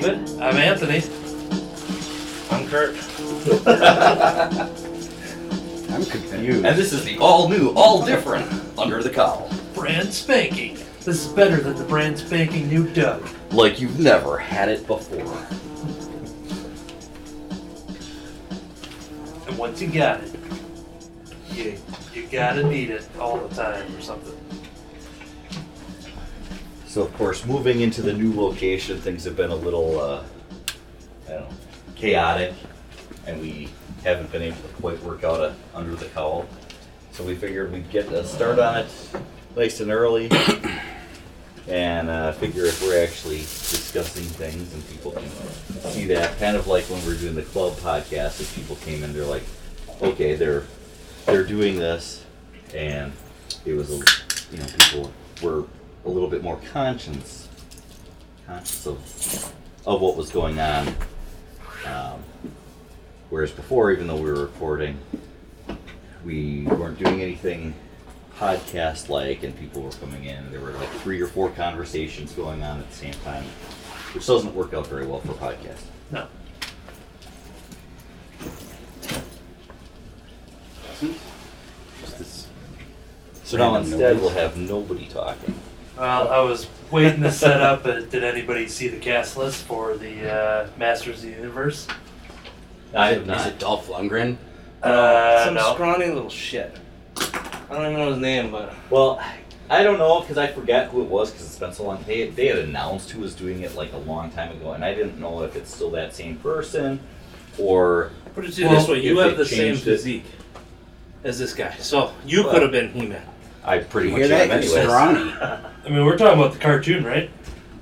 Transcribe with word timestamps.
David. 0.00 0.40
I'm 0.40 0.56
Anthony. 0.56 1.02
I'm 2.50 2.66
Kurt. 2.66 2.96
I'm 5.90 6.06
confused. 6.06 6.64
And 6.64 6.78
this 6.78 6.94
is 6.94 7.04
the 7.04 7.18
all 7.18 7.50
new, 7.50 7.74
all 7.76 8.02
different 8.02 8.50
Under 8.78 9.02
the 9.02 9.10
Cowl. 9.10 9.50
Brand 9.74 10.10
spanking. 10.10 10.76
This 11.00 11.26
is 11.26 11.28
better 11.34 11.58
than 11.58 11.76
the 11.76 11.84
brand 11.84 12.18
spanking 12.18 12.68
new 12.68 12.88
Doug. 12.94 13.28
Like 13.50 13.82
you've 13.82 14.00
never 14.00 14.38
had 14.38 14.70
it 14.70 14.86
before. 14.86 15.36
And 19.46 19.58
once 19.58 19.82
you 19.82 19.88
got 19.88 20.22
it, 20.22 20.34
you, 21.50 21.76
you 22.14 22.26
gotta 22.28 22.62
need 22.62 22.88
it 22.88 23.06
all 23.20 23.46
the 23.46 23.54
time 23.54 23.94
or 23.94 24.00
something. 24.00 24.41
So, 26.92 27.00
of 27.00 27.14
course, 27.14 27.46
moving 27.46 27.80
into 27.80 28.02
the 28.02 28.12
new 28.12 28.38
location, 28.38 29.00
things 29.00 29.24
have 29.24 29.34
been 29.34 29.48
a 29.48 29.54
little, 29.54 29.98
uh, 29.98 30.22
I 31.26 31.30
don't 31.30 31.40
know, 31.48 31.56
chaotic, 31.94 32.52
and 33.26 33.40
we 33.40 33.70
haven't 34.04 34.30
been 34.30 34.42
able 34.42 34.60
to 34.60 34.68
quite 34.74 35.02
work 35.02 35.24
out 35.24 35.40
a 35.40 35.54
Under 35.74 35.94
the 35.94 36.04
Cowl. 36.08 36.46
So 37.12 37.24
we 37.24 37.34
figured 37.34 37.72
we'd 37.72 37.88
get 37.90 38.12
a 38.12 38.22
start 38.26 38.58
on 38.58 38.76
it 38.76 38.86
nice 39.56 39.80
and 39.80 39.90
early, 39.90 40.30
and 41.66 42.10
uh, 42.10 42.32
figure 42.32 42.66
if 42.66 42.82
we're 42.82 43.02
actually 43.02 43.38
discussing 43.38 44.24
things 44.24 44.74
and 44.74 44.86
people 44.90 45.12
can 45.12 45.30
see 45.92 46.04
that, 46.08 46.38
kind 46.38 46.58
of 46.58 46.66
like 46.66 46.84
when 46.90 47.02
we're 47.06 47.16
doing 47.16 47.34
the 47.34 47.40
club 47.40 47.72
podcast, 47.76 48.38
if 48.38 48.54
people 48.54 48.76
came 48.76 49.02
in, 49.02 49.14
they're 49.14 49.24
like, 49.24 49.44
okay, 50.02 50.34
they're 50.34 50.64
they're 51.24 51.46
doing 51.46 51.78
this, 51.78 52.26
and 52.74 53.14
it 53.64 53.72
was 53.72 53.90
a, 53.90 54.04
you 54.54 54.58
know, 54.58 54.66
people 54.76 55.12
were 55.42 55.64
a 56.04 56.08
little 56.08 56.28
bit 56.28 56.42
more 56.42 56.60
conscious, 56.72 57.48
conscious 58.46 58.86
of, 58.86 59.54
of 59.86 60.00
what 60.00 60.16
was 60.16 60.30
going 60.30 60.58
on. 60.58 60.88
Um, 61.86 62.22
whereas 63.30 63.50
before, 63.50 63.92
even 63.92 64.06
though 64.06 64.16
we 64.16 64.30
were 64.30 64.42
recording, 64.42 64.98
we 66.24 66.64
weren't 66.66 66.98
doing 66.98 67.20
anything 67.20 67.74
podcast 68.38 69.08
like, 69.08 69.42
and 69.42 69.56
people 69.58 69.82
were 69.82 69.90
coming 69.90 70.24
in. 70.24 70.50
There 70.50 70.60
were 70.60 70.72
like 70.72 70.88
three 71.00 71.20
or 71.20 71.26
four 71.26 71.50
conversations 71.50 72.32
going 72.32 72.62
on 72.62 72.80
at 72.80 72.90
the 72.90 72.96
same 72.96 73.14
time, 73.24 73.44
which 74.14 74.26
doesn't 74.26 74.54
work 74.54 74.74
out 74.74 74.86
very 74.86 75.06
well 75.06 75.20
for 75.20 75.32
podcast. 75.34 75.82
No. 76.10 76.26
So 83.44 83.58
now 83.58 83.76
instead, 83.76 84.18
we'll 84.18 84.30
have 84.30 84.56
nobody 84.56 85.06
talking. 85.08 85.54
Well, 85.96 86.28
I 86.28 86.40
was 86.40 86.68
waiting 86.90 87.22
to 87.22 87.30
set 87.32 87.60
up. 87.60 87.82
But 87.84 88.10
did 88.10 88.24
anybody 88.24 88.66
see 88.68 88.88
the 88.88 88.96
cast 88.98 89.36
list 89.36 89.64
for 89.64 89.96
the 89.96 90.30
uh, 90.32 90.68
Masters 90.78 91.16
of 91.18 91.30
the 91.30 91.36
Universe? 91.36 91.86
I 92.94 93.10
Is 93.10 93.14
have 93.14 93.22
it- 93.22 93.26
not. 93.26 93.40
Is 93.40 93.46
it 93.46 93.58
Dolph 93.58 93.88
Lundgren? 93.88 94.36
Uh, 94.82 95.44
Some 95.44 95.54
no. 95.54 95.74
scrawny 95.74 96.06
little 96.08 96.28
shit. 96.30 96.76
I 97.16 97.66
don't 97.76 97.82
even 97.92 97.94
know 97.94 98.10
his 98.10 98.18
name, 98.18 98.50
but 98.50 98.74
Well, 98.90 99.22
I 99.70 99.82
don't 99.82 99.98
know 99.98 100.20
because 100.20 100.36
I 100.38 100.48
forget 100.48 100.88
who 100.88 101.02
it 101.02 101.08
was 101.08 101.30
because 101.30 101.46
it's 101.46 101.58
been 101.58 101.72
so 101.72 101.84
long. 101.84 102.02
They, 102.06 102.28
they 102.28 102.48
had 102.48 102.58
announced 102.58 103.10
who 103.12 103.20
was 103.20 103.34
doing 103.34 103.62
it 103.62 103.74
like 103.76 103.92
a 103.92 103.98
long 103.98 104.30
time 104.32 104.50
ago, 104.52 104.72
and 104.72 104.84
I 104.84 104.92
didn't 104.94 105.20
know 105.20 105.42
if 105.44 105.54
it's 105.56 105.72
still 105.72 105.90
that 105.92 106.14
same 106.14 106.36
person 106.36 107.00
or 107.58 108.10
put 108.34 108.44
it 108.44 108.52
to 108.54 108.60
you 108.62 108.68
Well, 108.68 108.80
this 108.80 108.88
way: 108.88 109.00
you 109.02 109.18
if 109.20 109.24
have 109.28 109.36
they 109.36 109.42
the 109.44 109.48
same 109.48 109.58
changed 109.58 109.82
it- 109.82 109.84
physique 109.96 110.24
as 111.24 111.38
this 111.38 111.54
guy, 111.54 111.74
so 111.78 112.12
you 112.26 112.42
Well- 112.42 112.52
could 112.52 112.62
have 112.62 112.72
been 112.72 112.92
He-Man. 112.92 113.22
I 113.64 113.78
pretty 113.78 114.08
You 114.08 114.12
much 114.14 114.22
hear 114.26 114.32
am 114.34 114.48
that? 114.48 114.56
anyways. 114.58 114.74
You're. 114.74 114.90
I 114.90 115.88
mean, 115.88 116.04
we're 116.04 116.16
talking 116.16 116.38
about 116.38 116.52
the 116.52 116.58
cartoon, 116.58 117.04
right? 117.04 117.30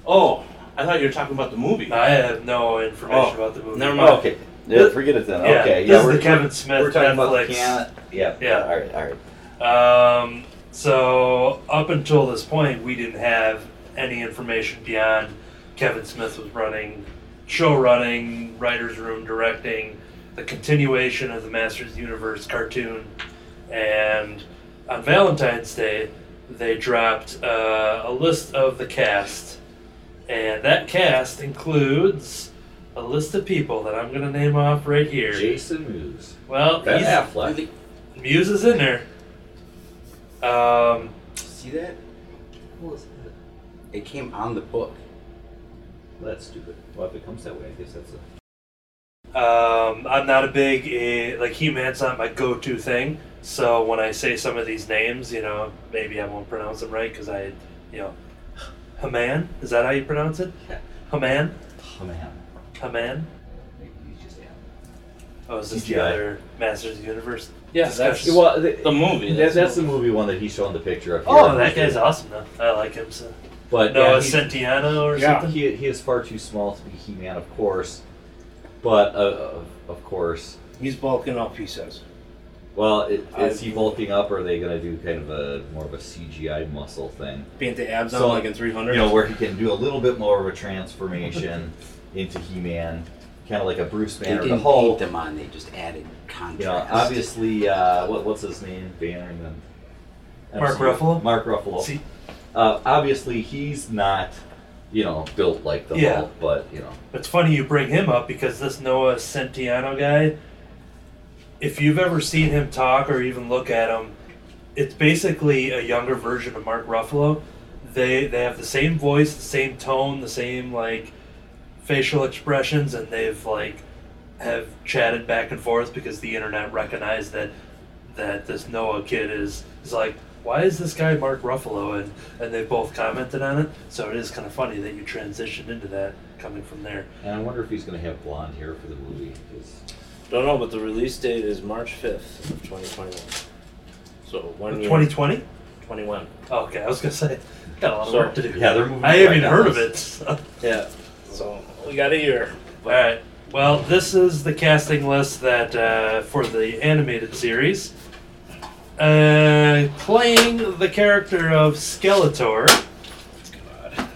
Oh, 0.06 0.44
I 0.76 0.84
thought 0.84 1.00
you 1.00 1.06
were 1.06 1.12
talking 1.12 1.34
about 1.34 1.50
the 1.50 1.56
movie. 1.56 1.90
I 1.92 2.10
have 2.10 2.44
no 2.44 2.80
information 2.80 3.24
Oh, 3.32 3.34
about 3.34 3.54
the 3.54 3.62
movie. 3.62 3.78
never 3.78 3.94
mind. 3.94 4.08
Oh, 4.10 4.16
okay. 4.18 4.36
Yeah, 4.66 4.88
forget 4.90 5.16
it 5.16 5.26
then. 5.26 5.42
Yeah, 5.44 5.60
okay, 5.62 5.80
this 5.82 5.90
yeah, 5.90 5.98
is 6.00 6.04
we're 6.04 6.12
the 6.14 6.18
Kevin 6.22 6.50
Smith 6.50 6.80
We're 6.82 6.92
talking 6.92 7.10
about 7.12 7.32
Netflix. 7.32 7.46
the 7.48 7.54
can. 7.54 7.90
Yeah, 8.12 8.36
Yeah. 8.40 8.62
All 8.62 8.68
right, 8.78 8.94
all 8.94 9.04
right. 9.60 10.20
Um, 10.22 10.44
so 10.70 11.62
up 11.68 11.90
until 11.90 12.26
this 12.26 12.44
point, 12.44 12.82
we 12.82 12.94
didn't 12.94 13.18
have 13.18 13.62
any 13.96 14.22
information 14.22 14.82
beyond 14.84 15.28
Kevin 15.76 16.04
Smith 16.04 16.38
was 16.38 16.48
running, 16.50 17.04
show 17.46 17.74
running, 17.74 18.58
writers' 18.58 18.98
room 18.98 19.24
directing, 19.24 20.00
the 20.36 20.44
continuation 20.44 21.30
of 21.30 21.42
the 21.42 21.50
Masters 21.50 21.92
of 21.92 21.98
Universe 21.98 22.46
cartoon, 22.46 23.04
and 23.70 24.42
on 24.90 25.02
Valentine's 25.02 25.74
Day, 25.74 26.10
they 26.50 26.76
dropped 26.76 27.42
uh, 27.42 28.02
a 28.04 28.12
list 28.12 28.54
of 28.54 28.76
the 28.76 28.86
cast, 28.86 29.58
and 30.28 30.62
that 30.64 30.88
cast 30.88 31.40
includes 31.40 32.50
a 32.96 33.02
list 33.02 33.34
of 33.34 33.46
people 33.46 33.84
that 33.84 33.94
I'm 33.94 34.08
going 34.08 34.20
to 34.22 34.36
name 34.36 34.56
off 34.56 34.86
right 34.86 35.08
here. 35.08 35.32
Jason 35.32 35.88
Mewes, 35.88 36.34
Well, 36.48 36.80
Ben 36.82 37.02
Affleck. 37.04 37.68
Mewes 38.16 38.48
is 38.48 38.64
in 38.64 38.78
there. 38.78 39.06
Um, 40.42 41.10
See 41.36 41.70
that? 41.70 41.94
What 42.80 42.92
was 42.94 43.04
that? 43.04 43.32
It 43.92 44.04
came 44.04 44.34
on 44.34 44.54
the 44.54 44.60
book. 44.60 44.94
That's 46.20 46.46
stupid. 46.46 46.74
Well, 46.96 47.08
if 47.08 47.14
it 47.14 47.24
comes 47.24 47.44
that 47.44 47.58
way, 47.58 47.68
I 47.68 47.82
guess 47.82 47.92
that's 47.94 48.12
a. 48.12 49.38
um, 49.38 50.06
I'm 50.06 50.26
not 50.26 50.44
a 50.44 50.48
big 50.48 50.82
uh, 50.84 51.40
like 51.40 51.52
He-Man's 51.52 52.00
not 52.02 52.18
my 52.18 52.28
go-to 52.28 52.76
thing. 52.76 53.18
So 53.42 53.84
when 53.84 54.00
I 54.00 54.10
say 54.10 54.36
some 54.36 54.56
of 54.56 54.66
these 54.66 54.88
names, 54.88 55.32
you 55.32 55.42
know, 55.42 55.72
maybe 55.92 56.20
I 56.20 56.26
won't 56.26 56.48
pronounce 56.48 56.80
them 56.80 56.90
right 56.90 57.10
because 57.10 57.28
I, 57.28 57.52
you 57.92 57.98
know, 57.98 58.14
Haman 59.00 59.48
is 59.62 59.70
that 59.70 59.84
how 59.84 59.90
you 59.92 60.04
pronounce 60.04 60.40
it? 60.40 60.52
Yeah. 60.68 60.78
Haman, 61.10 61.54
man. 62.02 62.32
Haman. 62.80 63.26
Maybe 63.78 63.92
you 64.06 64.14
just 64.22 64.38
yeah. 64.38 64.46
Oh, 65.48 65.58
is 65.58 65.70
this 65.70 65.84
the 65.84 65.96
other 65.96 66.40
Masters 66.58 66.96
of 66.98 67.02
the 67.02 67.08
Universe? 67.08 67.50
Yeah, 67.72 67.88
that's? 67.88 68.26
Well, 68.30 68.60
the, 68.60 68.72
the 68.82 68.92
movie. 68.92 69.32
that, 69.34 69.54
that's 69.54 69.76
the 69.76 69.82
movie 69.82 70.10
one 70.10 70.26
that 70.28 70.40
he's 70.40 70.54
showing 70.54 70.72
the 70.72 70.80
picture 70.80 71.16
of. 71.16 71.24
Oh, 71.26 71.56
that 71.56 71.74
guy's 71.74 71.96
awesome 71.96 72.30
though. 72.30 72.44
I 72.58 72.72
like 72.72 72.94
him. 72.94 73.10
So. 73.10 73.32
But 73.70 73.94
Noah 73.94 74.16
yeah, 74.16 74.20
he's- 74.20 74.34
Centineo 74.34 75.02
or 75.02 75.16
Yeah. 75.16 75.40
something. 75.40 75.50
he, 75.52 75.74
he 75.76 75.86
is 75.86 76.00
far 76.00 76.22
too 76.24 76.38
small 76.38 76.74
to 76.74 76.82
be 76.82 76.90
He-Man, 76.90 77.36
of 77.36 77.48
course. 77.56 78.02
But 78.82 79.14
uh, 79.14 79.18
of, 79.18 79.66
of 79.88 80.04
course, 80.04 80.56
He's 80.80 80.96
bulking 80.96 81.38
up. 81.38 81.56
He 81.56 81.66
says. 81.66 82.00
Well, 82.76 83.02
it, 83.02 83.26
is 83.38 83.60
I- 83.60 83.64
he 83.64 83.70
bulking 83.72 84.10
up, 84.12 84.30
or 84.30 84.38
are 84.38 84.42
they 84.42 84.60
going 84.60 84.80
to 84.80 84.82
do 84.82 84.96
kind 84.98 85.18
of 85.18 85.30
a 85.30 85.62
more 85.72 85.84
of 85.84 85.92
a 85.94 85.98
CGI 85.98 86.70
muscle 86.72 87.08
thing? 87.10 87.44
Paint 87.58 87.76
the 87.76 87.90
abs 87.90 88.12
So, 88.12 88.24
on 88.28 88.30
like 88.30 88.44
in 88.44 88.54
300. 88.54 88.92
You 88.92 88.98
know, 88.98 89.12
where 89.12 89.26
he 89.26 89.34
can 89.34 89.56
do 89.56 89.72
a 89.72 89.74
little 89.74 90.00
bit 90.00 90.18
more 90.18 90.40
of 90.40 90.46
a 90.46 90.52
transformation 90.56 91.72
into 92.14 92.38
He-Man, 92.38 93.04
kind 93.48 93.60
of 93.60 93.66
like 93.66 93.78
a 93.78 93.84
Bruce 93.84 94.16
Banner. 94.16 94.42
The 94.42 94.48
didn't 94.48 94.60
whole, 94.60 94.88
paint 94.90 94.98
them 95.00 95.16
on. 95.16 95.36
They 95.36 95.46
just 95.46 95.72
added 95.74 96.06
contrast. 96.28 96.60
you 96.60 96.66
know, 96.66 96.86
obviously, 96.90 97.68
uh, 97.68 98.06
what, 98.06 98.24
what's 98.24 98.42
his 98.42 98.62
name? 98.62 98.92
Banner 99.00 99.28
and 99.30 99.44
then 99.44 100.60
Mark 100.60 100.76
MCU. 100.78 100.96
Ruffalo? 100.96 101.22
Mark 101.22 101.44
Ruffalo. 101.46 101.82
See, 101.82 102.00
Uh, 102.54 102.80
obviously, 102.84 103.40
he's 103.42 103.90
not, 103.90 104.30
you 104.92 105.04
know, 105.04 105.24
built 105.36 105.62
like 105.64 105.88
the 105.88 105.96
Yeah. 105.98 106.16
Hulk, 106.16 106.32
but 106.40 106.66
you 106.72 106.80
know, 106.80 106.90
It's 107.12 107.28
funny 107.28 107.54
you 107.54 107.64
bring 107.64 107.88
him 107.90 108.08
up 108.08 108.26
because 108.26 108.58
this 108.58 108.80
Noah 108.80 109.16
Centineo 109.16 109.96
guy, 109.98 110.36
if 111.60 111.80
you've 111.80 111.98
ever 111.98 112.20
seen 112.20 112.50
him 112.50 112.70
talk 112.70 113.10
or 113.10 113.20
even 113.20 113.48
look 113.48 113.70
at 113.70 113.90
him, 113.90 114.12
it's 114.76 114.94
basically 114.94 115.70
a 115.70 115.80
younger 115.80 116.14
version 116.14 116.56
of 116.56 116.64
Mark 116.64 116.86
Ruffalo. 116.86 117.42
They 117.92 118.26
they 118.26 118.44
have 118.44 118.56
the 118.56 118.64
same 118.64 118.98
voice, 118.98 119.34
the 119.34 119.42
same 119.42 119.76
tone, 119.76 120.20
the 120.20 120.28
same 120.28 120.72
like 120.72 121.12
facial 121.82 122.24
expressions, 122.24 122.94
and 122.94 123.08
they've 123.08 123.44
like 123.44 123.76
have 124.38 124.68
chatted 124.84 125.26
back 125.26 125.50
and 125.50 125.60
forth 125.60 125.92
because 125.92 126.20
the 126.20 126.34
internet 126.34 126.72
recognized 126.72 127.32
that 127.32 127.50
that 128.16 128.46
this 128.46 128.68
Noah 128.68 129.02
kid 129.02 129.30
is 129.30 129.64
is 129.84 129.92
like 129.92 130.14
why 130.42 130.62
is 130.62 130.78
this 130.78 130.94
guy 130.94 131.14
Mark 131.16 131.42
Ruffalo? 131.42 132.00
And, 132.02 132.12
and 132.40 132.54
they 132.54 132.64
both 132.64 132.94
commented 132.94 133.42
on 133.42 133.58
it. 133.58 133.68
So 133.90 134.08
it 134.08 134.16
is 134.16 134.30
kind 134.30 134.46
of 134.46 134.54
funny 134.54 134.80
that 134.80 134.94
you 134.94 135.02
transitioned 135.02 135.68
into 135.68 135.86
that 135.88 136.14
coming 136.38 136.62
from 136.62 136.82
there. 136.82 137.04
And 137.22 137.34
I 137.34 137.38
wonder 137.40 137.62
if 137.62 137.68
he's 137.68 137.84
going 137.84 138.00
to 138.00 138.06
have 138.06 138.22
blonde 138.22 138.54
hair 138.54 138.74
for 138.74 138.86
the 138.86 138.96
movie. 138.96 139.32
'cause 139.52 139.82
Don't 140.30 140.46
know, 140.46 140.56
but 140.56 140.70
the 140.70 140.78
release 140.78 141.18
date 141.18 141.44
is 141.44 141.60
March 141.60 141.94
5th 142.00 142.50
of 142.50 142.62
2021. 142.62 143.12
So 144.28 144.38
one 144.58 144.74
year. 144.74 144.84
2020? 144.84 145.42
21. 145.86 146.26
Oh, 146.52 146.58
okay, 146.66 146.82
I 146.82 146.86
was 146.86 147.00
going 147.00 147.10
to 147.10 147.16
say, 147.16 147.38
got 147.80 147.92
a 147.94 147.96
lot 147.96 148.06
of 148.06 148.12
So- 148.12 148.18
work 148.18 148.34
to 148.36 148.42
do. 148.42 148.50
Yeah, 148.56 148.74
they're 148.74 148.86
moving 148.86 149.04
I 149.04 149.16
haven't 149.16 149.38
even 149.38 149.50
heard 149.50 149.66
of 149.66 149.76
it. 149.76 149.96
so- 149.96 150.38
Yeah. 150.62 150.88
So 151.32 151.60
we 151.86 151.96
got 151.96 152.12
a 152.12 152.16
year. 152.16 152.52
All 152.84 152.92
right. 152.92 153.20
Well, 153.52 153.80
this 153.80 154.14
is 154.14 154.44
the 154.44 154.54
casting 154.54 155.08
list 155.08 155.40
that 155.40 155.74
uh, 155.74 156.22
for 156.22 156.46
the 156.46 156.80
animated 156.80 157.34
series. 157.34 157.92
Uh, 159.00 159.88
playing 159.98 160.78
the 160.78 160.88
character 160.88 161.50
of 161.50 161.74
Skeletor, 161.74 162.66
God. 163.96 164.08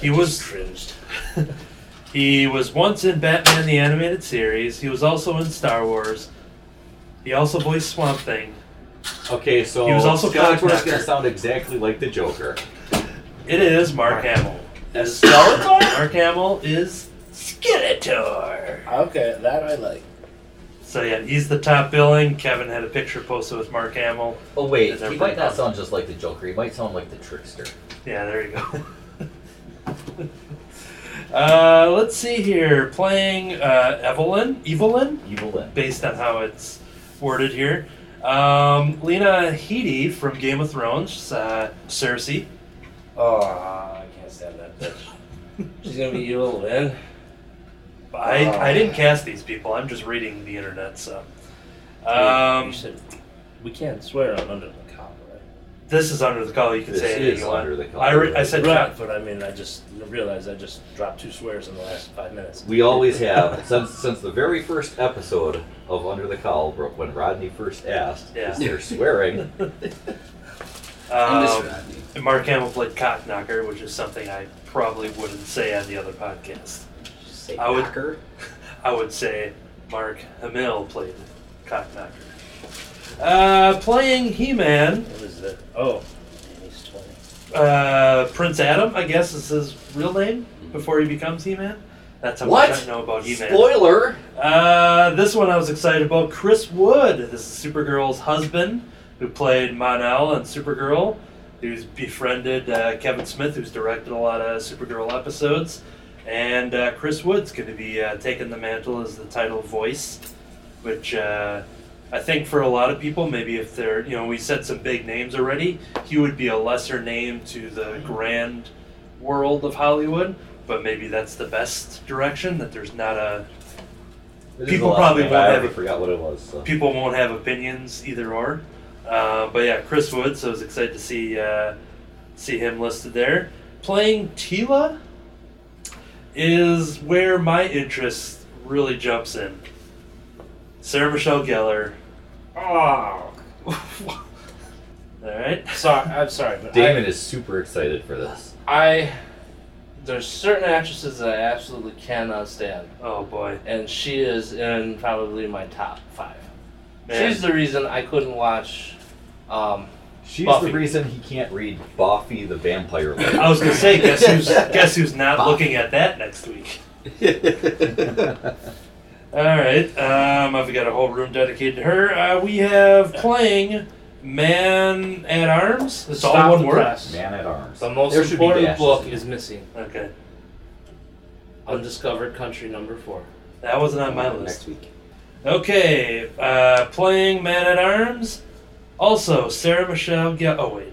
he 0.00 0.10
was 0.10 0.42
cringed. 0.42 0.94
he 2.12 2.46
was 2.46 2.72
once 2.72 3.04
in 3.04 3.20
Batman 3.20 3.66
the 3.66 3.78
animated 3.78 4.22
series. 4.24 4.80
He 4.80 4.88
was 4.88 5.02
also 5.02 5.36
in 5.38 5.46
Star 5.46 5.86
Wars. 5.86 6.28
He 7.24 7.32
also 7.32 7.58
voiced 7.60 7.90
Swamp 7.90 8.18
Thing. 8.18 8.54
Okay, 9.30 9.64
so 9.64 9.86
He 9.86 9.92
was 9.92 10.04
also 10.04 10.30
Skeletor's 10.30 10.60
Cockbacker. 10.60 10.84
going 10.86 10.98
to 10.98 11.02
sound 11.02 11.26
exactly 11.26 11.78
like 11.78 12.00
the 12.00 12.08
Joker. 12.08 12.56
It 13.46 13.60
is 13.60 13.92
Mark 13.92 14.24
Hamill. 14.24 14.58
As 14.94 15.20
Skeletor? 15.20 15.80
Mark 15.98 16.12
Hamill 16.12 16.60
is 16.62 17.08
Skeletor. 17.32 18.86
Okay, 18.86 19.36
that 19.40 19.62
I 19.64 19.74
like. 19.76 20.02
So 20.82 21.02
yeah, 21.02 21.20
he's 21.20 21.48
the 21.48 21.58
top 21.58 21.92
billing. 21.92 22.34
Kevin 22.36 22.68
had 22.68 22.82
a 22.82 22.88
picture 22.88 23.20
posted 23.20 23.58
with 23.58 23.70
Mark 23.70 23.94
Hamill. 23.94 24.36
Oh 24.56 24.66
wait, 24.66 24.90
Is 24.92 24.98
he 25.00 25.06
everybody 25.06 25.36
might 25.36 25.38
not 25.38 25.54
sound 25.54 25.76
just 25.76 25.92
like 25.92 26.08
the 26.08 26.14
Joker. 26.14 26.48
He 26.48 26.52
might 26.52 26.74
sound 26.74 26.94
like 26.94 27.08
the 27.10 27.16
trickster. 27.18 27.64
Yeah, 28.04 28.24
there 28.24 28.46
you 28.46 28.52
go. 28.52 30.24
uh, 31.32 31.90
let's 31.94 32.16
see 32.16 32.42
here. 32.42 32.86
Playing 32.88 33.54
uh, 33.60 33.98
Evelyn, 34.02 34.60
Evelyn, 34.66 35.20
Evil 35.28 35.58
in. 35.58 35.70
based 35.70 36.04
on 36.04 36.14
how 36.14 36.38
it's 36.38 36.80
worded 37.20 37.52
here. 37.52 37.86
Um, 38.22 39.00
Lena 39.02 39.52
Headey 39.52 40.12
from 40.12 40.38
Game 40.38 40.60
of 40.60 40.70
Thrones, 40.70 41.32
uh, 41.32 41.72
Cersei. 41.88 42.46
Oh, 43.16 43.40
I 43.40 44.04
can't 44.18 44.30
stand 44.30 44.58
that 44.58 44.78
bitch. 44.78 45.66
She's 45.82 45.96
gonna 45.96 46.12
be 46.12 46.20
evil 46.24 46.60
then. 46.60 46.96
I, 48.14 48.46
Oh. 48.46 48.58
I 48.58 48.72
didn't 48.74 48.94
cast 48.94 49.24
these 49.24 49.42
people. 49.42 49.72
I'm 49.74 49.88
just 49.88 50.04
reading 50.04 50.44
the 50.44 50.56
internet. 50.56 50.98
So, 50.98 51.22
um, 52.04 52.72
said 52.72 53.00
we 53.62 53.70
can't 53.70 54.02
swear 54.02 54.34
on 54.40 54.50
under 54.50 54.66
the 54.66 54.72
collar, 54.72 54.78
right? 54.78 54.79
This 55.90 56.12
is 56.12 56.22
under 56.22 56.44
the 56.44 56.52
Cowl. 56.52 56.74
You 56.76 56.84
can 56.84 56.92
This 56.92 57.02
say 57.02 57.16
anything 57.16 57.34
is 57.34 57.40
you 57.40 57.46
want. 57.48 57.60
under 57.62 57.74
the 57.76 57.98
I, 57.98 58.12
re- 58.12 58.34
I 58.36 58.44
said 58.44 58.64
Right, 58.64 58.88
John- 58.88 58.94
but 58.96 59.10
I 59.10 59.18
mean, 59.18 59.42
I 59.42 59.50
just 59.50 59.82
realized 60.08 60.48
I 60.48 60.54
just 60.54 60.80
dropped 60.94 61.20
two 61.20 61.32
swears 61.32 61.66
in 61.68 61.74
the 61.76 61.82
last 61.82 62.10
five 62.12 62.32
minutes. 62.32 62.64
We 62.66 62.80
always 62.80 63.18
have 63.18 63.66
since 63.66 63.90
since 63.98 64.20
the 64.20 64.30
very 64.30 64.62
first 64.62 64.98
episode 65.00 65.62
of 65.88 66.06
Under 66.06 66.28
the 66.28 66.36
Cowl, 66.36 66.70
Brooke, 66.72 66.96
when 66.96 67.12
Rodney 67.12 67.48
first 67.48 67.86
asked, 67.86 68.32
Yeah. 68.36 68.52
is 68.52 68.58
there 68.58 68.78
swearing? 68.80 69.50
I 71.12 71.40
miss 71.42 71.50
Um, 71.50 71.66
Rodney. 71.66 71.94
And 72.14 72.24
Mark 72.24 72.46
Hamill 72.46 72.70
played 72.70 72.92
Cockknocker, 72.94 73.66
which 73.66 73.80
is 73.80 73.92
something 73.92 74.28
I 74.28 74.46
probably 74.66 75.10
wouldn't 75.10 75.44
say 75.46 75.76
on 75.76 75.86
the 75.88 75.96
other 75.96 76.12
podcast. 76.12 76.84
Say 77.28 77.56
I 77.56 77.68
would- 77.68 77.84
Packer. 77.84 78.18
I 78.84 78.92
would 78.92 79.12
say 79.12 79.52
Mark 79.90 80.18
Hamill 80.40 80.84
played 80.86 81.14
Cockknocker. 81.66 82.10
Uh, 83.20 83.78
playing 83.80 84.32
He-Man, 84.32 85.02
What 85.04 85.20
is 85.22 85.29
that? 85.42 85.56
Oh, 85.76 86.02
he's 86.62 86.88
20. 86.88 87.04
uh, 87.54 88.26
Prince 88.28 88.60
Adam, 88.60 88.94
I 88.96 89.04
guess 89.04 89.32
is 89.34 89.48
his 89.48 89.76
real 89.94 90.12
name 90.12 90.46
before 90.72 91.00
he 91.00 91.06
becomes 91.08 91.44
He-Man. 91.44 91.76
That's 92.20 92.40
how 92.40 92.48
What? 92.48 92.70
much 92.70 92.82
I 92.82 92.86
know 92.86 93.02
about 93.02 93.24
He-Man. 93.24 93.48
Spoiler! 93.48 94.16
Uh, 94.40 95.10
this 95.14 95.34
one 95.34 95.50
I 95.50 95.56
was 95.56 95.70
excited 95.70 96.02
about. 96.02 96.30
Chris 96.30 96.70
Wood. 96.70 97.30
This 97.30 97.40
is 97.64 97.72
Supergirl's 97.72 98.20
husband, 98.20 98.82
who 99.18 99.28
played 99.28 99.74
Mon-El 99.76 100.28
Supergirl. 100.40 101.16
Who's 101.60 101.84
befriended 101.84 102.70
uh, 102.70 102.96
Kevin 102.98 103.26
Smith, 103.26 103.54
who's 103.54 103.70
directed 103.70 104.12
a 104.14 104.16
lot 104.16 104.40
of 104.40 104.62
Supergirl 104.62 105.12
episodes. 105.12 105.82
And 106.26 106.74
uh, 106.74 106.92
Chris 106.92 107.22
Wood's 107.22 107.52
going 107.52 107.68
to 107.68 107.74
be 107.74 108.02
uh, 108.02 108.16
taking 108.16 108.48
the 108.48 108.56
mantle 108.56 109.02
as 109.02 109.16
the 109.16 109.24
title 109.26 109.60
voice, 109.60 110.20
which 110.82 111.14
uh, 111.14 111.62
I 112.12 112.18
think 112.18 112.46
for 112.46 112.60
a 112.60 112.68
lot 112.68 112.90
of 112.90 113.00
people, 113.00 113.30
maybe 113.30 113.56
if 113.56 113.76
they're, 113.76 114.04
you 114.04 114.16
know, 114.16 114.26
we 114.26 114.38
said 114.38 114.64
some 114.64 114.78
big 114.78 115.06
names 115.06 115.34
already, 115.34 115.78
he 116.06 116.18
would 116.18 116.36
be 116.36 116.48
a 116.48 116.56
lesser 116.58 117.00
name 117.00 117.40
to 117.46 117.70
the 117.70 118.00
grand 118.04 118.68
world 119.20 119.64
of 119.64 119.76
Hollywood. 119.76 120.34
But 120.66 120.82
maybe 120.82 121.08
that's 121.08 121.34
the 121.34 121.46
best 121.46 122.06
direction, 122.06 122.58
that 122.58 122.70
there's 122.72 122.94
not 122.94 123.16
a 123.16 123.46
People 124.66 124.90
last 124.90 124.98
probably 124.98 125.22
won't 125.22 125.34
I 125.34 125.58
have 125.58 125.74
forgot 125.74 126.00
what 126.00 126.10
it 126.10 126.18
was. 126.18 126.40
So. 126.42 126.60
people 126.62 126.92
won't 126.92 127.16
have 127.16 127.30
opinions 127.30 128.06
either 128.06 128.34
or. 128.34 128.60
Uh, 129.08 129.48
but 129.48 129.60
yeah, 129.60 129.80
Chris 129.80 130.12
Wood. 130.12 130.36
So 130.36 130.48
I 130.48 130.50
was 130.50 130.62
excited 130.62 130.92
to 130.92 130.98
see 130.98 131.38
uh, 131.38 131.74
see 132.36 132.58
him 132.58 132.78
listed 132.78 133.12
there. 133.12 133.50
Playing 133.82 134.28
Teela 134.30 134.98
is 136.34 137.00
where 137.00 137.38
my 137.38 137.66
interest 137.66 138.40
really 138.64 138.96
jumps 138.96 139.34
in. 139.34 139.58
Sarah 140.82 141.12
Michelle 141.12 141.44
Gellar. 141.44 141.94
Oh, 142.62 143.32
All 143.66 144.20
right. 145.22 145.66
sorry. 145.68 146.08
I'm 146.10 146.30
sorry, 146.30 146.58
but 146.62 146.72
Damon 146.72 147.04
is 147.04 147.18
super 147.20 147.60
excited 147.60 148.04
for 148.04 148.16
this. 148.16 148.54
I, 148.66 148.84
I 149.00 149.12
there's 150.04 150.26
certain 150.26 150.64
actresses 150.64 151.18
that 151.18 151.28
I 151.28 151.42
absolutely 151.42 151.92
cannot 151.92 152.48
stand, 152.48 152.88
Oh 153.02 153.24
boy. 153.24 153.58
and 153.66 153.88
she 153.88 154.20
is 154.20 154.52
in 154.54 154.98
probably 154.98 155.46
my 155.46 155.66
top 155.66 156.00
five. 156.14 156.36
Man. 157.06 157.30
She's 157.32 157.42
the 157.42 157.52
reason 157.52 157.84
I 157.86 158.02
couldn't 158.06 158.34
watch. 158.34 158.94
Um, 159.50 159.88
She's 160.24 160.46
Buffy. 160.46 160.66
the 160.66 160.72
reason 160.78 161.04
he 161.04 161.18
can't 161.20 161.50
read 161.52 161.78
Buffy 161.96 162.46
the 162.46 162.56
Vampire 162.56 163.14
Slayer. 163.16 163.40
I 163.40 163.48
was 163.50 163.58
gonna 163.60 163.74
say, 163.74 164.00
guess 164.00 164.24
who's 164.24 164.48
guess 164.72 164.94
who's 164.94 165.14
not 165.14 165.38
Bob. 165.38 165.48
looking 165.48 165.74
at 165.74 165.90
that 165.90 166.18
next 166.18 166.46
week. 166.46 166.80
All 169.32 169.44
right, 169.44 169.86
um, 169.96 170.56
I've 170.56 170.72
got 170.74 170.88
a 170.88 170.92
whole 170.92 171.08
room 171.10 171.32
dedicated 171.32 171.76
to 171.76 171.82
her. 171.84 172.12
Uh, 172.12 172.40
we 172.40 172.56
have 172.58 173.12
playing 173.14 173.86
Man 174.24 175.24
at 175.26 175.48
Arms. 175.48 176.08
It's 176.08 176.18
Stop 176.20 176.34
all 176.34 176.50
one 176.52 176.60
the 176.62 176.66
word. 176.66 176.74
press. 176.74 177.12
Man 177.12 177.34
at 177.34 177.46
Arms. 177.46 177.78
The 177.78 177.90
most 177.90 178.12
There 178.14 178.24
should 178.24 178.38
be 178.40 178.44
important 178.46 178.66
dashes 178.66 178.78
book 178.84 179.06
in 179.06 179.12
is 179.12 179.24
missing. 179.24 179.64
Okay, 179.76 180.10
Undiscovered 181.68 182.34
Country 182.34 182.68
number 182.68 182.96
four. 182.96 183.22
that 183.60 183.78
wasn't 183.80 184.02
on 184.02 184.16
my 184.16 184.24
Next 184.30 184.40
list. 184.40 184.68
week. 184.68 184.90
Okay, 185.46 186.28
uh, 186.38 186.86
playing 186.86 187.42
Man 187.44 187.66
at 187.66 187.78
Arms. 187.78 188.42
Also, 188.98 189.48
Sarah 189.48 189.88
Michelle. 189.88 190.34
Ge- 190.34 190.42
oh 190.42 190.74
wait, 190.74 190.92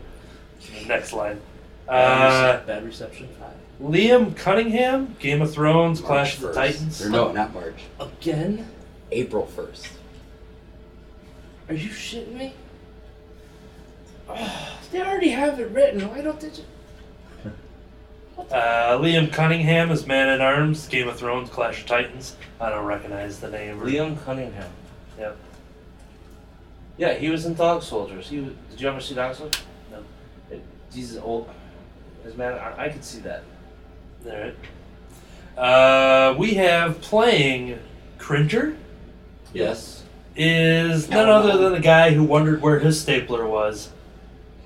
next 0.88 1.12
line. 1.12 1.42
Uh, 1.90 2.64
Bad 2.66 2.86
reception 2.86 3.28
five. 3.30 3.37
Liam 3.82 4.36
Cunningham, 4.36 5.16
Game 5.20 5.42
of 5.42 5.54
Thrones, 5.54 6.02
March 6.02 6.08
Clash 6.08 6.36
of 6.36 6.42
the 6.42 6.48
1st. 6.48 6.54
Titans. 6.54 7.06
Or 7.06 7.10
no, 7.10 7.32
not 7.32 7.54
March. 7.54 7.84
Again? 8.00 8.68
April 9.12 9.50
1st. 9.56 9.90
Are 11.70 11.74
you 11.76 11.90
shitting 11.90 12.34
me? 12.34 12.54
Oh, 14.30 14.80
they 14.92 15.02
already 15.02 15.30
have 15.30 15.60
it 15.60 15.70
written. 15.72 16.08
Why 16.10 16.22
don't 16.22 16.40
they 16.40 16.50
just? 16.50 16.64
Uh, 18.38 18.98
Liam 19.00 19.32
Cunningham 19.32 19.92
is 19.92 20.06
Man 20.06 20.30
at 20.30 20.42
Arms, 20.42 20.88
Game 20.88 21.08
of 21.08 21.18
Thrones, 21.18 21.50
Clash 21.50 21.82
of 21.82 21.88
Titans. 21.88 22.36
I 22.62 22.70
don't 22.70 22.86
recognize 22.86 23.40
the 23.40 23.50
name. 23.50 23.80
Liam 23.80 24.24
Cunningham. 24.24 24.70
Yep. 25.18 25.38
Yeah, 26.98 27.14
he 27.14 27.30
was 27.30 27.46
in 27.46 27.56
Dog 27.56 27.84
Soldiers. 27.84 28.30
He 28.30 28.40
was, 28.40 28.54
did 28.70 28.82
you 28.82 28.88
ever 28.88 29.00
see 29.00 29.16
Dog 29.16 29.36
Soldiers? 29.36 29.62
No. 29.92 30.04
It, 30.50 30.64
he's 30.94 31.18
old. 31.18 31.50
His 32.24 32.36
man, 32.36 32.54
I, 32.54 32.86
I 32.86 32.90
could 32.90 33.04
see 33.04 33.20
that. 33.22 33.44
All 34.28 34.34
right. 34.38 34.56
Uh, 35.58 36.36
we 36.38 36.54
have 36.56 37.02
playing 37.02 37.80
Cringer 38.20 38.76
Yes. 39.54 40.04
is 40.36 41.10
none 41.10 41.30
other 41.30 41.58
than 41.58 41.74
the 41.74 41.80
guy 41.80 42.12
who 42.12 42.24
wondered 42.24 42.62
where 42.62 42.80
his 42.80 43.02
stapler 43.02 43.48
was. 43.48 43.90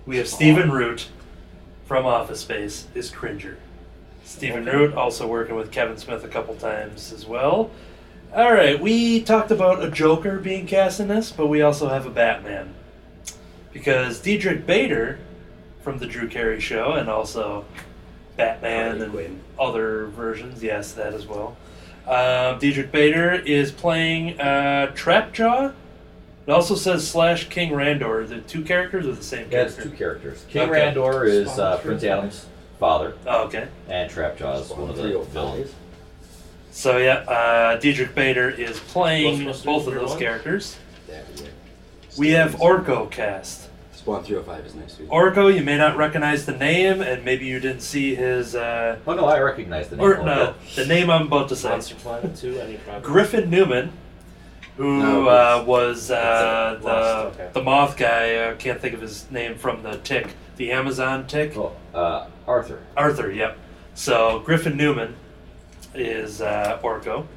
We 0.05 0.17
have 0.17 0.27
Stephen 0.27 0.71
Root 0.71 1.07
from 1.85 2.05
Office 2.05 2.41
Space 2.41 2.87
is 2.95 3.09
Cringer. 3.09 3.57
Stephen 4.25 4.67
Okay. 4.67 4.77
Root 4.77 4.93
also 4.95 5.27
working 5.27 5.55
with 5.55 5.71
Kevin 5.71 5.97
Smith 5.97 6.23
a 6.23 6.27
couple 6.27 6.55
times 6.55 7.13
as 7.13 7.25
well. 7.25 7.69
All 8.35 8.51
right, 8.53 8.79
we 8.79 9.21
talked 9.21 9.51
about 9.51 9.83
a 9.83 9.91
Joker 9.91 10.39
being 10.39 10.65
cast 10.65 10.99
in 10.99 11.09
this, 11.09 11.31
but 11.31 11.47
we 11.47 11.61
also 11.61 11.89
have 11.89 12.05
a 12.05 12.09
Batman 12.09 12.73
because 13.73 14.19
Diedrich 14.19 14.65
Bader 14.65 15.19
from 15.81 15.97
the 15.99 16.05
Drew 16.07 16.27
Carey 16.27 16.59
Show 16.59 16.93
and 16.93 17.09
also 17.09 17.65
Batman 18.41 18.85
Harley 18.89 19.01
and 19.03 19.11
Quinn. 19.11 19.39
other 19.59 20.05
versions, 20.07 20.61
yes, 20.63 20.93
that 20.93 21.13
as 21.13 21.25
well. 21.27 21.55
Um, 22.07 22.59
Diedrich 22.59 22.91
Bader 22.91 23.33
is 23.33 23.71
playing 23.71 24.39
uh, 24.39 24.91
Trapjaw. 24.95 25.73
It 26.47 26.51
also 26.51 26.75
says 26.75 27.07
slash 27.07 27.47
King 27.49 27.71
Randor. 27.71 28.27
The 28.27 28.41
two 28.41 28.63
characters 28.63 29.05
are 29.05 29.11
the 29.13 29.23
same 29.23 29.47
Yeah, 29.51 29.61
it's 29.63 29.75
character? 29.75 29.89
two 29.91 29.95
characters. 29.97 30.45
King 30.49 30.69
Okay. 30.69 30.79
Randor 30.93 31.27
is 31.27 31.47
uh, 31.59 31.77
Prince. 31.77 32.03
Adam's 32.03 32.47
father, 32.79 33.13
Oh, 33.27 33.43
okay. 33.45 33.67
and 33.87 34.09
Trapjaw 34.11 34.61
is 34.61 34.69
one 34.71 34.89
of 34.89 34.95
the 34.97 35.19
villains. 35.31 35.71
So 36.71 36.97
yeah, 36.97 37.17
uh, 37.27 37.77
Diedrich 37.79 38.15
Bader 38.15 38.49
is 38.49 38.79
playing 38.79 39.41
Ghostbusters 39.41 39.65
both 39.65 39.87
of 39.87 39.93
those 39.93 40.09
one? 40.11 40.19
characters. 40.19 40.77
That, 41.07 41.25
yeah. 41.35 41.47
We 42.17 42.29
have 42.31 42.55
Orko 42.55 43.09
cast. 43.11 43.69
Spawn 44.01 44.23
305 44.23 44.65
is 44.65 44.73
next 44.73 44.97
week. 44.99 45.09
Orko, 45.09 45.55
you 45.55 45.63
may 45.63 45.77
not 45.77 45.95
recognize 45.95 46.47
the 46.47 46.53
name, 46.57 47.01
and 47.01 47.23
maybe 47.23 47.45
you 47.45 47.59
didn't 47.59 47.81
see 47.83 48.15
his. 48.15 48.55
Uh, 48.55 48.97
Oh 49.05 49.13
no, 49.13 49.25
I 49.25 49.39
recognize 49.39 49.89
the 49.89 49.95
name. 49.97 50.05
or 50.07 50.23
no, 50.23 50.55
the 50.75 50.87
name 50.87 51.11
I'm 51.11 51.27
about 51.27 51.49
to 51.49 51.55
say. 51.55 51.69
Monster 51.69 51.93
Planet 51.95 52.35
2, 52.35 52.57
any 52.59 52.77
problem? 52.77 53.03
Griffin 53.03 53.51
Newman, 53.51 53.91
who 54.77 54.97
No, 55.03 55.27
uh, 55.27 55.63
was 55.67 56.09
uh, 56.09 56.71
It's, 56.77 56.83
the 56.83 56.89
Lost, 56.91 57.35
okay. 57.39 57.49
the 57.53 57.61
moth 57.61 57.95
guy. 57.95 58.49
I 58.49 58.55
can't 58.55 58.81
think 58.81 58.95
of 58.95 59.01
his 59.01 59.29
name 59.29 59.55
from 59.55 59.83
the 59.83 59.97
Tick, 59.99 60.33
the 60.57 60.71
Amazon 60.71 61.27
Tick. 61.27 61.49
bit. 61.53 61.57
Oh, 61.59 61.73
uh, 61.93 62.27
Arthur. 62.47 62.79
Arthur, 62.97 63.31
yep. 63.31 63.55
So 63.93 64.39
Griffin 64.39 64.75
Newman 64.77 65.13
is 65.93 66.41
uh, 66.41 66.79
Orko. 66.83 67.27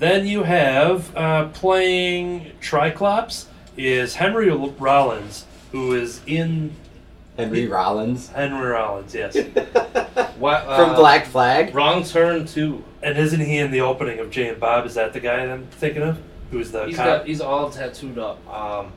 Then 0.00 0.26
you 0.26 0.42
have 0.42 1.14
uh, 1.16 1.46
playing 1.50 2.52
Triclops 2.60 3.46
is 3.76 4.16
Henry 4.16 4.50
Rollins, 4.50 5.44
who 5.72 5.92
is 5.94 6.20
in 6.26 6.72
Henry 7.36 7.66
Rollins 7.66 8.28
Henry 8.28 8.68
Rollins, 8.68 9.14
yes. 9.14 9.36
What, 10.38 10.64
uh, 10.66 10.86
from 10.86 10.96
Black 10.96 11.26
Flag. 11.26 11.74
Wrong 11.74 12.02
Turn 12.02 12.46
2. 12.46 12.82
and 13.02 13.18
isn't 13.18 13.40
he 13.40 13.58
in 13.58 13.70
the 13.70 13.82
opening 13.82 14.18
of 14.20 14.30
Jay 14.30 14.48
and 14.48 14.58
Bob? 14.58 14.86
Is 14.86 14.94
that 14.94 15.12
the 15.12 15.20
guy 15.20 15.44
I'm 15.44 15.66
thinking 15.66 16.02
of? 16.02 16.18
Who's 16.50 16.70
the 16.72 16.86
He's 16.86 16.96
cop? 16.96 17.04
got 17.06 17.26
he's 17.26 17.40
all 17.42 17.68
tattooed 17.70 18.18
up. 18.18 18.38
Um, 18.48 18.92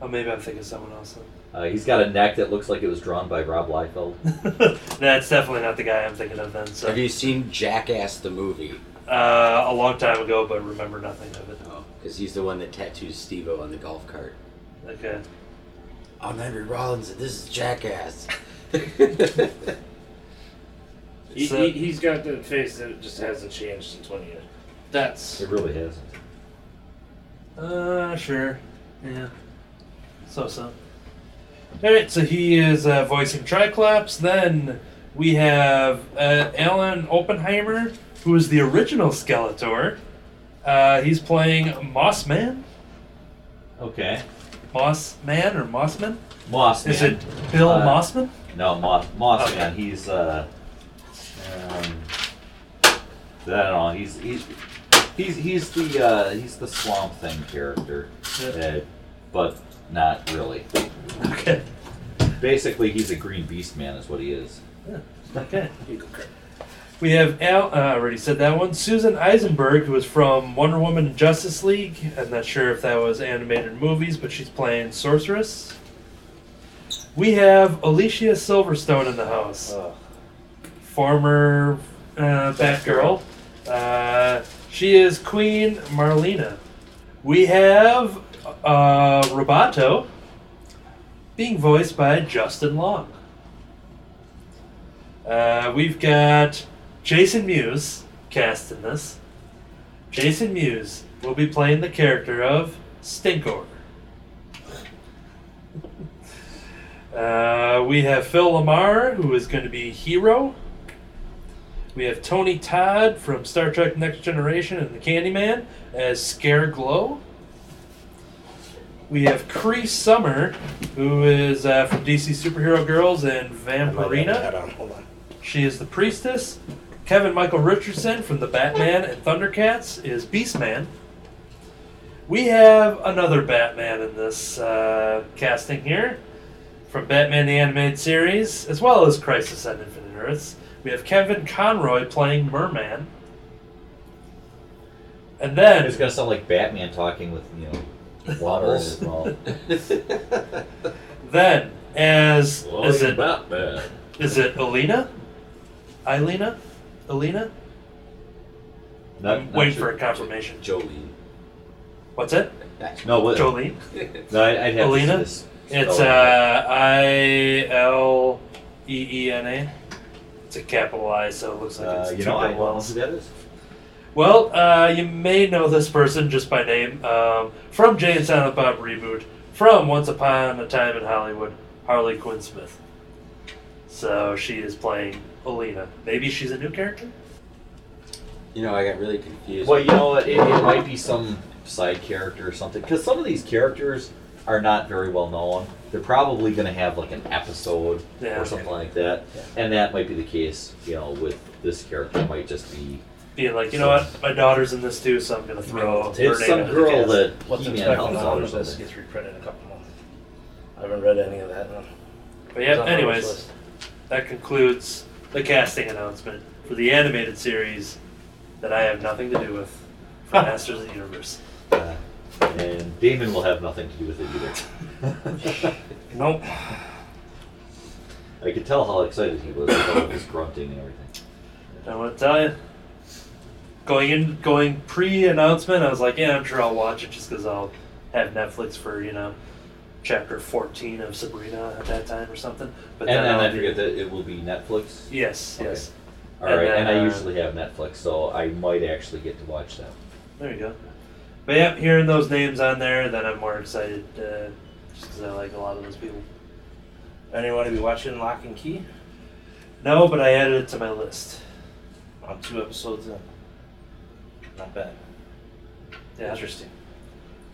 oh, 0.00 0.08
maybe 0.08 0.30
I'm 0.30 0.40
thinking 0.40 0.60
of 0.60 0.66
someone 0.66 0.92
else. 0.92 1.18
Uh, 1.52 1.64
he's 1.64 1.84
got 1.84 2.02
a 2.02 2.10
neck 2.10 2.36
that 2.36 2.50
looks 2.50 2.68
like 2.70 2.82
it 2.82 2.88
was 2.88 3.00
drawn 3.00 3.28
by 3.28 3.42
Rob 3.42 3.68
Liefeld. 3.68 4.14
That's 4.98 5.28
definitely 5.28 5.62
not 5.62 5.76
the 5.76 5.84
guy 5.84 6.04
I'm 6.04 6.14
thinking 6.14 6.38
of 6.38 6.52
then. 6.52 6.66
So 6.68 6.88
Have 6.88 6.98
you 6.98 7.08
seen 7.10 7.50
Jackass 7.50 8.18
the 8.20 8.30
movie? 8.30 8.74
uh, 9.08 9.64
a 9.68 9.74
long 9.74 9.98
time 9.98 10.20
ago, 10.22 10.46
but 10.46 10.64
remember 10.64 11.00
nothing 11.00 11.30
of 11.30 11.48
it. 11.50 11.58
Oh, 11.66 11.84
because 12.00 12.16
he's 12.16 12.32
the 12.34 12.42
one 12.42 12.58
that 12.58 12.72
tattoos 12.72 13.16
Steve-O 13.16 13.60
on 13.62 13.70
the 13.70 13.76
golf 13.76 14.06
cart. 14.06 14.34
Okay. 14.88 15.20
I'm 16.26 16.38
Henry 16.38 16.64
Rollins, 16.64 17.10
and 17.10 17.20
this 17.20 17.44
is 17.44 17.48
Jackass. 17.48 18.26
he, 18.72 18.80
So- 21.46 21.62
he, 21.62 21.70
he's 21.70 22.00
got 22.00 22.24
the 22.24 22.38
face 22.38 22.78
that 22.78 23.00
just 23.00 23.20
hasn't 23.20 23.52
changed 23.52 23.98
in 23.98 24.04
20 24.04 24.26
years. 24.26 24.42
That's 24.90 25.40
It 25.40 25.48
really 25.50 25.72
hasn't. 25.72 26.04
Uh, 27.56 28.16
sure. 28.16 28.58
Yeah. 29.04 29.28
So 30.28 30.48
so. 30.48 30.72
Alright, 31.82 32.10
so 32.10 32.22
he 32.22 32.58
is 32.58 32.86
uh, 32.88 33.04
voicing 33.04 33.44
Triclops. 33.44 34.18
Then 34.18 34.80
we 35.14 35.36
have 35.36 36.00
uh, 36.16 36.50
Alan 36.58 37.06
Oppenheimer, 37.08 37.92
who 38.24 38.34
is 38.34 38.48
the 38.48 38.58
original 38.60 39.10
Skeletor. 39.10 39.98
Uh, 40.64 41.02
he's 41.02 41.20
playing 41.20 41.66
Mossman. 41.66 42.64
Okay. 43.80 44.22
Mossman 44.76 45.54
or 45.54 45.64
Mossman? 45.64 46.16
Moss 46.50 46.86
Is 46.86 47.02
it 47.02 47.18
Bill 47.50 47.70
Uh, 47.70 47.86
Mossman? 47.86 48.28
No, 48.56 48.74
Moss, 48.76 49.06
Moss 49.16 49.48
Okay. 49.48 49.56
Man. 49.58 49.74
He's 49.74 50.08
uh, 50.08 50.46
um, 51.54 51.84
I 52.84 52.98
don't 53.46 53.46
know. 53.46 53.90
He's 53.90 54.18
he's 54.18 54.44
he's 55.16 55.36
he's 55.36 55.70
the 55.70 56.04
uh, 56.04 56.30
he's 56.30 56.56
the 56.56 56.68
Swamp 56.68 57.14
Thing 57.14 57.42
character, 57.50 58.08
Yeah. 58.40 58.48
uh, 58.48 58.80
but 59.32 59.56
not 59.90 60.30
really. 60.32 60.64
Okay. 61.32 61.62
Basically, 62.40 62.90
he's 62.92 63.10
a 63.10 63.16
Green 63.16 63.46
Beast 63.46 63.76
Man, 63.76 63.94
is 63.96 64.08
what 64.08 64.20
he 64.20 64.32
is. 64.32 64.60
Okay. 65.34 65.68
We 66.98 67.10
have 67.10 67.42
Al. 67.42 67.64
Uh, 67.64 67.76
I 67.76 67.94
already 67.94 68.16
said 68.16 68.38
that 68.38 68.58
one. 68.58 68.72
Susan 68.72 69.16
Eisenberg, 69.16 69.84
who 69.84 69.94
is 69.96 70.06
from 70.06 70.56
Wonder 70.56 70.78
Woman 70.78 71.08
and 71.08 71.16
Justice 71.16 71.62
League. 71.62 71.94
I'm 72.16 72.30
not 72.30 72.46
sure 72.46 72.70
if 72.70 72.80
that 72.82 72.94
was 72.96 73.20
animated 73.20 73.78
movies, 73.78 74.16
but 74.16 74.32
she's 74.32 74.48
playing 74.48 74.92
Sorceress. 74.92 75.76
We 77.14 77.32
have 77.32 77.82
Alicia 77.82 78.32
Silverstone 78.32 79.08
in 79.08 79.16
the 79.16 79.26
house, 79.26 79.74
uh, 79.74 79.94
former 80.80 81.78
uh, 82.16 82.54
Batgirl. 82.54 83.20
Uh, 83.68 84.42
she 84.70 84.96
is 84.96 85.18
Queen 85.18 85.76
Marlena. 85.90 86.56
We 87.22 87.44
have 87.46 88.22
uh, 88.64 89.20
Roboto, 89.24 90.06
being 91.36 91.58
voiced 91.58 91.94
by 91.94 92.20
Justin 92.20 92.76
Long. 92.76 93.12
Uh, 95.26 95.72
we've 95.76 96.00
got 96.00 96.64
Jason 97.06 97.46
Mewes 97.46 98.02
cast 98.30 98.72
in 98.72 98.82
this. 98.82 99.20
Jason 100.10 100.52
Mewes 100.52 101.04
will 101.22 101.36
be 101.36 101.46
playing 101.46 101.80
the 101.80 101.88
character 101.88 102.42
of 102.42 102.76
Stinkor. 103.00 103.64
Uh, 107.14 107.82
we 107.88 108.02
have 108.02 108.26
Phil 108.26 108.52
LaMarr, 108.52 109.14
who 109.14 109.32
is 109.32 109.46
going 109.46 109.64
to 109.64 109.70
be 109.70 109.90
Hero. 109.90 110.54
We 111.94 112.04
have 112.04 112.20
Tony 112.20 112.58
Todd 112.58 113.16
from 113.16 113.46
Star 113.46 113.72
Trek 113.72 113.96
Next 113.96 114.20
Generation 114.20 114.76
and 114.76 114.94
the 114.94 114.98
Candyman 114.98 115.64
as 115.94 116.22
Scare 116.22 116.66
Glow. 116.66 117.18
We 119.08 119.22
have 119.22 119.48
Cree 119.48 119.86
Summer, 119.86 120.50
who 120.94 121.24
is 121.24 121.64
uh, 121.64 121.86
from 121.86 122.04
DC 122.04 122.34
Superhero 122.34 122.86
Girls 122.86 123.24
and 123.24 123.48
Vampirina. 123.50 124.42
Hold 124.42 124.54
on, 124.54 124.70
hold 124.72 124.92
on. 124.92 125.06
She 125.40 125.64
is 125.64 125.78
the 125.78 125.86
priestess. 125.86 126.58
Kevin 127.06 127.34
Michael 127.34 127.60
Richardson 127.60 128.22
from 128.22 128.40
the 128.40 128.48
Batman 128.48 129.04
and 129.04 129.22
Thundercats 129.24 130.04
is 130.04 130.26
Beastman. 130.26 130.86
We 132.26 132.46
have 132.46 133.00
another 133.04 133.42
Batman 133.42 134.00
in 134.02 134.16
this 134.16 134.58
uh, 134.58 135.22
casting 135.36 135.84
here 135.84 136.18
from 136.88 137.06
Batman 137.06 137.46
the 137.46 137.60
Animated 137.60 138.00
Series, 138.00 138.66
as 138.66 138.80
well 138.80 139.06
as 139.06 139.18
Crisis 139.18 139.64
on 139.66 139.78
Infinite 139.78 140.16
Earths. 140.16 140.56
We 140.82 140.90
have 140.90 141.04
Kevin 141.04 141.46
Conroy 141.46 142.06
playing 142.06 142.50
Merman. 142.50 143.06
And 145.38 145.56
then 145.56 145.86
It's 145.86 145.96
gonna 145.96 146.10
sound 146.10 146.30
like 146.30 146.48
Batman 146.48 146.92
talking 146.92 147.30
with 147.30 147.44
you 147.56 147.66
know 147.68 148.36
water 148.40 148.74
in 148.74 148.82
his 148.82 149.00
mouth. 149.00 149.36
Then, 151.30 151.72
as 151.94 152.64
is 152.64 153.02
it 153.02 153.16
Batman? 153.16 153.82
is 154.18 154.38
it 154.38 154.56
Alina? 154.56 155.08
Eilina? 156.06 156.56
Alina? 157.08 157.50
Not, 159.20 159.38
I'm 159.38 159.44
not 159.46 159.54
waiting 159.54 159.74
sure. 159.74 159.90
for 159.90 159.96
a 159.96 159.98
confirmation. 159.98 160.58
Jolene. 160.60 161.08
What's 162.14 162.32
it? 162.32 162.52
No, 163.06 163.20
what? 163.20 163.38
Jolene. 163.38 163.76
No, 164.32 164.42
I, 164.42 164.66
I'd 164.66 164.74
have 164.74 164.88
Alina? 164.88 165.18
to 165.18 165.26
see 165.26 165.44
this. 165.44 165.46
It's 165.68 165.94
spelling. 165.96 166.10
uh, 166.12 166.66
I 166.68 167.66
L 167.70 168.40
E 168.88 169.08
E 169.26 169.32
N 169.32 169.46
A. 169.46 169.72
It's 170.46 170.56
a 170.56 170.62
capital 170.62 171.10
I, 171.10 171.30
so 171.30 171.52
it 171.54 171.60
looks 171.60 171.78
like 171.80 171.88
Uh, 171.88 172.00
it's 172.02 172.10
you 172.12 172.18
two 172.18 172.24
know, 172.30 172.36
I 172.38 172.48
big 172.48 172.56
don't 172.56 172.76
know 172.76 172.80
who 172.80 172.94
that 172.94 173.08
is. 173.10 173.28
Well, 174.14 174.54
uh, 174.56 174.88
you 174.88 175.04
may 175.06 175.46
know 175.48 175.68
this 175.68 175.88
person 175.90 176.30
just 176.30 176.48
by 176.48 176.62
name 176.64 177.04
um, 177.04 177.52
from 177.70 177.98
Jay 177.98 178.16
and 178.16 178.24
Silent 178.24 178.54
Bob 178.54 178.78
reboot, 178.78 179.24
from 179.52 179.88
Once 179.88 180.08
Upon 180.08 180.58
a 180.60 180.66
Time 180.66 180.96
in 180.96 181.04
Hollywood, 181.04 181.52
Harley 181.86 182.16
Quinn 182.16 182.40
Smith. 182.40 182.78
So 183.88 184.36
she 184.36 184.58
is 184.60 184.74
playing 184.76 185.20
Alina. 185.46 185.86
Maybe 186.04 186.28
she's 186.28 186.50
a 186.50 186.58
new 186.58 186.70
character. 186.70 187.08
You 188.54 188.62
know, 188.62 188.74
I 188.74 188.84
got 188.90 188.98
really 188.98 189.18
confused. 189.18 189.68
Well, 189.68 189.80
you 189.80 189.86
know 189.86 190.08
what? 190.08 190.28
It, 190.28 190.38
it 190.38 190.62
might 190.62 190.84
be 190.84 190.96
some 190.96 191.38
side 191.64 192.00
character 192.02 192.48
or 192.48 192.52
something. 192.52 192.80
Because 192.82 193.04
some 193.04 193.18
of 193.18 193.24
these 193.24 193.42
characters 193.42 194.10
are 194.46 194.60
not 194.62 194.88
very 194.88 195.10
well 195.10 195.28
known. 195.28 195.66
They're 195.92 196.00
probably 196.00 196.52
going 196.54 196.66
to 196.66 196.72
have 196.72 196.96
like 196.98 197.12
an 197.12 197.22
episode 197.26 198.02
Yeah. 198.20 198.40
or 198.40 198.44
something 198.44 198.68
like 198.70 198.94
that. 198.94 199.24
And 199.56 199.72
that 199.72 199.92
might 199.92 200.08
be 200.08 200.14
the 200.14 200.24
case, 200.24 200.74
you 200.86 200.94
know, 200.94 201.10
with 201.12 201.38
this 201.62 201.82
character. 201.84 202.20
It 202.20 202.28
might 202.28 202.46
just 202.48 202.74
be. 202.74 202.98
Being 203.34 203.54
like, 203.54 203.74
you 203.74 203.78
know 203.78 203.88
what, 203.88 204.08
my 204.22 204.32
daughter's 204.32 204.72
in 204.72 204.80
this 204.80 205.02
too, 205.02 205.20
so 205.20 205.36
I'm 205.36 205.46
gonna 205.46 205.60
throw 205.60 206.04
her 206.04 206.08
It's 206.10 206.18
name 206.40 206.48
some 206.48 206.60
into 206.60 206.72
girl 206.72 206.90
cast. 206.90 207.08
that 207.10 207.32
What's 207.48 207.62
He-Man 207.64 207.76
expected 207.76 207.96
helps 207.96 208.16
out 208.16 208.24
out 208.24 208.38
or 208.38 208.42
of 208.44 208.52
this 208.52 208.68
something. 208.70 208.86
gets 208.86 208.96
reprinted 208.96 209.34
in 209.34 209.42
a 209.42 209.44
couple 209.44 209.68
months. 209.68 209.90
I 210.78 210.80
haven't 210.80 211.02
read 211.02 211.18
any 211.18 211.40
of 211.40 211.50
that. 211.50 211.70
No. 211.70 211.84
But 212.54 212.62
yeah, 212.62 212.70
on 212.72 212.78
my 212.78 212.84
wish 212.84 212.92
anyways, 212.94 213.48
that 214.08 214.26
concludes 214.26 215.04
the 215.36 215.42
casting 215.42 215.90
announcement 215.90 216.42
for 216.66 216.74
the 216.74 216.90
animated 216.90 217.36
series 217.36 217.98
that 218.62 218.72
I 218.72 218.84
have 218.84 219.02
nothing 219.02 219.30
to 219.32 219.38
do 219.38 219.52
with 219.52 219.68
for 220.24 220.32
Masters 220.42 220.80
of 220.80 220.86
the 220.86 220.94
Universe. 220.94 221.42
Uh, 221.70 221.94
and 222.40 222.98
Damon 223.00 223.34
will 223.34 223.42
have 223.42 223.60
nothing 223.60 223.86
to 223.86 223.96
do 223.96 224.06
with 224.06 224.20
it 224.20 224.28
either. 225.04 225.76
Nope. 226.14 226.42
I 228.42 228.50
could 228.50 228.64
tell 228.64 228.86
how 228.86 229.02
excited 229.02 229.38
he 229.40 229.52
was 229.52 229.68
about 229.68 230.10
his 230.10 230.22
grunting 230.24 230.70
and 230.70 230.80
everything. 230.80 231.06
I 231.86 231.94
want 231.94 232.16
to 232.16 232.24
tell 232.24 232.42
you. 232.42 232.54
Going 233.84 234.10
in, 234.10 234.40
going 234.40 234.80
pre-announcement, 234.86 235.84
I 235.84 235.90
was 235.90 236.00
like, 236.00 236.16
yeah, 236.16 236.34
I'm 236.34 236.44
sure 236.44 236.62
I'll 236.62 236.74
watch 236.74 237.04
it 237.04 237.10
just 237.10 237.28
because 237.28 237.44
I'll 237.44 237.70
have 238.14 238.30
Netflix 238.30 238.78
for 238.78 239.02
you 239.02 239.12
know 239.12 239.34
chapter 240.06 240.38
14 240.38 241.00
of 241.00 241.16
Sabrina 241.16 241.76
at 241.80 241.86
that 241.86 242.06
time 242.06 242.30
or 242.30 242.36
something. 242.36 242.72
But 242.98 243.08
And 243.08 243.24
then 243.24 243.34
I'll 243.34 243.40
I 243.40 243.50
forget 243.50 243.74
that 243.74 243.98
it 244.00 244.08
will 244.08 244.22
be 244.22 244.36
Netflix. 244.38 245.08
Yes, 245.10 245.58
Okay. 245.60 245.70
yes. 245.70 245.90
All 246.40 246.46
And 246.46 246.56
right, 246.58 246.64
then, 246.68 246.86
and 246.86 246.88
I 246.88 247.00
uh, 247.00 247.04
usually 247.04 247.34
have 247.40 247.54
Netflix, 247.54 247.96
so 247.96 248.30
I 248.30 248.48
might 248.48 248.84
actually 248.84 249.20
get 249.22 249.36
to 249.40 249.44
watch 249.46 249.78
that. 249.78 249.90
There 250.38 250.52
you 250.52 250.58
go. 250.60 250.74
But 251.44 251.56
yeah, 251.56 251.74
hearing 251.74 252.06
those 252.06 252.30
names 252.30 252.60
on 252.60 252.78
there, 252.78 253.08
then 253.08 253.26
I'm 253.26 253.40
more 253.40 253.58
excited 253.58 254.04
uh, 254.16 254.50
just 254.94 255.08
because 255.08 255.22
I 255.22 255.30
like 255.32 255.54
a 255.54 255.58
lot 255.58 255.76
of 255.76 255.82
those 255.82 255.96
people. 255.96 256.22
Anyone 257.34 257.64
to 257.64 257.72
be 257.72 257.78
watching 257.80 258.16
Locke 258.18 258.44
and 258.44 258.54
Key? 258.54 258.84
No, 259.82 260.06
but 260.06 260.20
I 260.20 260.32
added 260.34 260.62
it 260.62 260.68
to 260.68 260.78
my 260.78 260.90
list. 260.90 261.40
On 262.24 262.40
two 262.40 262.62
episodes 262.62 263.08
in. 263.08 263.18
Not 264.56 264.72
bad. 264.72 264.92
Yeah, 266.18 266.30
Interesting. 266.30 266.70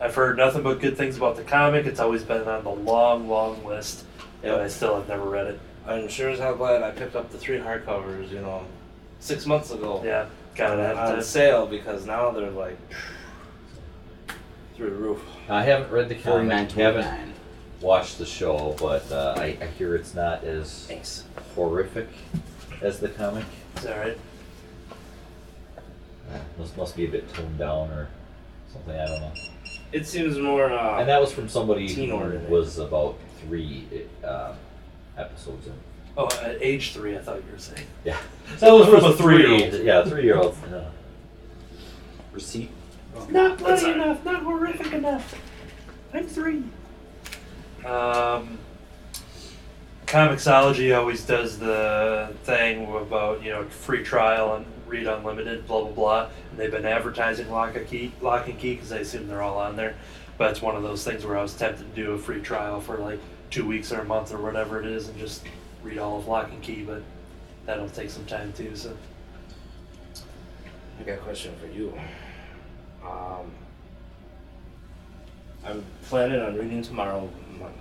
I've 0.03 0.15
heard 0.17 0.37
nothing 0.37 0.65
but 0.65 0.81
good 0.81 0.97
things 0.97 1.17
about 1.17 1.37
the 1.37 1.45
comic. 1.45 1.87
It's 1.87 2.01
always 2.01 2.25
been 2.25 2.49
on 2.49 2.65
the 2.65 2.71
long, 2.71 3.29
long 3.29 3.65
list, 3.65 4.05
but 4.43 4.61
I 4.61 4.67
still 4.67 4.97
have 4.97 5.09
never 5.09 5.29
read 5.29 5.47
it. 5.47 5.61
I'm 5.87 6.09
sure 6.09 6.31
as 6.31 6.41
hell 6.41 6.57
glad 6.57 6.83
I 6.83 6.91
picked 6.91 7.15
up 7.15 7.31
the 7.31 7.39
three 7.39 7.59
hardcovers, 7.59 8.31
you 8.31 8.41
know, 8.41 8.65
six 9.21 9.47
months 9.47 9.71
ago. 9.71 10.03
Yeah, 10.05 10.27
gotta 10.57 10.91
on, 10.91 10.97
have 10.97 11.17
to. 11.17 11.23
sale 11.23 11.67
because 11.67 12.05
now 12.05 12.33
they're 12.33 12.51
like 12.51 12.79
through 14.75 14.91
the 14.91 14.97
roof. 14.97 15.23
I 15.49 15.63
haven't 15.63 15.93
read 15.93 16.09
the 16.09 16.17
comic, 16.17 16.49
nine 16.49 16.67
twenty 16.67 16.83
haven't 16.83 17.35
watched 17.81 18.19
the 18.19 18.27
show, 18.27 18.75
but 18.81 19.11
uh, 19.13 19.35
I, 19.37 19.57
I 19.61 19.67
hear 19.79 19.95
it's 19.95 20.15
not 20.15 20.43
as 20.43 20.87
Thanks. 20.87 21.25
horrific 21.55 22.09
as 22.81 22.99
the 22.99 23.09
comic. 23.09 23.45
Is 23.77 23.85
that 23.85 24.05
right? 24.05 24.19
Uh, 26.33 26.39
must 26.59 26.77
must 26.77 26.97
be 26.97 27.05
a 27.05 27.09
bit 27.09 27.33
toned 27.35 27.59
down 27.59 27.89
or 27.91 28.09
something. 28.73 28.99
I 28.99 29.07
don't 29.07 29.21
know. 29.21 29.33
It 29.93 30.07
seems 30.07 30.39
more. 30.39 30.73
Uh, 30.73 30.99
And 31.01 31.09
that 31.09 31.21
was 31.21 31.33
from 31.33 31.49
somebody 31.49 31.87
Teen 31.89 32.11
who 32.11 32.17
oriented. 32.17 32.49
was 32.51 32.79
about 32.79 33.17
three 33.47 33.87
uh, 34.25 34.55
episodes 35.19 35.67
in. 35.67 35.75
Oh, 36.17 36.27
at 36.43 36.59
age 36.63 36.93
three, 36.93 37.17
I 37.17 37.21
thought 37.21 37.37
you 37.47 37.53
were 37.53 37.59
saying. 37.59 37.87
Yeah, 38.05 38.17
That 38.61 38.71
was 38.73 38.87
from 38.87 39.05
a 39.05 39.13
Three- 39.17 39.43
three-year-old. 39.43 39.85
Yeah, 39.85 40.05
three-year-old. 40.05 40.57
Yeah. 40.71 40.85
Receipt. 42.33 42.71
Not 43.29 43.59
bloody 43.59 43.91
enough, 43.91 44.25
not 44.25 44.43
horrific 44.43 44.93
enough. 44.93 45.35
I'm 46.15 46.27
three. 46.27 46.63
Um, 47.85 48.59
Comixology 50.07 50.97
always 50.97 51.25
does 51.25 51.59
the 51.59 52.35
thing 52.45 52.87
about 52.95 53.43
you 53.43 53.51
know 53.51 53.65
free 53.65 54.03
trial 54.03 54.55
and 54.55 54.67
read 54.93 55.07
unlimited, 55.07 55.67
blah 55.67 55.81
blah 55.81 55.91
blah. 55.91 56.29
And 56.51 56.61
they've 56.61 56.71
been 56.71 56.85
advertising 56.85 57.51
Locke 57.51 57.75
and 57.75 57.89
Key, 57.89 58.13
Locke 58.21 58.47
and 58.47 58.59
Key, 58.59 58.75
because 58.75 58.93
I 58.93 58.99
assume 58.99 59.27
they're 59.27 59.43
all 59.43 59.59
on 59.59 59.75
there. 59.75 59.95
But 60.39 60.51
it's 60.51 60.63
one 60.63 60.77
of 60.77 60.83
those 60.83 61.03
things 61.03 61.25
where 61.25 61.37
I 61.37 61.43
was 61.43 61.55
tempted 61.55 61.95
to 61.95 62.03
do 62.03 62.13
a 62.13 62.19
free 62.19 62.41
trial 62.41 62.81
for 62.81 62.99
like 62.99 63.19
two 63.51 63.67
weeks 63.67 63.91
or 63.91 64.01
a 64.01 64.05
month 64.05 64.33
or 64.33 64.39
whatever 64.39 64.79
it 64.81 64.87
is, 64.87 65.09
and 65.09 65.19
just 65.19 65.45
read 65.83 65.99
all 65.99 66.19
of 66.19 66.29
Locke 66.29 66.51
and 66.51 66.63
Key. 66.63 66.83
But 66.83 67.03
that'll 67.67 67.89
take 67.89 68.11
some 68.11 68.27
time 68.27 68.53
too. 68.53 68.77
So 68.77 68.95
I 71.01 71.03
got 71.03 71.15
a 71.15 71.23
question 71.23 71.55
for 71.59 71.67
you. 71.67 71.99
Um, 73.05 73.51
I'm 75.65 75.85
planning 76.05 76.41
on 76.41 76.57
reading 76.57 76.83
tomorrow 76.83 77.31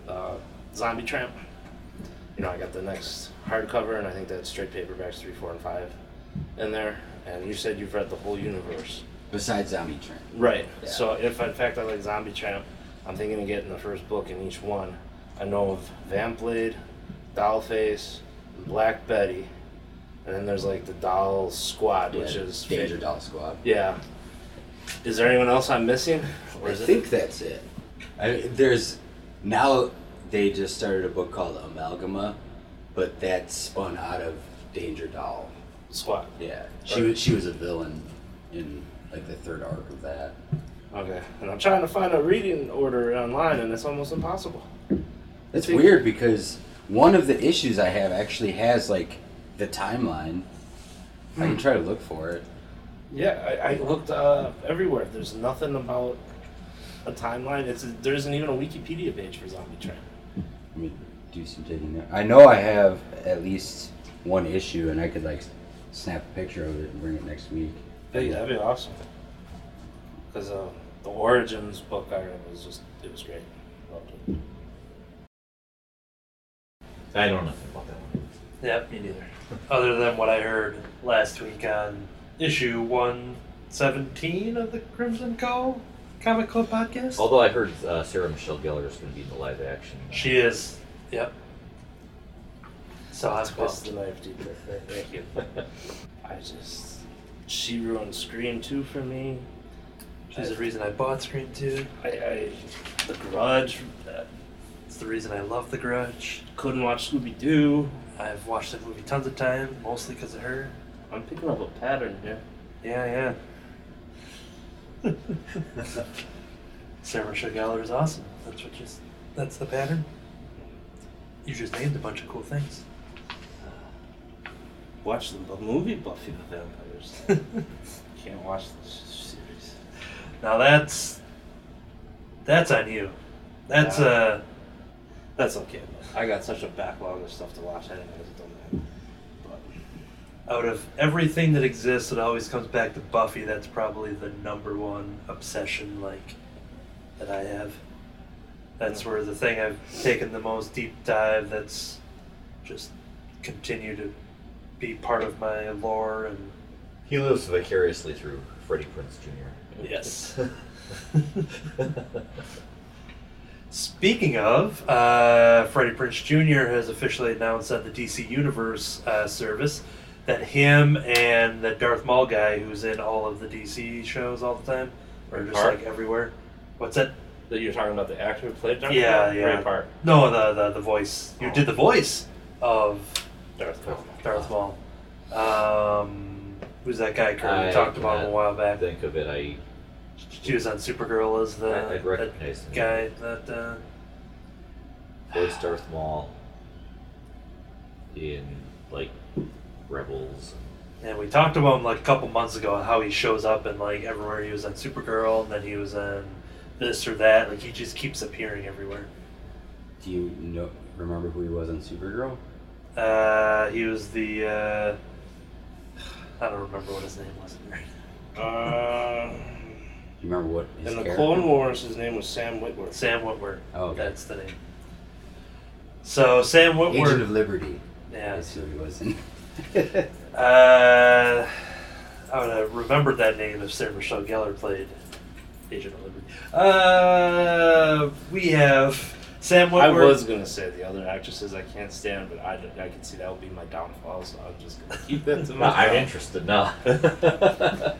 uh, 0.07 0.35
Zombie 0.73 1.03
Tramp. 1.03 1.31
You 2.37 2.43
know, 2.43 2.51
I 2.51 2.57
got 2.57 2.71
the 2.71 2.81
next 2.81 3.31
hardcover, 3.45 3.97
and 3.97 4.07
I 4.07 4.11
think 4.11 4.29
that's 4.29 4.49
straight 4.49 4.71
paperbacks 4.73 5.15
three, 5.15 5.33
four, 5.33 5.51
and 5.51 5.59
five 5.59 5.91
in 6.57 6.71
there. 6.71 6.97
And 7.25 7.45
you 7.45 7.53
said 7.53 7.79
you've 7.79 7.93
read 7.93 8.09
the 8.09 8.15
whole 8.15 8.37
universe. 8.37 9.03
Besides 9.31 9.71
Zombie 9.71 9.99
Tramp. 10.05 10.21
Right. 10.35 10.67
Yeah. 10.83 10.89
So 10.89 11.13
if 11.13 11.39
in 11.39 11.53
fact 11.53 11.77
I 11.77 11.83
like 11.83 12.01
Zombie 12.01 12.33
Tramp, 12.33 12.65
I'm 13.05 13.15
thinking 13.15 13.41
of 13.41 13.47
getting 13.47 13.69
the 13.69 13.77
first 13.79 14.07
book 14.09 14.29
in 14.29 14.41
each 14.41 14.61
one. 14.61 14.97
I 15.39 15.45
know 15.45 15.71
of 15.71 15.89
Vampblade, 16.09 16.75
Dollface, 17.35 18.19
Black 18.67 19.07
Betty, 19.07 19.47
and 20.25 20.35
then 20.35 20.45
there's 20.45 20.65
like 20.65 20.85
the 20.85 20.93
Doll 20.93 21.49
Squad, 21.49 22.13
which 22.15 22.35
is 22.35 22.63
Danger 22.65 22.97
Doll 22.97 23.19
Squad. 23.19 23.57
Yeah. 23.63 23.97
Is 25.05 25.17
there 25.17 25.27
anyone 25.27 25.47
else 25.49 25.69
I'm 25.69 25.85
missing? 25.85 26.21
Or 26.61 26.67
I 26.69 26.71
is 26.71 26.81
it? 26.81 26.85
think 26.85 27.09
that's 27.09 27.41
it. 27.41 27.63
I, 28.19 28.41
there's 28.53 28.99
now 29.43 29.91
they 30.29 30.51
just 30.51 30.77
started 30.77 31.05
a 31.05 31.09
book 31.09 31.31
called 31.31 31.57
Amalgama, 31.57 32.35
but 32.93 33.19
that's 33.19 33.55
spun 33.55 33.97
out 33.97 34.21
of 34.21 34.35
Danger 34.73 35.07
Doll. 35.07 35.49
Squad. 35.91 36.25
Yeah, 36.39 36.65
she 36.83 37.01
was 37.01 37.19
she 37.19 37.33
was 37.33 37.45
a 37.45 37.51
villain 37.51 38.01
in 38.53 38.81
like 39.11 39.27
the 39.27 39.33
third 39.33 39.63
arc 39.63 39.89
of 39.89 40.01
that. 40.01 40.33
Okay. 40.93 41.21
And 41.41 41.49
I'm 41.49 41.59
trying 41.59 41.81
to 41.81 41.87
find 41.87 42.13
a 42.13 42.21
reading 42.21 42.69
order 42.69 43.15
online, 43.15 43.59
and 43.59 43.71
it's 43.71 43.85
almost 43.85 44.11
impossible. 44.11 44.65
That's 45.51 45.65
think- 45.67 45.81
weird 45.81 46.03
because 46.03 46.57
one 46.87 47.15
of 47.15 47.27
the 47.27 47.43
issues 47.43 47.79
I 47.79 47.89
have 47.89 48.11
actually 48.11 48.53
has 48.53 48.89
like 48.89 49.17
the 49.57 49.67
timeline. 49.67 50.43
I 51.37 51.41
can 51.41 51.57
try 51.57 51.73
to 51.73 51.79
look 51.79 52.01
for 52.01 52.31
it. 52.31 52.43
Yeah, 53.13 53.57
I, 53.63 53.71
I 53.71 53.77
looked 53.77 54.09
uh, 54.09 54.51
everywhere. 54.67 55.05
There's 55.13 55.33
nothing 55.33 55.75
about 55.75 56.17
a 57.05 57.11
timeline. 57.11 57.67
It's 57.67 57.85
there 58.01 58.13
isn't 58.13 58.33
even 58.33 58.49
a 58.49 58.53
Wikipedia 58.53 59.15
page 59.15 59.37
for 59.37 59.47
Zombie 59.47 59.77
Tramp. 59.79 59.97
Let 60.35 60.77
me 60.77 60.91
do 61.31 61.45
some 61.45 61.63
digging 61.63 61.93
there. 61.93 62.07
I 62.11 62.23
know 62.23 62.47
I 62.47 62.55
have 62.55 62.99
at 63.25 63.43
least 63.43 63.91
one 64.23 64.45
issue, 64.45 64.89
and 64.89 64.99
I 64.99 65.07
could 65.07 65.23
like 65.23 65.43
snap 65.91 66.23
a 66.31 66.35
picture 66.35 66.65
of 66.65 66.83
it 66.83 66.89
and 66.89 67.01
bring 67.01 67.15
it 67.15 67.25
next 67.25 67.51
week. 67.51 67.71
Hey, 68.13 68.29
that'd 68.29 68.49
be 68.49 68.55
awesome. 68.55 68.93
Because 70.27 70.49
uh, 70.49 70.67
the 71.03 71.09
Origins 71.09 71.81
book 71.81 72.07
I 72.11 72.21
read 72.21 72.39
was 72.49 72.63
just 72.63 72.81
it 73.03 73.11
was 73.11 73.23
great. 73.23 73.41
Loved 73.91 74.11
it. 74.27 74.35
I 77.13 77.27
don't 77.27 77.45
know 77.45 77.53
about 77.71 77.87
that 77.87 77.95
one. 77.95 78.27
Yep, 78.63 78.91
me 78.91 78.99
neither. 78.99 79.25
Other 79.69 79.97
than 79.97 80.17
what 80.17 80.29
I 80.29 80.41
heard 80.41 80.77
last 81.03 81.41
week 81.41 81.65
on 81.65 82.07
issue 82.39 82.81
117 82.81 84.55
of 84.55 84.71
the 84.71 84.79
Crimson 84.79 85.35
Cowl 85.35 85.81
Comic 86.21 86.49
Club 86.49 86.69
podcast. 86.69 87.19
Although 87.19 87.41
I 87.41 87.49
heard 87.49 87.71
uh, 87.83 88.03
Sarah 88.03 88.29
Michelle 88.29 88.59
Gellar 88.59 88.87
is 88.87 88.95
going 88.95 89.11
to 89.11 89.15
be 89.15 89.23
in 89.23 89.29
the 89.29 89.35
live 89.35 89.61
action. 89.61 89.97
She 90.11 90.37
is. 90.37 90.77
Yep. 91.11 91.33
So 93.21 93.29
Twist 93.29 93.55
pumped. 93.55 93.83
the 93.85 93.91
knife 93.91 94.23
deeper. 94.23 94.49
Thank 94.87 95.13
you. 95.13 95.23
I 96.25 96.35
just 96.37 96.97
she 97.45 97.79
ruined 97.79 98.15
Scream 98.15 98.61
2 98.61 98.83
for 98.83 99.01
me. 99.01 99.37
She's 100.29 100.49
the 100.49 100.55
reason 100.55 100.81
I 100.81 100.89
bought 100.89 101.21
Scream 101.21 101.47
2. 101.53 101.85
I, 102.03 102.07
I 102.07 102.49
The 103.05 103.13
Grudge. 103.29 103.81
uh, 104.09 104.23
It's 104.87 104.97
the 104.97 105.05
reason 105.05 105.31
I 105.33 105.41
love 105.41 105.69
The 105.69 105.77
Grudge. 105.77 106.41
couldn't 106.55 106.81
watch 106.81 107.11
Scooby 107.11 107.37
Doo. 107.37 107.87
I've 108.17 108.47
watched 108.47 108.71
that 108.71 108.83
movie 108.87 109.03
tons 109.03 109.27
of 109.27 109.35
times, 109.35 109.71
mostly 109.83 110.15
because 110.15 110.33
of 110.33 110.41
her. 110.41 110.71
I'm 111.11 111.21
picking 111.21 111.47
up 111.47 111.59
a 111.59 111.65
pattern 111.79 112.17
here. 112.23 112.39
Yeah, 112.83 113.33
yeah. 115.03 115.13
Sarah 117.03 117.29
Michelle 117.29 117.51
Gellar 117.51 117.83
is 117.83 117.91
awesome. 117.91 118.23
That's 118.45 118.63
what 118.63 118.73
just. 118.73 118.99
That's 119.35 119.57
the 119.57 119.67
pattern. 119.67 120.05
You 121.45 121.53
just 121.53 121.73
named 121.73 121.95
a 121.95 121.99
bunch 121.99 122.21
of 122.23 122.29
cool 122.29 122.41
things. 122.41 122.83
Watch 125.03 125.31
the 125.31 125.55
movie 125.57 125.95
Buffy 125.95 126.31
the 126.49 126.57
Vampires. 126.57 127.21
Can't 128.23 128.41
watch 128.43 128.65
the 128.83 128.89
series. 128.89 129.75
Now 130.43 130.57
that's 130.57 131.19
that's 132.45 132.71
on 132.71 132.89
you. 132.91 133.09
That's 133.67 133.99
Yeah. 133.99 134.05
uh 134.05 134.41
That's 135.37 135.57
okay. 135.57 135.81
I 136.15 136.27
got 136.27 136.43
such 136.43 136.61
a 136.63 136.67
backlog 136.67 137.21
of 137.23 137.31
stuff 137.31 137.53
to 137.55 137.61
watch. 137.61 137.85
I 137.85 137.95
didn't 137.95 138.07
know 138.07 138.15
it 138.23 138.37
done 138.37 138.81
that. 139.45 139.49
But 140.47 140.53
out 140.55 140.65
of 140.65 140.85
everything 140.99 141.53
that 141.53 141.63
exists, 141.63 142.11
it 142.11 142.19
always 142.19 142.47
comes 142.47 142.67
back 142.67 142.93
to 142.95 142.99
Buffy. 142.99 143.43
That's 143.43 143.65
probably 143.67 144.13
the 144.13 144.29
number 144.43 144.77
one 144.77 145.17
obsession 145.27 146.01
like 146.01 146.35
that 147.17 147.31
I 147.31 147.43
have. 147.43 147.73
That's 148.77 149.05
where 149.05 149.23
the 149.23 149.35
thing 149.35 149.59
I've 149.59 149.79
taken 150.01 150.31
the 150.31 150.39
most 150.39 150.73
deep 150.73 150.93
dive. 151.05 151.49
That's 151.49 151.99
just 152.63 152.89
continue 153.41 153.95
to 153.95 154.13
be 154.81 154.95
part 154.95 155.23
of 155.23 155.39
my 155.39 155.69
lore 155.69 156.25
and 156.25 156.51
He 157.05 157.17
lives 157.19 157.45
vicariously 157.45 158.13
through 158.13 158.41
Freddie 158.67 158.87
Prinze 158.95 159.17
Jr. 159.23 159.87
yes. 159.87 160.39
Speaking 163.69 164.35
of, 164.37 164.87
uh, 164.89 165.65
Freddie 165.67 165.95
Prinze 165.95 166.23
Jr. 166.23 166.67
has 166.67 166.89
officially 166.89 167.31
announced 167.31 167.71
on 167.71 167.83
the 167.85 167.89
DC 167.89 168.29
Universe 168.29 169.01
uh, 169.07 169.27
service 169.27 169.81
that 170.25 170.43
him 170.43 170.97
and 170.97 171.61
the 171.63 171.71
Darth 171.71 172.03
Maul 172.03 172.25
guy, 172.25 172.59
who's 172.59 172.83
in 172.83 172.99
all 172.99 173.25
of 173.25 173.39
the 173.39 173.47
DC 173.47 174.03
shows 174.05 174.43
all 174.43 174.55
the 174.55 174.69
time, 174.71 174.91
or 175.31 175.43
just 175.43 175.53
Park? 175.53 175.75
like 175.79 175.85
everywhere. 175.87 176.31
What's 176.79 176.95
that? 176.95 177.11
that 177.49 177.59
you're 177.59 177.73
talking 177.73 177.91
about 177.91 178.07
the 178.07 178.19
actor 178.21 178.47
who 178.47 178.53
played 178.53 178.79
Darth 178.79 178.93
Yeah, 178.93 179.25
Maul? 179.27 179.33
yeah. 179.33 179.57
Ray 179.57 179.63
Park. 179.63 179.87
No, 180.05 180.29
the 180.29 180.53
the, 180.53 180.69
the 180.71 180.79
voice. 180.81 181.33
You 181.41 181.47
Oh. 181.49 181.53
did 181.53 181.65
the 181.65 181.73
voice 181.73 182.25
of 182.61 182.99
Darth 183.61 183.85
Maul. 183.87 184.05
Darth 184.23 184.49
Maul. 184.49 184.77
Um, 185.33 186.55
who's 186.83 186.97
that 186.97 187.15
guy? 187.15 187.35
Kurt? 187.35 187.59
We 187.61 187.67
I 187.67 187.71
talked 187.71 187.97
about 187.97 188.15
him 188.17 188.21
a 188.21 188.23
cannot 188.25 188.33
while 188.33 188.55
back. 188.55 188.79
Think 188.79 189.03
of 189.03 189.15
it. 189.15 189.27
I 189.27 189.55
She 190.17 190.53
was 190.53 190.67
on 190.67 190.77
Supergirl 190.77 191.41
as 191.43 191.55
the 191.55 191.67
I, 191.69 191.93
I'd 191.93 192.03
that 192.03 192.05
recognize 192.05 192.63
him. 192.63 192.73
guy 192.73 193.07
that. 193.19 193.49
Uh, 193.49 193.75
Voice 195.33 195.57
Darth 195.61 195.89
Maul 195.91 196.29
in 198.15 198.45
like 198.91 199.09
Rebels. 199.87 200.53
And 201.03 201.17
we 201.17 201.27
talked 201.27 201.55
about 201.57 201.77
him 201.77 201.83
like 201.83 201.99
a 201.99 202.03
couple 202.03 202.27
months 202.27 202.55
ago 202.57 202.75
and 202.75 202.85
how 202.85 202.99
he 203.01 203.09
shows 203.09 203.45
up 203.45 203.65
and 203.65 203.79
like 203.79 204.03
everywhere 204.03 204.43
he 204.43 204.51
was 204.51 204.65
on 204.65 204.73
Supergirl 204.73 205.43
and 205.43 205.51
then 205.51 205.61
he 205.63 205.75
was 205.77 205.93
in 205.93 206.25
this 206.79 207.07
or 207.07 207.15
that. 207.15 207.49
Like 207.49 207.59
he 207.59 207.71
just 207.71 207.95
keeps 207.95 208.21
appearing 208.21 208.67
everywhere. 208.67 209.05
Do 210.03 210.11
you 210.11 210.31
know 210.39 210.69
remember 210.97 211.29
who 211.29 211.41
he 211.43 211.47
was 211.47 211.69
on 211.69 211.79
Supergirl? 211.79 212.35
Uh, 212.97 213.69
he 213.69 213.85
was 213.85 214.09
the 214.09 214.45
uh, 214.47 214.95
I 216.41 216.49
don't 216.49 216.61
remember 216.61 216.91
what 216.93 217.03
his 217.03 217.17
name 217.17 217.27
was. 217.41 217.57
Uh, 218.37 219.31
You 220.21 220.29
remember 220.29 220.53
what 220.53 220.67
his 220.79 220.87
in 220.91 220.97
the 220.97 221.03
character? 221.03 221.15
Clone 221.15 221.43
Wars, 221.47 221.81
his 221.83 221.95
name 221.97 222.15
was 222.15 222.27
Sam 222.27 222.59
Witwer. 222.59 222.93
Sam 222.93 223.21
Witwer. 223.21 223.59
Oh, 223.73 223.85
okay. 223.87 223.97
That's 224.03 224.23
the 224.25 224.37
name. 224.37 224.55
So 226.03 226.41
Sam 226.43 226.73
Witwer. 226.73 227.05
Agent 227.07 227.21
of 227.21 227.31
Liberty. 227.31 227.79
yeah. 228.11 228.35
That's 228.35 228.53
who 228.53 228.65
he 228.65 228.77
was 228.77 229.01
in. 229.01 229.15
Uh, 230.33 231.45
I 232.31 232.39
would 232.39 232.49
have 232.55 232.73
remembered 232.73 233.17
that 233.17 233.37
name 233.37 233.61
if 233.61 233.73
Sarah 233.73 233.91
Michelle 233.91 234.23
Gellar 234.23 234.55
played 234.55 234.87
Agent 235.69 235.93
of 235.93 236.03
Liberty. 236.03 236.25
Uh, 236.53 238.09
we 238.31 238.47
have 238.51 239.13
Sam 239.41 239.69
Witwer. 239.71 239.81
I 239.81 239.89
was 239.89 240.23
gonna 240.23 240.45
say 240.45 240.69
the 240.69 240.87
other 240.87 241.05
actresses 241.07 241.53
I 241.53 241.63
can't 241.63 241.91
stand, 241.91 242.29
but 242.29 242.39
I, 242.39 242.53
I 242.77 242.89
can 242.89 243.03
see 243.03 243.17
that 243.17 243.29
would 243.29 243.41
be 243.41 243.49
my 243.49 243.65
downfall, 243.65 244.23
so 244.23 244.39
I'm 244.47 244.53
just 244.63 244.79
gonna 244.87 245.01
keep 245.07 245.25
that 245.25 245.45
to 245.47 245.53
myself. 245.55 245.77
I'm 245.77 245.95
interested 245.95 246.45
now. 246.45 246.73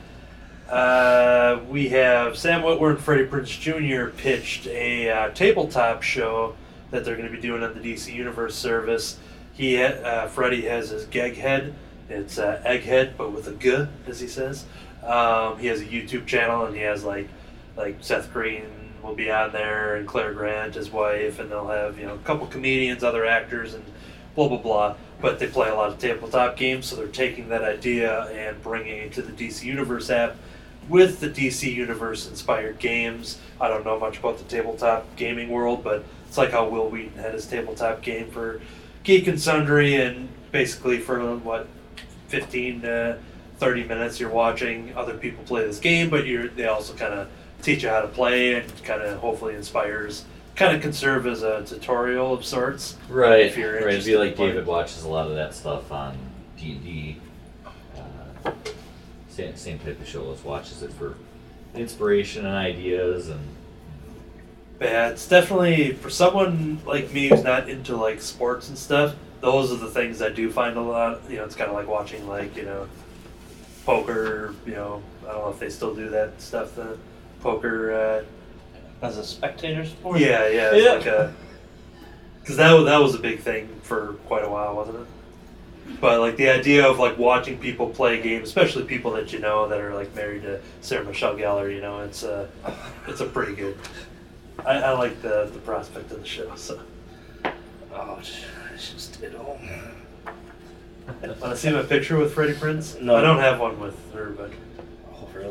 Uh, 0.70 1.60
we 1.68 1.90
have 1.90 2.38
Sam 2.38 2.62
Witwer 2.62 2.92
and 2.92 3.00
Freddie 3.00 3.26
Prinze 3.26 3.60
Jr. 3.60 4.16
pitched 4.16 4.68
a 4.68 5.10
uh, 5.10 5.30
tabletop 5.32 6.02
show 6.02 6.56
that 6.92 7.04
they're 7.04 7.18
going 7.18 7.28
to 7.28 7.36
be 7.36 7.42
doing 7.42 7.62
on 7.62 7.74
the 7.74 7.82
DC 7.82 8.14
Universe 8.14 8.56
service. 8.56 9.20
He, 9.52 9.76
ha- 9.76 10.00
uh, 10.02 10.28
Freddie 10.30 10.62
has 10.62 10.92
his 10.92 11.04
gag 11.08 11.36
head. 11.36 11.74
It's 12.08 12.38
uh, 12.38 12.62
egghead, 12.66 13.18
but 13.18 13.34
with 13.34 13.50
a 13.50 13.54
g, 13.54 13.86
as 14.08 14.22
he 14.22 14.28
says. 14.28 14.64
Um, 15.04 15.60
he 15.60 15.68
has 15.68 15.82
a 15.82 15.86
YouTube 15.86 16.26
channel, 16.26 16.66
and 16.66 16.74
he 16.74 16.84
has 16.84 17.04
like, 17.04 17.28
like 17.76 17.98
Seth 18.00 18.32
Green 18.32 18.64
will 19.04 19.16
be 19.16 19.32
on 19.32 19.52
there, 19.52 19.96
and 19.96 20.08
Clare 20.08 20.34
Grant, 20.34 20.76
his 20.76 20.92
wife, 20.92 21.40
and 21.40 21.52
they'll 21.52 21.68
have 21.68 22.00
you 22.00 22.06
know 22.06 22.16
a 22.16 22.20
couple 22.20 22.48
comedians, 22.48 23.04
other 23.04 23.26
actors, 23.26 23.74
and 23.74 23.84
blah 24.36 24.48
blah 24.48 24.58
blah. 24.58 24.96
But 25.20 25.40
they 25.40 25.48
play 25.48 25.70
a 25.70 25.76
lot 25.76 25.90
of 25.90 26.00
tabletop 26.00 26.58
games, 26.58 26.88
so 26.88 26.96
they're 26.96 27.08
taking 27.08 27.50
that 27.50 27.64
idea 27.64 28.26
and 28.28 28.62
bringing 28.62 28.98
it 28.98 29.14
to 29.14 29.22
the 29.22 29.32
DC 29.32 29.64
Universe 29.64 30.10
app 30.10 30.36
with 30.90 31.20
the 31.20 31.30
DC 31.30 31.72
Universe 31.72 32.28
inspired 32.28 32.80
games. 32.80 33.38
I 33.60 33.68
don't 33.68 33.86
know 33.86 34.00
much 34.00 34.18
about 34.18 34.38
the 34.40 34.44
tabletop 34.46 35.16
gaming 35.16 35.50
world, 35.50 35.84
but 35.84 36.04
it's 36.28 36.38
like 36.38 36.52
how 36.52 36.68
Wil 36.68 36.90
Wheaton 36.90 37.20
had 37.20 37.34
his 37.34 37.46
tabletop 37.46 38.02
game 38.02 38.30
for 38.32 38.62
Geek 39.04 39.28
and 39.28 39.40
Sundry, 39.40 39.96
and 39.96 40.30
basically 40.52 41.00
for 41.00 41.36
what 41.38 41.68
15 42.30 42.82
to 42.82 43.20
30 43.58 43.84
minutes 43.84 44.20
you're 44.20 44.30
watching 44.30 44.92
other 44.96 45.16
people 45.16 45.44
play 45.44 45.64
this 45.66 45.80
game, 45.80 46.10
but 46.10 46.26
you're 46.26 46.48
they 46.48 46.66
also 46.66 46.96
kind 46.96 47.14
of 47.14 47.30
teach 47.62 47.84
you 47.84 47.90
how 47.90 48.02
to 48.02 48.08
play 48.08 48.56
and 48.56 48.84
kind 48.84 49.02
of 49.02 49.20
hopefully 49.20 49.56
inspires. 49.56 50.26
Kind 50.56 50.76
of 50.76 50.82
can 50.82 50.94
serve 50.94 51.26
as 51.28 51.44
a 51.44 51.64
tutorial 51.66 52.34
of 52.34 52.46
sorts. 52.46 52.98
right, 53.10 53.46
If 53.46 53.58
you're 53.58 53.76
right. 53.86 53.94
It'd 53.94 54.06
be 54.06 54.18
like. 54.18 54.36
David 54.36 54.66
watches 54.66 55.04
a 55.04 55.10
lot 55.10 55.28
of 55.28 55.36
that 55.36 55.54
stuff 55.54 55.92
on 55.92 56.18
D 56.60 56.74
and 56.74 56.84
D. 56.84 57.18
Uh, 58.46 58.52
Same 59.30 59.56
same 59.56 59.80
type 59.80 60.00
of 60.00 60.08
show 60.08 60.32
as 60.32 60.44
watches 60.44 60.84
it 60.84 60.92
for 60.94 61.16
inspiration 61.74 62.46
and 62.46 62.54
ideas 62.56 63.30
and 63.30 63.40
But 64.78 64.90
yeah, 64.90 65.10
it's 65.10 65.26
definitely 65.28 65.94
for 65.94 66.10
someone 66.10 66.80
like 66.86 67.12
me 67.14 67.30
who's 67.30 67.44
not 67.44 67.70
into 67.70 67.96
like 67.96 68.22
sports 68.22 68.68
and 68.68 68.78
stuff. 68.78 69.16
Those 69.40 69.72
are 69.72 69.78
the 69.78 69.88
things 69.90 70.22
I 70.22 70.30
do 70.30 70.52
find 70.52 70.76
a 70.78 70.82
lot. 70.82 71.22
You 71.30 71.38
know, 71.38 71.46
it's 71.46 71.56
kind 71.56 71.70
of 71.70 71.76
like 71.76 71.88
watching 71.88 72.28
like 72.28 72.56
you 72.58 72.64
know, 72.64 72.88
poker. 73.86 74.54
You 74.66 74.74
know, 74.74 75.02
I 75.28 75.32
don't 75.32 75.46
know 75.46 75.50
if 75.50 75.60
they 75.60 75.70
still 75.70 75.96
do 75.96 76.10
that 76.10 76.42
stuff. 76.42 76.76
The 76.76 76.98
poker. 77.42 78.24
As 79.02 79.18
a 79.18 79.24
spectator 79.24 79.82
Uh, 79.82 79.86
sport? 79.86 80.20
yeah, 80.20 80.48
yeah, 80.48 80.74
Yeah. 80.76 80.92
like. 80.94 81.30
Because 82.42 82.58
that 82.58 82.72
that 82.86 82.98
was 83.02 83.16
a 83.16 83.20
big 83.20 83.40
thing 83.40 83.68
for 83.84 84.14
quite 84.28 84.44
a 84.44 84.50
while, 84.50 84.76
wasn't 84.76 84.98
it? 85.00 85.08
But 86.00 86.20
like 86.20 86.38
the 86.38 86.50
idea 86.50 86.88
of 86.88 87.00
like 87.00 87.18
watching 87.18 87.58
people 87.58 87.90
play 87.90 88.22
games, 88.22 88.48
especially 88.48 88.84
people 88.84 89.12
that 89.14 89.34
you 89.34 89.40
know 89.40 89.68
that 89.68 89.80
are 89.80 89.94
like 89.94 90.16
married 90.16 90.44
to 90.44 90.60
Sarah 90.82 91.04
Michelle 91.04 91.36
Gellar, 91.36 91.74
you 91.74 91.82
know, 91.82 92.00
it's 92.02 92.24
a 92.24 92.48
it's 93.08 93.22
a 93.22 93.26
pretty 93.26 93.56
good. 93.56 93.78
I, 94.66 94.74
I 94.78 94.92
like 94.92 95.22
the 95.22 95.50
the 95.52 95.60
prospect 95.60 96.12
of 96.12 96.20
the 96.22 96.28
show. 96.28 96.52
So 96.56 96.80
Oh, 97.94 98.20
I 98.22 98.78
just 98.78 99.20
did 99.20 99.36
all. 99.36 99.60
want 101.22 101.38
to 101.40 101.58
see 101.58 101.72
my 101.72 101.82
picture 101.84 102.18
with 102.18 102.34
Freddie 102.34 102.54
Prinze? 102.54 103.02
No. 103.02 103.16
I 103.16 103.22
don't 103.22 103.40
have 103.40 103.60
one 103.60 103.80
with 103.80 103.98
her, 104.14 104.30
but 104.38 104.52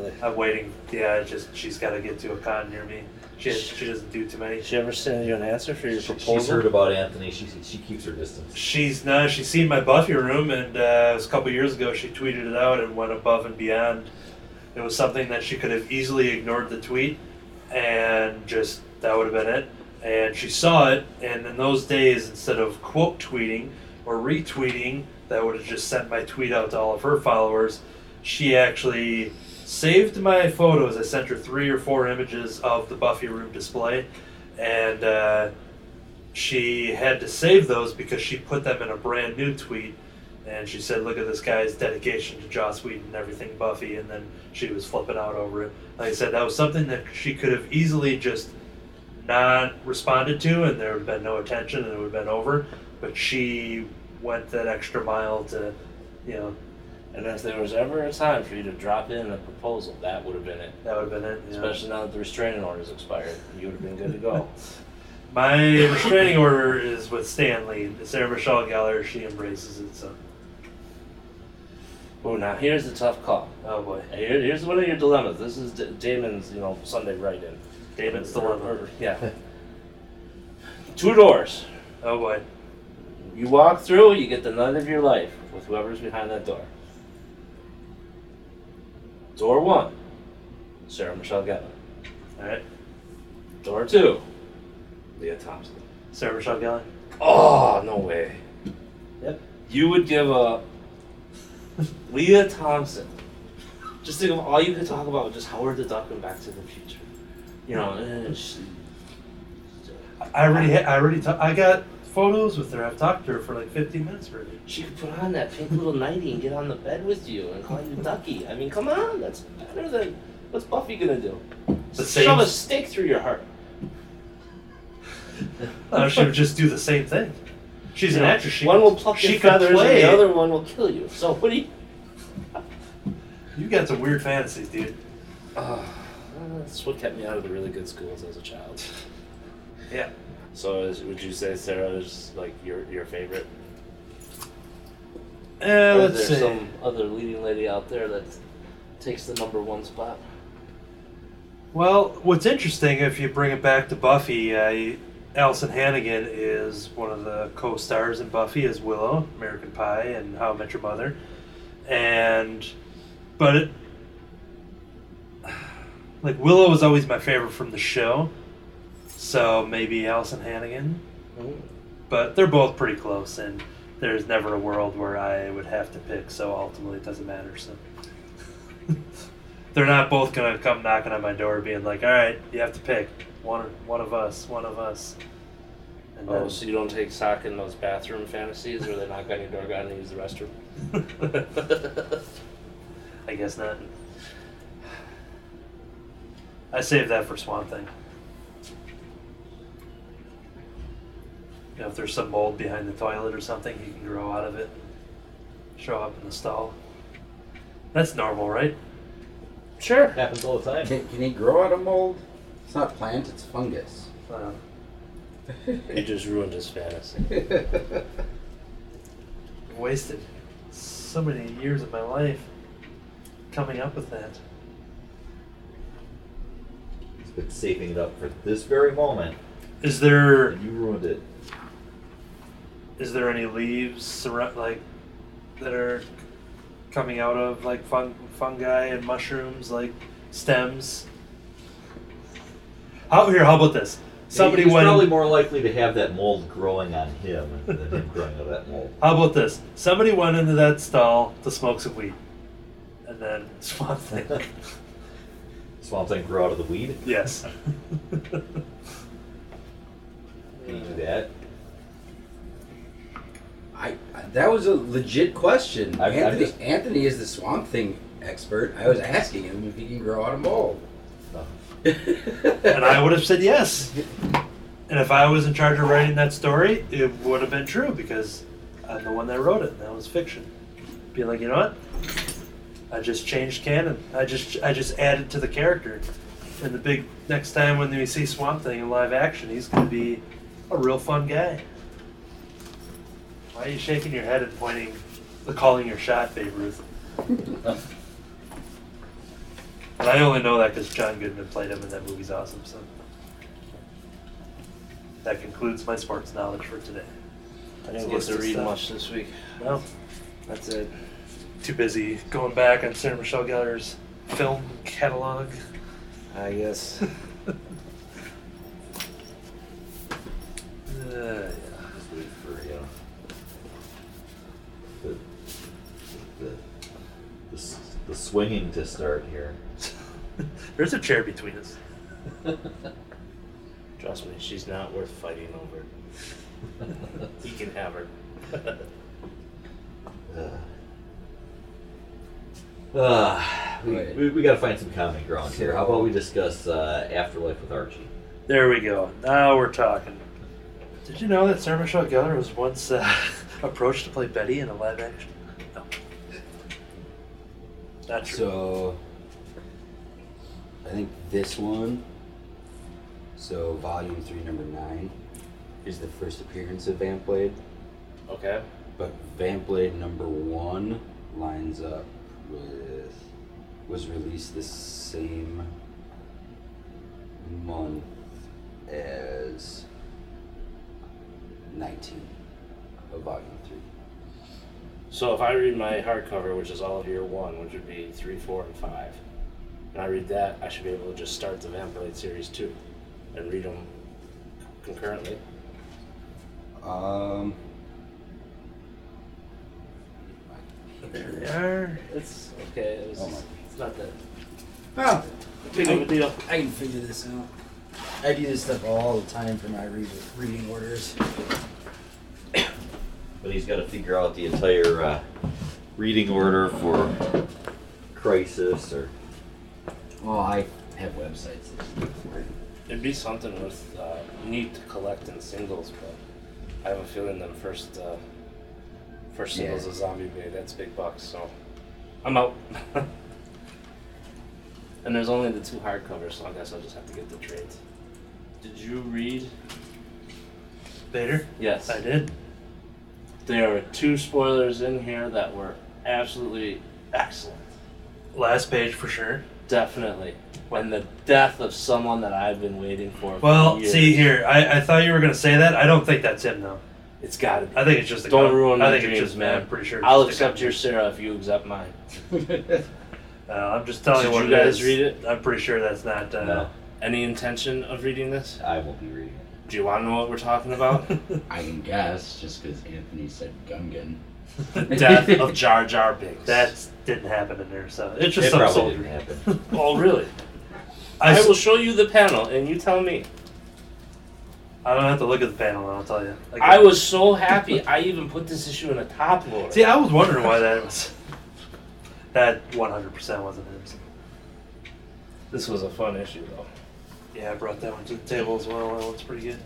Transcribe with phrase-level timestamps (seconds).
[0.01, 0.13] really?
[0.21, 0.73] I'm waiting.
[0.91, 3.03] Yeah, it's just she's got to get to a con near me.
[3.37, 4.61] She she doesn't do too many.
[4.61, 6.37] She ever send you an answer for your she, proposal?
[6.37, 7.31] she's heard about Anthony.
[7.31, 8.55] She she keeps her distance.
[8.55, 11.93] She's no, she's seen my Buffy room, and uh, it was a couple years ago.
[11.93, 14.09] She tweeted it out and went above and beyond.
[14.75, 17.17] It was something that she could have easily ignored the tweet,
[17.71, 19.69] and just that would have been it.
[20.03, 23.69] And she saw it, and in those days, instead of quote tweeting
[24.05, 27.81] or retweeting, that would have just sent my tweet out to all of her followers.
[28.23, 29.31] She actually
[29.71, 30.97] saved my photos.
[30.97, 34.05] I sent her three or four images of the Buffy room display,
[34.57, 35.03] and.
[35.03, 35.51] Uh,
[36.33, 39.95] she had to save those because she put them in a brand new tweet
[40.47, 44.09] and she said look at this guy's dedication to joss whedon and everything buffy and
[44.09, 47.33] then she was flipping out over it like i said that was something that she
[47.33, 48.49] could have easily just
[49.27, 52.29] not responded to and there would have been no attention and it would have been
[52.29, 52.65] over
[53.01, 53.85] but she
[54.21, 55.73] went that extra mile to
[56.25, 56.55] you know
[57.13, 60.23] And if there was ever a time for you to drop in a proposal, that
[60.23, 60.71] would have been it.
[60.85, 61.57] that would have been it know.
[61.57, 63.35] Especially now that the restraining order's expired.
[63.59, 64.47] You would have been good to go.
[65.33, 70.13] my restraining order is with stanley sarah michelle gellar she embraces it so
[72.25, 73.47] oh, now here's the tough call.
[73.65, 75.39] oh boy Here, here's one of your dilemmas.
[75.39, 77.57] This is D- Damon's, you know, Sunday write-in.
[77.95, 79.29] damon's dilemma Yeah.
[80.97, 81.65] Two doors.
[82.03, 82.41] oh boy
[83.33, 86.65] You walk through, you get the night of your life with whoever's behind that door.
[89.41, 89.91] Door one,
[90.87, 91.63] Sarah Michelle Gellar.
[92.39, 92.61] all right
[93.63, 94.21] Door two,
[95.19, 95.73] Lea Thompson.
[96.11, 96.83] sarah michelle gellar
[97.19, 98.35] Oh, no way.
[99.23, 99.41] Yep.
[99.71, 100.63] You would give up
[102.13, 103.07] Lea Thompson.
[104.03, 106.51] Just think of all you could talk about, just Howard the Duck and Back to
[106.51, 106.99] the Future.
[107.67, 108.59] You know, and she,
[110.35, 111.81] I already, I already, ta- I got
[112.13, 112.85] photos with her.
[112.85, 114.59] I've talked to her for like 15 minutes already.
[114.65, 117.49] she could put on that pink little nightie and get on the bed with you
[117.51, 118.47] and call you Ducky.
[118.47, 119.41] I mean, come on, that's
[119.73, 120.15] better than
[120.51, 121.39] what's Buffy gonna do?
[121.93, 123.41] The same- Shove a stake through your heart.
[126.09, 127.31] She would just do the same thing.
[127.93, 128.53] She's an You know, actress.
[128.53, 130.01] She one will pluck she your feathers play.
[130.03, 131.09] and the other one will kill you.
[131.09, 131.67] So what do you?
[133.57, 134.95] You got some weird fantasies, dude.
[135.57, 135.83] Uh,
[136.57, 138.81] that's what kept me out of the really good schools as a child.
[139.91, 140.09] Yeah.
[140.53, 143.47] So, is, would you say Sarah is like your your favorite?
[145.61, 146.43] Uh, or let's is there see.
[146.43, 148.23] some other leading lady out there that
[148.99, 150.17] takes the number one spot?
[151.73, 154.97] Well, what's interesting, if you bring it back to Buffy, uh,
[155.35, 160.51] Alyson Hannigan is one of the co-stars in Buffy as Willow, American Pie, and How
[160.51, 161.15] I Met Your Mother,
[161.87, 162.65] and
[163.37, 163.69] but it,
[166.21, 168.29] like Willow was always my favorite from the show,
[169.21, 170.99] so maybe Alyson Hannigan,
[172.09, 173.61] but they're both pretty close, and
[173.99, 177.55] there's never a world where I would have to pick, so ultimately it doesn't matter.
[177.55, 177.71] So.
[179.75, 182.73] they're not both gonna come knocking on my door being like, "All right, you have
[182.73, 183.09] to pick
[183.43, 185.15] one, one of us, one of us."
[186.17, 189.29] And Oh, then- so you don't take sock in those bathroom fantasies where they knock
[189.29, 190.49] on your door, go out and use the restroom?
[193.27, 193.77] I guess not.
[196.73, 197.87] I saved that for Swamp Thing.
[201.75, 204.45] You know, if there's some mold behind the toilet or something, he can grow out
[204.45, 204.69] of it.
[205.77, 206.73] Show up in the stall.
[207.93, 208.75] That's normal, right?
[209.79, 210.09] sure.
[210.09, 210.85] Happens all the time.
[210.85, 212.17] Can, can he grow out of mold?
[212.65, 214.07] It's not plant, it's fungus.
[214.31, 214.51] Uh,
[215.67, 217.23] You just ruined his fantasy.
[219.75, 220.19] wasted
[220.69, 222.39] so many years of my life
[223.51, 224.29] coming up with that.
[227.17, 229.35] He's been saving it up for this very moment,
[229.81, 231.21] Is there and you ruined it.
[233.01, 234.79] Is there any leaves like
[235.59, 236.03] that are
[236.91, 239.91] coming out of like fun, fungi and mushrooms like
[240.29, 241.07] stems?
[243.09, 243.43] How here?
[243.43, 243.97] How about this?
[244.29, 244.85] Somebody He's went.
[244.85, 248.47] probably more likely to have that mold growing on him than him growing out of
[248.49, 248.93] that mold.
[249.03, 249.59] How about this?
[249.75, 252.13] Somebody went into that stall to smoke some weed,
[253.07, 254.41] and then Swamp Thing.
[255.81, 256.97] Swamp Thing grew out of the weed.
[257.05, 257.45] yes.
[258.11, 258.53] Can
[260.67, 261.29] you do that?
[263.81, 263.95] I,
[264.33, 265.99] that was a legit question.
[265.99, 268.75] I'm Anthony just- Anthony is the Swamp Thing expert.
[268.77, 270.79] I was asking him if he can grow out of mold.
[271.33, 271.45] No.
[271.83, 273.91] and I would have said yes.
[274.89, 277.91] And if I was in charge of writing that story, it would have been true
[277.91, 278.43] because
[278.87, 279.79] I'm the one that wrote it.
[279.79, 280.45] That was fiction.
[281.13, 281.75] Be like, you know what?
[282.91, 283.97] I just changed canon.
[284.13, 286.01] I just I just added to the character.
[286.61, 289.89] And the big next time when we see Swamp Thing in live action, he's gonna
[289.89, 290.21] be
[290.69, 291.63] a real fun guy.
[293.53, 294.93] Why are you shaking your head and pointing,
[295.45, 296.81] the calling your shot, Babe Ruth?
[299.99, 302.61] And I only know that because John Goodman played him, and that movie's awesome.
[302.65, 302.77] So
[305.23, 307.03] that concludes my sports knowledge for today.
[307.87, 308.65] I didn't get to read stuff?
[308.65, 309.27] much this week.
[309.59, 309.83] Well,
[310.47, 310.89] That's it.
[311.63, 313.95] too busy going back on Sarah Michelle Gellar's
[314.29, 315.47] film catalog.
[316.35, 317.03] I guess.
[321.13, 321.51] Uh, yeah.
[321.95, 322.85] Just wait for you know
[325.03, 325.09] the
[326.39, 326.51] the
[327.51, 329.55] the, s- the swinging to start here.
[330.75, 331.77] There's a chair between us.
[333.99, 335.85] Trust me, she's not worth fighting over.
[337.41, 338.07] He can have her.
[340.35, 340.57] Uh,
[342.97, 343.43] uh,
[343.83, 345.73] we, we, we got to find some common ground here.
[345.73, 348.07] How about we discuss uh, Afterlife with Archie?
[348.45, 349.09] There we go.
[349.23, 350.19] Now we're talking.
[351.05, 353.11] Did you know that Sarah Michelle Gellar was once uh,
[353.63, 355.31] approached to play Betty in a live action?
[358.11, 358.37] Not true.
[358.37, 358.97] So,
[360.85, 362.03] I think this one,
[363.37, 365.09] so volume three, number nine,
[365.85, 367.53] is the first appearance of Vampblade.
[368.29, 368.61] Okay.
[368.97, 370.99] But Vampblade number one
[371.37, 372.03] lines up
[372.49, 373.13] with
[373.87, 375.65] was released the same
[377.63, 378.03] month
[378.89, 379.85] as
[381.73, 382.27] nineteen
[383.13, 383.60] of volume.
[385.11, 388.11] So if I read my hardcover, which is all of year one, which would be
[388.13, 389.13] three, four, and five,
[389.93, 392.73] and I read that, I should be able to just start the Vampire series two,
[393.35, 393.85] and read them
[394.83, 395.37] concurrently.
[396.81, 397.53] Um,
[401.11, 401.99] there they are.
[402.13, 402.95] It's okay.
[402.95, 403.37] It was, Oh my.
[403.67, 404.09] It's not that
[404.95, 405.25] well,
[405.75, 406.33] big of a deal.
[406.49, 407.47] I can figure this out.
[408.23, 411.15] I do this stuff all the time for my read- reading orders.
[413.41, 415.19] But he's got to figure out the entire uh,
[415.97, 417.13] reading order for
[418.15, 419.09] Crisis or
[420.21, 420.65] Well, I
[420.97, 421.69] have websites.
[422.87, 427.39] It'd be something with uh, neat to collect in singles, but I have a feeling
[427.39, 428.15] them first uh,
[429.33, 429.89] first singles Yeah.
[429.89, 430.49] of Zombie Bay.
[430.53, 431.49] That's big bucks, so
[432.25, 432.55] I'm out.
[435.03, 437.37] And there's only the two hardcovers, so I guess I'll just have to get the
[437.37, 437.77] trades.
[438.61, 439.49] Did you read?
[441.11, 441.47] Vader?
[441.59, 441.89] Yes.
[441.89, 442.29] I did.
[443.45, 445.75] There are two spoilers in here that were
[446.05, 446.81] absolutely
[447.13, 447.59] excellent.
[448.35, 449.43] Last page for sure.
[449.67, 450.35] Definitely.
[450.69, 453.35] When the death of someone that I've been waiting for.
[453.39, 453.91] for Well, years.
[453.91, 455.75] see here, I, I thought you were gonna say that.
[455.75, 456.79] I don't think that's him though.
[457.21, 457.75] It's gotta be.
[457.77, 458.55] I think it's just a Don't gun.
[458.55, 459.61] ruin I my think dreams, it's just man.
[459.61, 460.03] I'm pretty sure.
[460.05, 461.91] I'll accept your Sarah if you accept mine.
[463.49, 464.83] Uh, I'm just telling Did you what you guys is.
[464.83, 465.25] read it?
[465.27, 466.33] I'm pretty sure that's not.
[466.33, 466.69] Uh, No,
[467.01, 468.61] Any intention of reading this?
[468.63, 469.40] I won't be reading it.
[469.71, 471.09] Do you want to know what we're talking about?
[471.49, 474.17] I can guess just because Anthony said Gungan.
[474.97, 476.45] death of Jar Jar Binks.
[476.45, 476.73] that
[477.05, 478.97] didn't happen in there, so it's just It some probably soldier.
[478.97, 479.11] didn't
[479.45, 479.61] happen.
[479.71, 480.27] Oh, really?
[481.21, 483.23] I, I s- will show you the panel and you tell me.
[484.85, 485.89] I don't have to look at the panel.
[485.89, 486.35] I'll tell you.
[486.51, 487.79] Like, I was so happy.
[487.85, 489.71] I even put this issue in a top loader.
[489.71, 491.13] See, I was wondering why that was.
[492.33, 493.81] That 100 percent wasn't him.
[495.51, 496.60] This was a fun issue, though.
[497.41, 498.95] Yeah, I brought that one to the table as well.
[498.97, 499.57] That one's pretty good.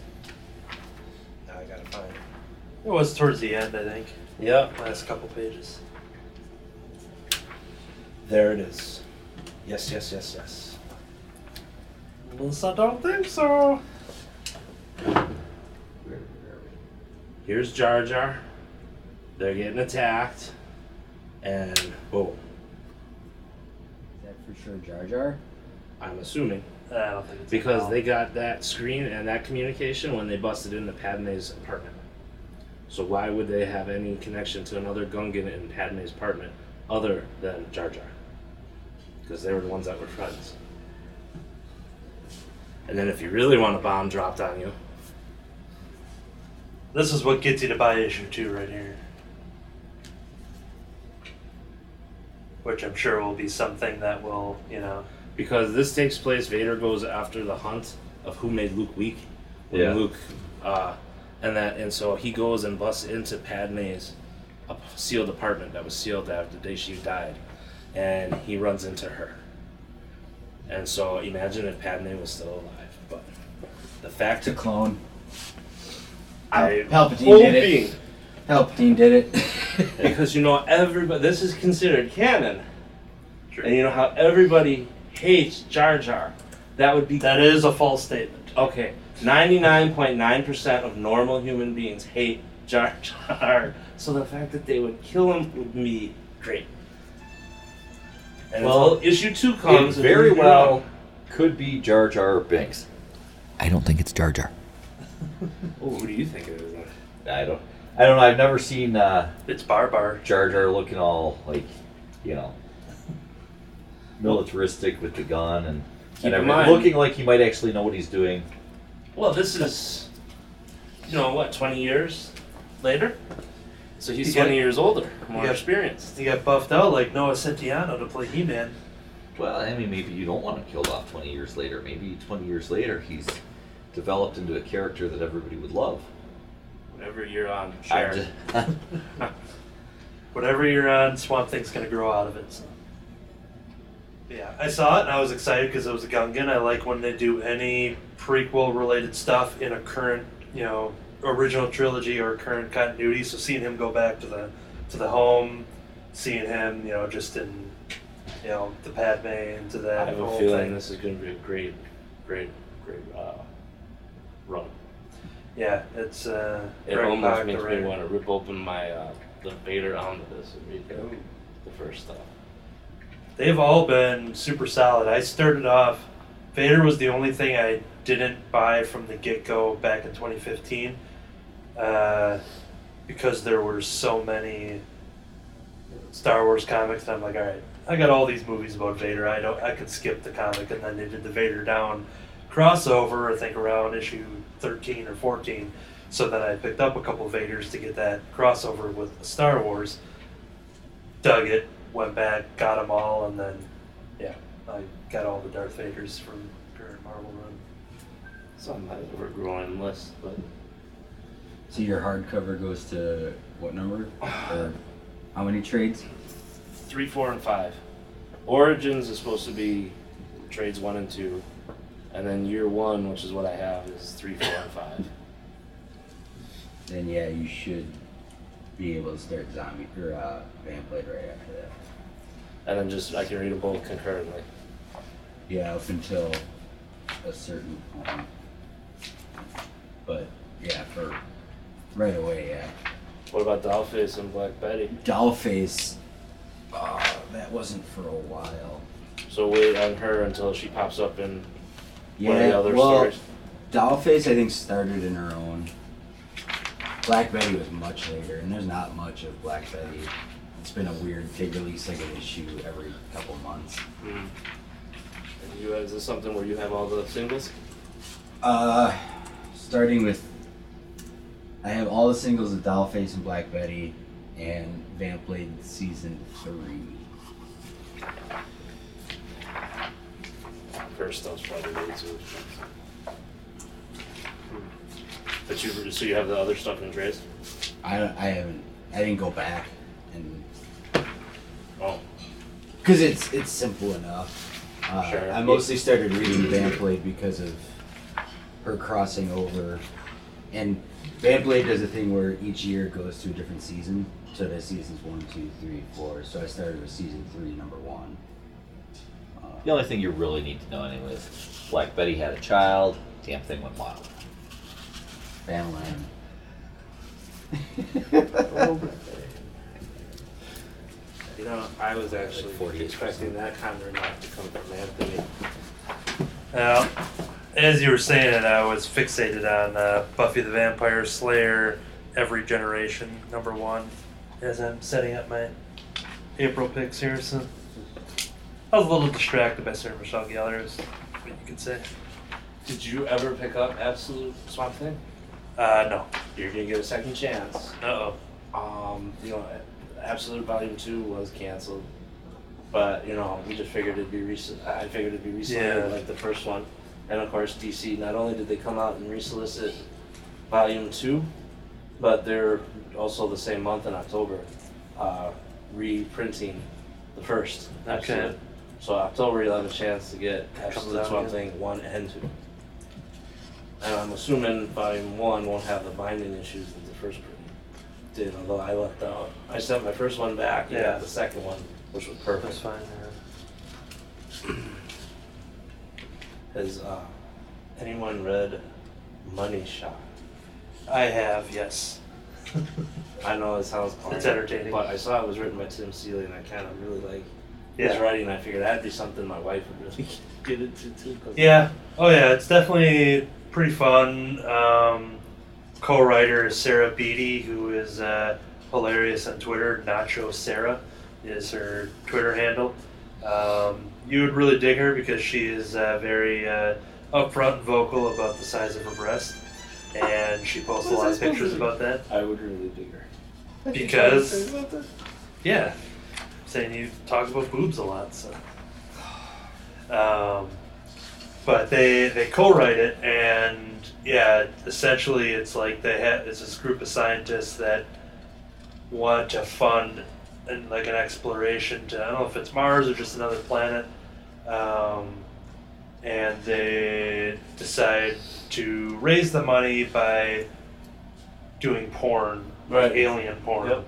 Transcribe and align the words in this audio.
Now 1.45 1.59
I 1.59 1.65
gotta 1.65 1.83
find 1.89 2.05
it. 2.05 2.15
It 2.85 2.89
was 2.89 3.13
towards 3.13 3.41
the 3.41 3.53
end, 3.53 3.75
I 3.75 3.83
think. 3.83 4.07
Yep. 4.39 4.79
Last 4.79 5.07
couple 5.07 5.27
pages. 5.29 5.79
There 8.29 8.53
it 8.53 8.59
is. 8.59 9.01
Yes, 9.67 9.91
yes, 9.91 10.09
yes, 10.13 10.35
yes. 10.37 10.77
Melissa, 12.37 12.67
I 12.69 12.75
don't 12.75 13.03
think 13.03 13.25
so. 13.25 13.81
Here's 17.45 17.73
Jar 17.73 18.05
Jar. 18.05 18.39
They're 19.37 19.53
getting 19.53 19.79
attacked. 19.79 20.51
And 21.43 21.77
boom. 22.09 22.37
Is 24.17 24.23
that 24.23 24.35
for 24.47 24.63
sure 24.63 24.77
Jar 24.77 25.05
Jar? 25.05 25.37
I'm 25.99 26.19
assuming. 26.19 26.63
Uh, 26.91 26.95
I 26.95 27.11
don't 27.11 27.25
think 27.25 27.49
Because 27.49 27.89
they 27.89 28.01
got 28.01 28.33
that 28.35 28.63
screen 28.63 29.05
and 29.05 29.27
that 29.27 29.43
communication 29.43 30.15
when 30.15 30.27
they 30.27 30.37
busted 30.37 30.73
into 30.73 30.91
Padme's 30.93 31.51
apartment. 31.51 31.95
So 32.89 33.03
why 33.03 33.29
would 33.29 33.47
they 33.47 33.65
have 33.65 33.89
any 33.89 34.15
connection 34.17 34.63
to 34.65 34.77
another 34.77 35.05
Gungan 35.05 35.51
in 35.51 35.69
Padme's 35.69 36.11
apartment 36.11 36.53
other 36.89 37.25
than 37.41 37.65
Jar 37.71 37.89
Jar? 37.89 38.03
Because 39.21 39.41
they 39.41 39.51
were 39.51 39.61
the 39.61 39.67
ones 39.67 39.87
that 39.87 39.99
were 39.99 40.07
friends. 40.07 40.53
And 42.87 42.97
then 42.97 43.07
if 43.07 43.21
you 43.21 43.31
really 43.31 43.57
want 43.57 43.75
a 43.75 43.79
bomb 43.79 44.09
dropped 44.09 44.39
on 44.39 44.59
you, 44.59 44.71
This 46.93 47.11
is 47.11 47.25
what 47.25 47.41
gets 47.41 47.61
you 47.61 47.67
to 47.67 47.75
buy 47.75 47.99
issue 47.99 48.25
two 48.27 48.53
right 48.53 48.69
here. 48.69 48.95
Which 52.63 52.85
I'm 52.85 52.95
sure 52.95 53.21
will 53.21 53.35
be 53.35 53.49
something 53.49 53.99
that 53.99 54.23
will, 54.23 54.57
you 54.71 54.79
know. 54.79 55.03
Because 55.35 55.73
this 55.73 55.93
takes 55.93 56.17
place, 56.17 56.47
Vader 56.47 56.75
goes 56.75 57.03
after 57.03 57.43
the 57.43 57.55
hunt 57.57 57.95
of 58.23 58.37
who 58.37 58.49
made 58.49 58.73
Luke 58.73 58.95
weak. 58.97 59.17
When 59.69 59.81
Yeah. 59.81 59.93
Luke, 59.93 60.15
uh, 60.63 60.93
and 61.41 61.55
that, 61.55 61.77
and 61.77 61.91
so 61.91 62.15
he 62.15 62.31
goes 62.31 62.63
and 62.63 62.77
busts 62.79 63.05
into 63.05 63.37
Padme's 63.37 64.13
uh, 64.69 64.75
sealed 64.95 65.29
apartment 65.29 65.73
that 65.73 65.83
was 65.83 65.95
sealed 65.95 66.29
after 66.29 66.57
the 66.57 66.63
day 66.63 66.75
she 66.75 66.95
died, 66.95 67.35
and 67.93 68.33
he 68.47 68.57
runs 68.57 68.85
into 68.85 69.07
her. 69.09 69.35
And 70.69 70.87
so 70.87 71.19
imagine 71.19 71.65
if 71.67 71.79
Padme 71.79 72.19
was 72.19 72.31
still 72.31 72.53
alive, 72.53 72.97
but 73.09 73.23
the 74.01 74.09
fact 74.09 74.47
It's 74.47 74.57
a 74.57 74.59
clone. 74.59 74.97
I 76.51 76.85
Palpatine 76.89 77.37
did 77.51 77.55
it. 77.55 77.95
Palpatine 78.47 78.95
did 78.95 79.11
it. 79.11 79.45
because 80.01 80.35
you 80.35 80.41
know 80.41 80.63
everybody 80.67 81.21
this 81.21 81.41
is 81.41 81.53
considered 81.53 82.11
canon, 82.11 82.61
Sure. 83.51 83.65
and 83.65 83.75
you 83.75 83.83
know 83.83 83.91
how 83.91 84.07
everybody 84.17 84.87
hates 85.17 85.61
Jar 85.61 85.97
Jar. 85.97 86.33
That 86.77 86.95
would 86.95 87.07
be 87.07 87.19
That 87.19 87.39
is 87.39 87.63
a 87.63 87.71
false 87.71 88.03
statement. 88.03 88.49
Okay, 88.57 88.93
99.9% 89.21 90.83
of 90.83 90.97
normal 90.97 91.41
human 91.41 91.73
beings 91.73 92.05
hate 92.05 92.41
Jar 92.67 92.93
Jar. 93.01 93.73
So 93.97 94.13
the 94.13 94.25
fact 94.25 94.51
that 94.51 94.65
they 94.65 94.79
would 94.79 95.01
kill 95.01 95.33
him 95.33 95.55
would 95.55 95.73
be 95.73 96.13
great. 96.41 96.65
And 98.53 98.65
Well, 98.65 98.99
issue 99.01 99.33
two 99.33 99.55
comes, 99.57 99.97
and 99.97 100.03
very 100.03 100.31
well 100.31 100.83
could 101.29 101.57
be 101.57 101.79
Jar 101.79 102.07
Jar 102.07 102.39
Binks. 102.39 102.87
I 103.59 103.69
don't 103.69 103.85
think 103.85 103.99
it's 103.99 104.11
Jar 104.11 104.31
Jar. 104.31 104.51
Oh, 105.81 105.89
who 105.91 106.07
do 106.07 106.13
you 106.13 106.25
think 106.25 106.47
it 106.47 106.61
is? 106.61 106.73
Then? 107.23 107.35
I 107.35 107.45
don't. 107.45 107.61
I 107.97 108.05
don't 108.05 108.17
know. 108.17 108.23
I've 108.23 108.37
never 108.37 108.57
seen 108.57 108.95
uh, 108.95 109.31
It's 109.47 109.61
Bar 109.63 109.87
Bar. 109.87 110.19
Jar 110.23 110.49
Jar 110.49 110.67
looking 110.71 110.97
all 110.97 111.37
like, 111.45 111.63
you 112.23 112.35
know, 112.35 112.53
militaristic 114.19 115.01
with 115.01 115.15
the 115.15 115.23
gun 115.23 115.65
and, 115.65 115.83
Keep 116.15 116.25
and 116.25 116.33
in 116.33 116.33
everything. 116.41 116.47
mind- 116.57 116.71
looking 116.71 116.95
like 116.95 117.13
he 117.13 117.23
might 117.23 117.41
actually 117.41 117.73
know 117.73 117.83
what 117.83 117.93
he's 117.93 118.07
doing. 118.07 118.43
Well, 119.15 119.31
this 119.33 119.55
is, 119.55 120.09
you 121.09 121.17
know, 121.17 121.33
what, 121.33 121.51
20 121.53 121.81
years 121.81 122.31
later? 122.83 123.17
So 123.99 124.13
he's 124.13 124.27
You 124.29 124.33
get- 124.33 124.41
20 124.43 124.55
years 124.55 124.77
older, 124.77 125.09
more 125.29 125.43
get- 125.43 125.51
experienced. 125.53 126.17
He 126.17 126.25
got 126.25 126.43
buffed 126.43 126.71
out 126.71 126.91
like 126.91 127.13
Noah 127.13 127.33
Centineo 127.33 127.97
to 127.99 128.05
play 128.05 128.27
He 128.27 128.43
Man. 128.43 128.71
Well, 129.37 129.59
I 129.59 129.75
mean, 129.75 129.89
maybe 129.91 130.13
you 130.13 130.25
don't 130.25 130.41
want 130.43 130.57
him 130.59 130.65
killed 130.71 130.87
off 130.87 131.11
20 131.11 131.31
years 131.31 131.57
later. 131.57 131.81
Maybe 131.81 132.17
20 132.27 132.45
years 132.45 132.71
later 132.71 132.99
he's 133.01 133.27
developed 133.93 134.37
into 134.37 134.55
a 134.55 134.61
character 134.61 135.07
that 135.09 135.21
everybody 135.21 135.55
would 135.57 135.71
love. 135.71 136.01
Whatever 136.93 137.25
you're 137.25 137.51
on, 137.51 137.73
I 137.83 137.87
share. 137.87 138.13
just- 138.53 138.71
Whatever 140.33 140.67
you're 140.67 140.89
on, 140.89 141.17
Swamp 141.17 141.49
Thing's 141.49 141.71
gonna 141.71 141.87
grow 141.89 142.11
out 142.11 142.27
of 142.27 142.35
it. 142.37 142.51
So. 142.51 142.63
Yeah, 144.29 144.53
I 144.59 144.69
saw 144.69 144.97
it 144.97 145.01
and 145.01 145.09
I 145.09 145.19
was 145.19 145.31
excited 145.31 145.67
because 145.67 145.85
it 145.85 145.93
was 145.93 146.03
a 146.03 146.07
Gungan. 146.07 146.49
I 146.49 146.57
like 146.57 146.85
when 146.85 147.01
they 147.01 147.15
do 147.15 147.41
any 147.41 147.97
prequel 148.17 148.75
related 148.75 149.15
stuff 149.15 149.61
in 149.61 149.73
a 149.73 149.79
current, 149.79 150.25
you 150.53 150.63
know, 150.63 150.93
original 151.23 151.69
trilogy 151.69 152.19
or 152.19 152.35
current 152.35 152.71
continuity. 152.71 153.23
So 153.23 153.37
seeing 153.37 153.61
him 153.61 153.77
go 153.77 153.91
back 153.91 154.19
to 154.21 154.27
the 154.27 154.49
to 154.89 154.97
the 154.97 155.07
home, 155.07 155.65
seeing 156.13 156.45
him, 156.45 156.85
you 156.85 156.93
know, 156.93 157.07
just 157.07 157.37
in, 157.37 157.69
you 158.43 158.49
know, 158.49 158.71
the 158.83 158.89
Padme 158.89 159.27
into 159.27 159.77
I 159.79 159.81
that 159.81 160.07
have 160.09 160.19
a 160.19 160.25
whole 160.25 160.39
feeling 160.39 160.65
thing. 160.65 160.73
this 160.73 160.89
is 160.89 160.97
going 160.97 161.19
to 161.19 161.25
be 161.25 161.31
a 161.31 161.35
great, 161.35 161.73
great, 162.25 162.49
great 162.85 162.99
uh, 163.15 163.33
run. 164.47 164.65
Yeah, 165.55 165.83
it's 165.95 166.27
uh, 166.27 166.67
It 166.87 166.97
almost 166.97 167.45
makes 167.45 167.63
me 167.63 167.81
want 167.81 168.01
to 168.01 168.07
rip 168.07 168.27
open 168.27 168.55
my 168.55 168.91
uh, 168.91 169.13
the 169.43 169.51
Vader 169.65 169.95
omnibus 169.95 170.53
and 170.55 170.67
read 170.67 170.89
the, 170.89 170.95
the 171.65 171.71
first 171.77 172.01
stuff. 172.01 172.17
They've 173.37 173.59
all 173.59 173.85
been 173.85 174.33
super 174.33 174.65
solid. 174.65 175.07
I 175.07 175.19
started 175.19 175.65
off. 175.65 175.99
Vader 176.53 176.83
was 176.83 176.97
the 176.97 177.09
only 177.09 177.33
thing 177.33 177.57
I 177.57 177.81
didn't 178.05 178.49
buy 178.51 178.83
from 178.83 179.07
the 179.07 179.17
get 179.17 179.43
go 179.43 179.75
back 179.75 180.05
in 180.05 180.11
2015, 180.11 180.95
uh, 181.77 182.39
because 183.07 183.43
there 183.43 183.61
were 183.61 183.81
so 183.81 184.23
many 184.23 184.79
Star 186.11 186.45
Wars 186.45 186.63
comics. 186.63 187.03
And 187.03 187.11
I'm 187.11 187.21
like, 187.21 187.35
all 187.35 187.41
right, 187.41 187.61
I 187.87 187.97
got 187.97 188.09
all 188.09 188.25
these 188.25 188.47
movies 188.47 188.75
about 188.75 188.97
Vader. 188.97 189.27
I 189.27 189.41
don't. 189.41 189.61
I 189.61 189.75
could 189.75 189.89
skip 189.89 190.23
the 190.23 190.31
comic, 190.31 190.71
and 190.71 190.81
then 190.81 190.95
they 190.95 191.09
did 191.09 191.23
the 191.23 191.29
Vader 191.29 191.65
Down 191.65 192.05
crossover. 192.49 193.33
I 193.33 193.37
think 193.37 193.57
around 193.57 193.95
issue 193.95 194.25
13 194.59 195.07
or 195.07 195.15
14. 195.15 195.71
So 196.09 196.29
then 196.29 196.41
I 196.41 196.55
picked 196.55 196.79
up 196.79 196.95
a 196.95 197.01
couple 197.01 197.25
of 197.25 197.33
Vaders 197.33 197.69
to 197.71 197.77
get 197.77 197.97
that 197.97 198.21
crossover 198.33 198.93
with 198.93 199.25
Star 199.25 199.61
Wars. 199.61 199.97
Dug 201.21 201.47
it, 201.47 201.67
went 201.95 202.13
back, 202.13 202.57
got 202.57 202.75
them 202.75 202.91
all, 202.91 203.27
and 203.27 203.39
then, 203.39 203.57
yeah, 204.19 204.35
I 204.67 204.81
got 205.09 205.25
all 205.25 205.39
the 205.39 205.49
Darth 205.49 205.77
Vaders 205.77 206.19
from 206.19 206.41
current 206.77 207.01
Marvel 207.05 207.31
run. 207.41 207.57
It's 208.57 208.67
on 208.67 208.85
my 208.85 208.97
ever-growing 209.13 209.79
list, 209.79 210.11
but 210.21 210.37
So 211.69 211.81
your 211.81 212.01
hardcover 212.01 212.59
goes 212.59 212.83
to 212.89 213.33
what 213.59 213.73
number? 213.73 214.09
Or 214.21 214.73
how 215.33 215.43
many 215.43 215.61
trades? 215.61 216.03
three, 216.87 217.07
four, 217.07 217.31
and 217.31 217.41
five. 217.41 217.73
Origins 218.45 219.09
is 219.09 219.17
supposed 219.17 219.45
to 219.45 219.51
be 219.51 219.91
trades 220.49 220.79
one 220.79 220.97
and 220.97 221.09
two, 221.09 221.41
and 222.13 222.27
then 222.27 222.45
year 222.45 222.67
one, 222.67 223.09
which 223.09 223.23
is 223.23 223.31
what 223.33 223.45
I 223.45 223.55
have, 223.55 223.87
is 223.87 224.11
three, 224.11 224.35
four, 224.35 224.47
and 224.47 224.71
five. 224.71 225.05
Then 226.87 227.09
yeah, 227.09 227.27
you 227.27 227.47
should 227.47 227.87
be 228.77 228.97
able 228.97 229.13
to 229.13 229.19
start 229.19 229.47
zombie 229.53 229.87
or 229.99 230.13
uh, 230.13 230.41
Vampblade 230.67 231.07
right 231.07 231.29
after 231.29 231.53
that. 231.53 231.71
And 232.67 232.79
then 232.79 232.89
just 232.89 233.15
I 233.15 233.25
can 233.25 233.39
read 233.39 233.51
them 233.51 233.59
both 233.59 233.83
concurrently. 233.85 234.41
Yeah, 235.49 235.75
up 235.75 235.87
until 235.89 236.31
a 237.25 237.33
certain 237.33 237.77
point. 237.93 238.27
But 240.05 240.27
yeah, 240.61 240.83
for 240.85 241.15
right 241.95 242.15
away, 242.15 242.49
yeah. 242.49 242.67
What 243.31 243.41
about 243.41 243.63
Dollface 243.63 244.17
and 244.17 244.31
Black 244.31 244.59
Betty? 244.59 244.89
Dollface, 245.03 245.95
uh, 246.73 247.13
that 247.31 247.51
wasn't 247.51 247.85
for 247.85 248.07
a 248.07 248.11
while. 248.11 248.81
So 249.29 249.47
wait 249.47 249.75
on 249.75 249.95
her 249.97 250.23
until 250.23 250.53
she 250.53 250.67
pops 250.69 250.99
up 250.99 251.19
in 251.19 251.43
Yeah, 252.17 252.29
one 252.29 252.37
of 252.37 252.43
the 252.43 252.57
other 252.57 252.75
well, 252.75 252.95
stories. 252.95 253.19
Dollface, 253.71 254.31
I 254.31 254.35
think, 254.35 254.51
started 254.51 255.03
in 255.03 255.15
her 255.15 255.35
own. 255.35 255.69
Black 257.05 257.31
Betty 257.31 257.55
was 257.55 257.69
much 257.69 258.09
later, 258.09 258.37
and 258.37 258.51
there's 258.51 258.65
not 258.65 258.95
much 258.95 259.25
of 259.25 259.41
Black 259.43 259.71
Betty. 259.71 259.99
It's 260.59 260.71
been 260.71 260.87
a 260.87 260.93
weird. 260.93 261.31
They 261.33 261.47
release 261.49 261.87
like 261.87 261.99
an 261.99 262.17
issue 262.17 262.47
every 262.65 262.91
couple 263.13 263.35
months. 263.37 263.77
Hmm. 263.77 264.25
And 265.43 265.59
you 265.61 265.75
is 265.75 265.91
this 265.91 266.03
something 266.03 266.33
where 266.33 266.45
you 266.45 266.57
have 266.57 266.73
all 266.73 266.87
the 266.87 267.07
singles? 267.07 267.51
Uh, 268.41 268.97
starting 269.53 270.03
with, 270.03 270.27
I 271.63 271.69
have 271.69 271.87
all 271.87 272.07
the 272.07 272.15
singles 272.15 272.53
of 272.53 272.61
Dollface 272.61 273.13
and 273.13 273.23
Black 273.23 273.51
Betty, 273.51 273.93
and 274.37 274.83
Vamp 274.97 275.27
Blade 275.27 275.63
season 275.63 276.19
three. 276.43 276.81
First 280.97 281.21
stuff's 281.21 281.43
probably 281.43 281.73
way 281.73 281.93
too. 281.95 282.17
But 285.47 285.63
you 285.63 285.91
so 285.91 286.05
you 286.05 286.15
have 286.15 286.27
the 286.27 286.37
other 286.37 286.55
stuff 286.55 286.81
in 286.81 286.91
trays? 286.91 287.21
I 287.83 287.99
don't, 287.99 288.17
I 288.17 288.25
haven't, 288.29 288.63
I 288.93 288.99
didn't 288.99 289.17
go 289.17 289.29
back, 289.31 289.67
and 290.13 290.43
Oh, 291.81 291.99
because 292.79 293.01
it's 293.01 293.31
it's 293.33 293.51
simple 293.51 293.93
enough. 293.95 294.51
Uh, 294.89 295.09
Sure. 295.09 295.31
I 295.31 295.41
mostly 295.43 295.77
started 295.77 296.13
reading 296.13 296.43
Vamp 296.47 296.77
Blade 296.77 297.03
because 297.03 297.39
of 297.39 297.53
her 298.63 298.77
crossing 298.77 299.31
over, 299.31 299.79
and 300.53 300.81
Vamp 301.19 301.43
Blade 301.43 301.67
does 301.67 301.81
a 301.81 301.87
thing 301.87 302.13
where 302.13 302.37
each 302.43 302.63
year 302.65 302.87
goes 302.87 303.21
to 303.23 303.29
a 303.29 303.33
different 303.33 303.61
season. 303.61 304.05
So 304.33 304.47
there's 304.47 304.65
seasons 304.65 305.01
one, 305.03 305.21
two, 305.33 305.49
three, 305.61 305.83
four. 305.93 306.23
So 306.23 306.41
I 306.41 306.45
started 306.47 306.81
with 306.81 306.89
season 306.91 307.23
three, 307.33 307.51
number 307.51 307.77
one. 307.77 308.17
Uh, 309.41 309.47
The 309.63 309.71
only 309.71 309.85
thing 309.85 309.99
you 310.01 310.09
really 310.11 310.41
need 310.41 310.59
to 310.61 310.69
know, 310.71 310.83
anyways, 310.83 311.67
Black 311.71 311.95
Betty 311.95 312.15
had 312.15 312.33
a 312.33 312.39
child. 312.41 312.97
Damn 313.25 313.41
thing 313.41 313.61
went 313.61 313.77
wild. 313.77 314.07
Van 315.45 315.65
you 321.37 321.45
know, 321.45 321.67
I 321.79 321.95
was 321.95 322.13
actually 322.13 322.53
48%. 322.53 322.81
expecting 322.81 323.33
that 323.35 323.59
comment 323.59 323.93
not 323.93 324.21
to 324.21 324.27
come 324.29 324.49
from 324.49 324.73
Anthony. 324.73 325.23
Now, 326.53 326.87
as 327.55 327.81
you 327.81 327.91
were 327.91 327.97
saying 327.97 328.33
it, 328.33 328.45
I 328.45 328.65
was 328.65 328.87
fixated 328.87 329.43
on 329.45 329.77
uh, 329.77 330.05
Buffy 330.17 330.41
the 330.41 330.49
Vampire 330.49 331.05
Slayer, 331.05 331.79
Every 332.15 332.43
Generation, 332.43 333.19
number 333.31 333.53
one, 333.53 333.89
as 334.41 334.59
I'm 334.59 334.81
setting 334.81 335.15
up 335.15 335.29
my 335.29 335.49
April 336.39 336.69
picks 336.69 336.99
here. 336.99 337.21
So 337.21 337.45
I 338.73 338.77
was 338.77 338.87
a 338.87 338.89
little 338.89 339.09
distracted 339.09 339.63
by 339.65 339.73
Sarah 339.73 339.97
Michelle 339.97 340.25
Gellar, 340.25 340.63
is 340.63 340.77
what 340.77 341.27
you 341.27 341.45
could 341.45 341.59
say. 341.59 341.81
Did 342.65 342.83
you 342.83 343.05
ever 343.07 343.35
pick 343.35 343.55
up 343.55 343.79
Absolute 343.79 344.33
Swamp 344.49 344.73
Thing? 344.75 344.97
Uh, 345.57 345.87
no. 345.89 346.05
You're 346.37 346.51
gonna 346.51 346.65
get 346.65 346.77
a 346.79 346.83
second 346.83 347.13
chance. 347.13 347.71
Uh 347.81 348.11
oh. 348.53 348.93
Um, 348.93 349.13
you 349.23 349.31
know, 349.31 349.45
Absolute 350.01 350.45
Volume 350.45 350.75
Two 350.75 351.01
was 351.03 351.29
canceled, 351.31 351.83
but 352.71 353.07
you 353.07 353.15
know, 353.15 353.39
we 353.47 353.55
just 353.55 353.71
figured 353.71 353.97
it'd 353.97 354.11
be 354.11 354.21
recent. 354.21 354.65
I 354.65 354.87
figured 354.87 355.13
it'd 355.13 355.23
be 355.23 355.31
recently 355.31 355.63
Yeah. 355.65 355.85
like 355.85 356.07
the 356.07 356.15
first 356.15 356.45
one, 356.45 356.65
and 357.09 357.19
of 357.21 357.31
course 357.31 357.55
DC. 357.55 357.97
Not 357.97 358.15
only 358.15 358.33
did 358.35 358.47
they 358.47 358.57
come 358.57 358.77
out 358.77 358.95
and 358.97 359.09
resolicit 359.09 359.73
Volume 360.51 360.89
Two, 360.89 361.23
but 362.01 362.25
they're 362.25 362.59
also 362.97 363.27
the 363.29 363.37
same 363.37 363.63
month 363.63 363.85
in 363.85 363.93
October, 363.93 364.39
uh, 364.99 365.31
reprinting 365.73 366.61
the 367.15 367.21
first. 367.23 367.69
Okay. 367.87 367.93
Absolute. 368.13 368.39
So 368.81 368.95
October 368.95 369.43
you'll 369.43 369.55
have 369.55 369.65
a 369.65 369.69
chance 369.69 370.11
to 370.11 370.17
get 370.17 370.47
Absolute 370.61 371.31
Thing 371.31 371.57
one 371.59 371.79
and 371.81 372.09
two. 372.09 372.29
And 373.85 373.95
I'm 373.95 374.11
assuming 374.13 374.67
Volume 374.67 375.17
One 375.17 375.45
won't 375.45 375.63
have 375.65 375.83
the 375.83 375.91
binding 375.91 376.33
issues 376.37 376.65
that 376.73 376.85
the 376.87 376.93
first 376.95 377.19
print 377.21 377.37
did, 378.15 378.33
although 378.35 378.59
I 378.61 378.73
left 378.73 379.03
out. 379.03 379.29
I 379.49 379.59
sent 379.59 379.83
my 379.85 379.91
first 379.91 380.17
one 380.17 380.35
back, 380.35 380.65
and 380.67 380.77
Yeah. 380.77 380.83
got 380.93 381.01
the 381.01 381.07
second 381.07 381.43
one, 381.43 381.59
which 381.91 382.07
was 382.07 382.17
That's 382.17 382.25
perfect. 382.25 382.53
fine. 382.55 382.81
yeah. 384.47 384.55
Has 386.53 386.79
uh, 386.81 387.01
anyone 387.79 388.23
read 388.23 388.61
Money 389.33 389.65
Shot? 389.65 389.99
I 390.89 391.01
have, 391.01 391.51
yes. 391.53 391.99
I 393.25 393.35
know 393.37 393.55
it 393.55 393.63
sounds 393.65 393.93
corny, 394.01 394.17
It's 394.17 394.25
entertaining. 394.25 394.71
but 394.71 394.87
I 394.87 394.95
saw 394.97 395.21
it 395.21 395.27
was 395.27 395.37
written 395.39 395.57
by 395.57 395.65
Tim 395.65 395.91
Seeley, 395.91 396.25
and 396.25 396.33
I 396.33 396.41
kind 396.43 396.65
of 396.65 396.81
really 396.81 397.01
like 397.01 397.23
his 397.77 397.93
Yeah. 397.93 397.99
writing. 397.99 398.29
I 398.29 398.37
figured 398.37 398.63
that'd 398.63 398.83
be 398.83 398.89
something 398.89 399.27
my 399.27 399.39
wife 399.39 399.63
would 399.67 399.91
really 399.97 400.07
get 400.43 400.61
into 400.61 400.89
too. 400.91 401.17
'cause- 401.23 401.33
Yeah. 401.37 401.69
Oh 401.97 402.09
yeah, 402.09 402.31
it's 402.33 402.47
definitely 402.47 403.27
pretty 403.55 403.71
fun. 403.71 404.45
Um, 404.45 405.15
co-writer 405.79 406.45
is 406.47 406.57
Sarah 406.59 406.91
Beattie, 406.91 407.41
who 407.41 407.69
is 407.69 408.01
uh, 408.01 408.37
hilarious 408.69 409.27
on 409.27 409.39
Twitter. 409.39 409.81
Nacho 409.87 410.33
Sarah 410.33 410.81
is 411.23 411.49
her 411.51 411.87
Twitter 412.05 412.35
handle. 412.35 412.75
Um, 413.25 413.85
you 414.09 414.23
would 414.23 414.33
really 414.33 414.59
dig 414.59 414.77
her 414.77 414.93
because 414.93 415.21
she 415.21 415.45
is 415.47 415.73
uh, 415.73 415.99
very 415.99 416.49
uh, 416.49 416.75
upfront 417.13 417.53
and 417.53 417.61
vocal 417.61 418.13
about 418.13 418.37
the 418.37 418.43
size 418.43 418.75
of 418.75 418.83
her 418.83 418.93
breast, 418.95 419.37
and 419.95 420.45
she 420.45 420.59
posts 420.59 420.91
a 420.91 420.93
lot 420.93 421.13
of 421.13 421.17
pictures 421.21 421.53
about 421.53 421.79
that. 421.79 422.01
I 422.11 422.23
would 422.23 422.41
really 422.41 422.67
dig 422.75 422.91
her. 422.91 423.05
Because- 423.71 424.53
Yeah, 425.45 425.73
saying 426.45 426.73
you 426.73 426.89
talk 427.07 427.29
about 427.29 427.49
boobs 427.51 427.77
a 427.77 427.83
lot, 427.85 428.13
so. 428.13 428.31
Um, 429.89 430.49
but 431.45 431.69
they 431.69 432.09
they 432.09 432.27
co-write 432.27 432.77
it, 432.77 432.97
and 433.03 433.59
yeah, 434.03 434.47
essentially 434.65 435.33
it's 435.33 435.55
like 435.55 435.81
they 435.81 435.99
have 436.01 436.27
it's 436.27 436.39
this 436.39 436.57
group 436.57 436.81
of 436.81 436.87
scientists 436.87 437.57
that 437.57 437.85
want 438.91 439.29
to 439.31 439.41
fund 439.43 440.01
and 440.47 440.69
like 440.69 440.87
an 440.87 440.95
exploration 440.95 441.87
to 441.87 442.03
I 442.03 442.11
don't 442.11 442.21
know 442.21 442.25
if 442.27 442.35
it's 442.35 442.53
Mars 442.53 442.87
or 442.87 442.93
just 442.93 443.15
another 443.15 443.37
planet, 443.37 443.85
um, 444.47 445.13
and 446.03 446.41
they 446.43 447.37
decide 447.57 448.17
to 448.51 448.95
raise 448.97 449.31
the 449.31 449.41
money 449.43 449.83
by 449.85 450.45
doing 451.59 451.89
porn, 451.91 452.51
like 452.69 452.91
alien 452.93 453.35
porn 453.37 453.69
Yep. 453.69 453.85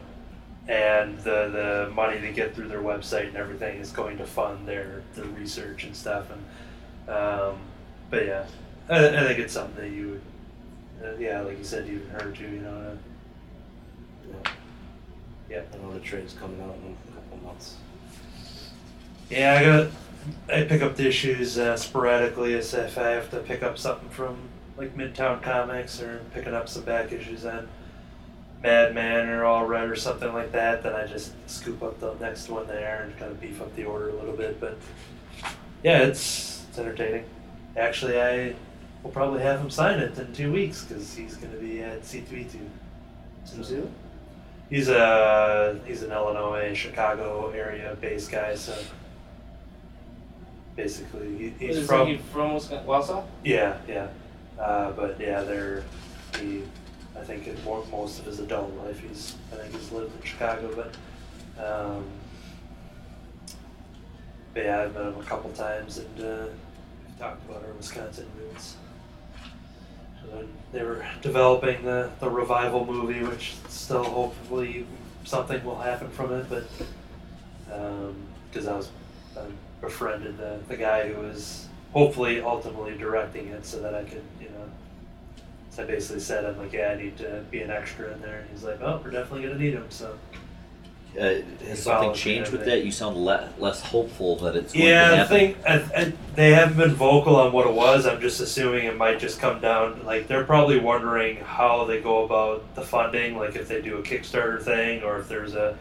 and 0.68 1.18
the 1.20 1.50
the 1.88 1.92
money 1.94 2.18
they 2.18 2.32
get 2.34 2.56
through 2.56 2.68
their 2.70 2.82
website 2.82 3.28
and 3.28 3.38
everything 3.38 3.80
is 3.80 3.92
going 3.92 4.18
to 4.18 4.26
fund 4.26 4.68
their 4.68 5.04
their 5.16 5.26
research 5.26 5.84
and 5.84 5.96
stuff 5.96 6.32
and 6.32 6.44
um, 7.08 7.58
but 8.10 8.26
yeah 8.26 8.46
I, 8.90 9.08
I 9.08 9.28
think 9.28 9.40
it's 9.40 9.54
something 9.54 9.76
that 9.84 9.90
you 9.96 10.10
would 11.02 11.08
uh, 11.10 11.16
yeah 11.20 11.42
like 11.42 11.58
you 11.58 11.64
said 11.64 11.88
you've 11.88 12.08
heard 12.10 12.36
too 12.36 12.44
you 12.50 12.60
know 12.62 12.70
uh, 12.70 12.96
Yeah. 14.30 14.52
yeah 15.50 15.62
I 15.74 15.78
know 15.78 15.94
the 15.94 16.00
trade's 16.00 16.34
coming 16.34 16.62
out 16.62 16.76
in 16.84 16.96
a 17.12 17.16
couple 17.16 17.38
months. 17.48 17.76
yeah 19.30 19.54
I 19.56 19.64
got 19.64 19.88
I 20.54 20.64
pick 20.68 20.82
up 20.82 20.96
the 20.98 21.08
issues 21.08 21.58
uh, 21.58 21.78
sporadically 21.78 22.54
as 22.56 22.74
if 22.74 22.98
I 22.98 23.10
have 23.10 23.30
to 23.32 23.40
pick 23.40 23.64
up 23.64 23.78
something 23.78 24.10
from 24.10 24.38
like 24.78 24.96
Midtown 24.96 25.42
Comics 25.42 26.02
or 26.02 26.22
picking 26.34 26.54
up 26.54 26.68
some 26.70 26.84
back 26.84 27.12
issues 27.12 27.46
on 27.46 27.68
Madman 28.62 29.30
or 29.30 29.46
All 29.46 29.66
Red 29.66 29.90
or 29.90 29.96
something 29.96 30.34
like 30.34 30.52
that, 30.52 30.84
then 30.84 30.94
I 30.94 31.06
just 31.08 31.32
scoop 31.50 31.82
up 31.82 32.00
the 32.00 32.14
next 32.16 32.50
one 32.50 32.68
there 32.68 33.04
and 33.04 33.18
kind 33.18 33.32
of 33.32 33.40
beef 33.40 33.62
up 33.62 33.74
the 33.76 33.86
order 33.86 34.10
a 34.10 34.14
little 34.14 34.36
bit. 34.36 34.60
But 34.60 34.78
yeah, 35.84 36.00
it's 36.00 36.57
it's 36.78 36.86
entertaining. 36.86 37.26
Actually, 37.76 38.22
I 38.22 38.54
will 39.04 39.12
probably 39.12 39.42
have 39.42 39.60
him 39.60 39.70
sign 39.70 40.00
it 40.00 40.18
in 40.18 40.34
two 40.34 40.52
weeks 40.52 40.84
because 40.84 41.14
he's 41.14 41.36
going 41.36 41.52
to 41.52 41.60
be 41.60 41.82
at 41.82 42.02
C2E2. 42.04 42.52
Tim 43.50 43.64
Seeley? 43.64 43.90
He's 44.70 44.90
a 44.90 45.80
he's 45.86 46.04
an 46.04 46.12
Illinois, 46.12 46.74
Chicago 46.74 47.50
area 47.52 47.96
based 48.02 48.30
guy, 48.30 48.54
so 48.56 48.76
basically 50.76 51.54
he, 51.60 51.68
he's 51.68 51.86
from 51.88 52.08
he 52.08 52.18
from? 52.18 52.60
Wausau? 52.60 53.24
yeah 53.46 53.78
yeah, 53.88 54.08
uh, 54.60 54.92
but 54.92 55.18
yeah 55.20 55.42
they're 55.42 55.84
he 56.38 56.64
I 57.18 57.22
think 57.22 57.48
in 57.48 57.64
more, 57.64 57.84
most 57.90 58.20
of 58.20 58.26
his 58.26 58.42
adult 58.42 58.74
life 58.84 59.00
he's 59.00 59.36
I 59.54 59.56
think 59.56 59.74
he's 59.74 59.92
lived 59.94 60.14
in 60.20 60.28
Chicago, 60.28 60.70
but 60.76 61.66
um, 61.66 62.04
but 64.58 64.66
yeah 64.66 64.82
I've 64.82 64.96
met 64.96 65.04
him 65.04 65.20
a 65.20 65.24
couple 65.24 65.52
times 65.52 66.00
and 66.00 66.20
uh, 66.20 66.46
we've 67.06 67.20
talked 67.20 67.48
about 67.48 67.64
our 67.64 67.74
Wisconsin 67.74 68.26
roots. 68.40 68.76
So 70.20 70.36
then 70.36 70.48
they 70.72 70.82
were 70.82 71.06
developing 71.22 71.84
the, 71.84 72.10
the 72.20 72.28
revival 72.28 72.84
movie, 72.84 73.24
which 73.24 73.54
still 73.70 74.04
hopefully 74.04 74.88
something 75.26 75.64
will 75.64 75.78
happen 75.78 76.10
from 76.10 76.34
it, 76.34 76.50
but 76.50 76.64
because 78.50 78.68
I 78.68 78.76
was 78.76 78.90
um, 79.38 79.54
befriended 79.80 80.40
the, 80.40 80.58
the 80.68 80.76
guy 80.76 81.08
who 81.08 81.22
was 81.22 81.68
hopefully 81.94 82.42
ultimately 82.42 82.98
directing 82.98 83.50
it 83.50 83.64
so 83.64 83.80
that 83.82 83.94
I 83.94 84.06
could, 84.06 84.24
you 84.42 84.50
know. 84.50 84.72
So 85.70 85.84
I 85.84 85.86
basically 85.86 86.22
said, 86.22 86.46
I'm 86.46 86.58
like, 86.58 86.74
yeah, 86.74 86.96
I 86.98 87.02
need 87.04 87.16
to 87.18 87.44
be 87.52 87.62
an 87.62 87.70
extra 87.70 88.12
in 88.12 88.22
there. 88.22 88.40
And 88.40 88.50
he's 88.50 88.64
like, 88.64 88.82
oh, 88.82 89.00
we're 89.04 89.12
definitely 89.12 89.44
going 89.44 89.56
to 89.56 89.64
need 89.64 89.76
him. 89.76 89.86
So, 89.90 90.18
Uh, 91.20 91.42
has 91.66 91.82
something 91.82 92.14
changed 92.14 92.52
with 92.52 92.66
that? 92.66 92.86
You 92.86 92.92
sound 92.92 93.18
le- 93.18 93.50
less 93.58 93.82
hopeful 93.82 94.36
that 94.38 94.56
it's 94.56 94.72
going 94.72 94.86
yeah, 94.86 95.08
to 95.08 95.14
I 95.14 95.16
happen. 95.16 95.38
think 95.38 95.58
I, 95.66 95.74
I, 95.96 96.14
they 96.36 96.52
haven't 96.52 96.78
been 96.78 96.94
vocal 96.94 97.36
on 97.38 97.52
what 97.52 97.66
it 97.66 97.74
was. 97.74 98.06
I'm 98.06 98.22
just 98.22 98.40
assuming 98.40 98.86
it 98.86 98.96
might 98.96 99.20
just 99.20 99.40
come 99.40 99.60
down. 99.60 100.06
Like, 100.06 100.28
they're 100.28 100.44
probably 100.44 100.80
wondering 100.80 101.38
how 101.38 101.86
they 101.86 102.02
go 102.02 102.24
about 102.24 102.76
the 102.76 102.84
funding, 102.84 103.36
like 103.36 103.56
if 103.56 103.68
they 103.68 103.82
do 103.82 103.98
a 103.98 104.04
Kickstarter 104.04 104.62
thing 104.62 105.02
or 105.02 105.20
if 105.20 105.28
there's 105.28 105.56
a, 105.56 105.76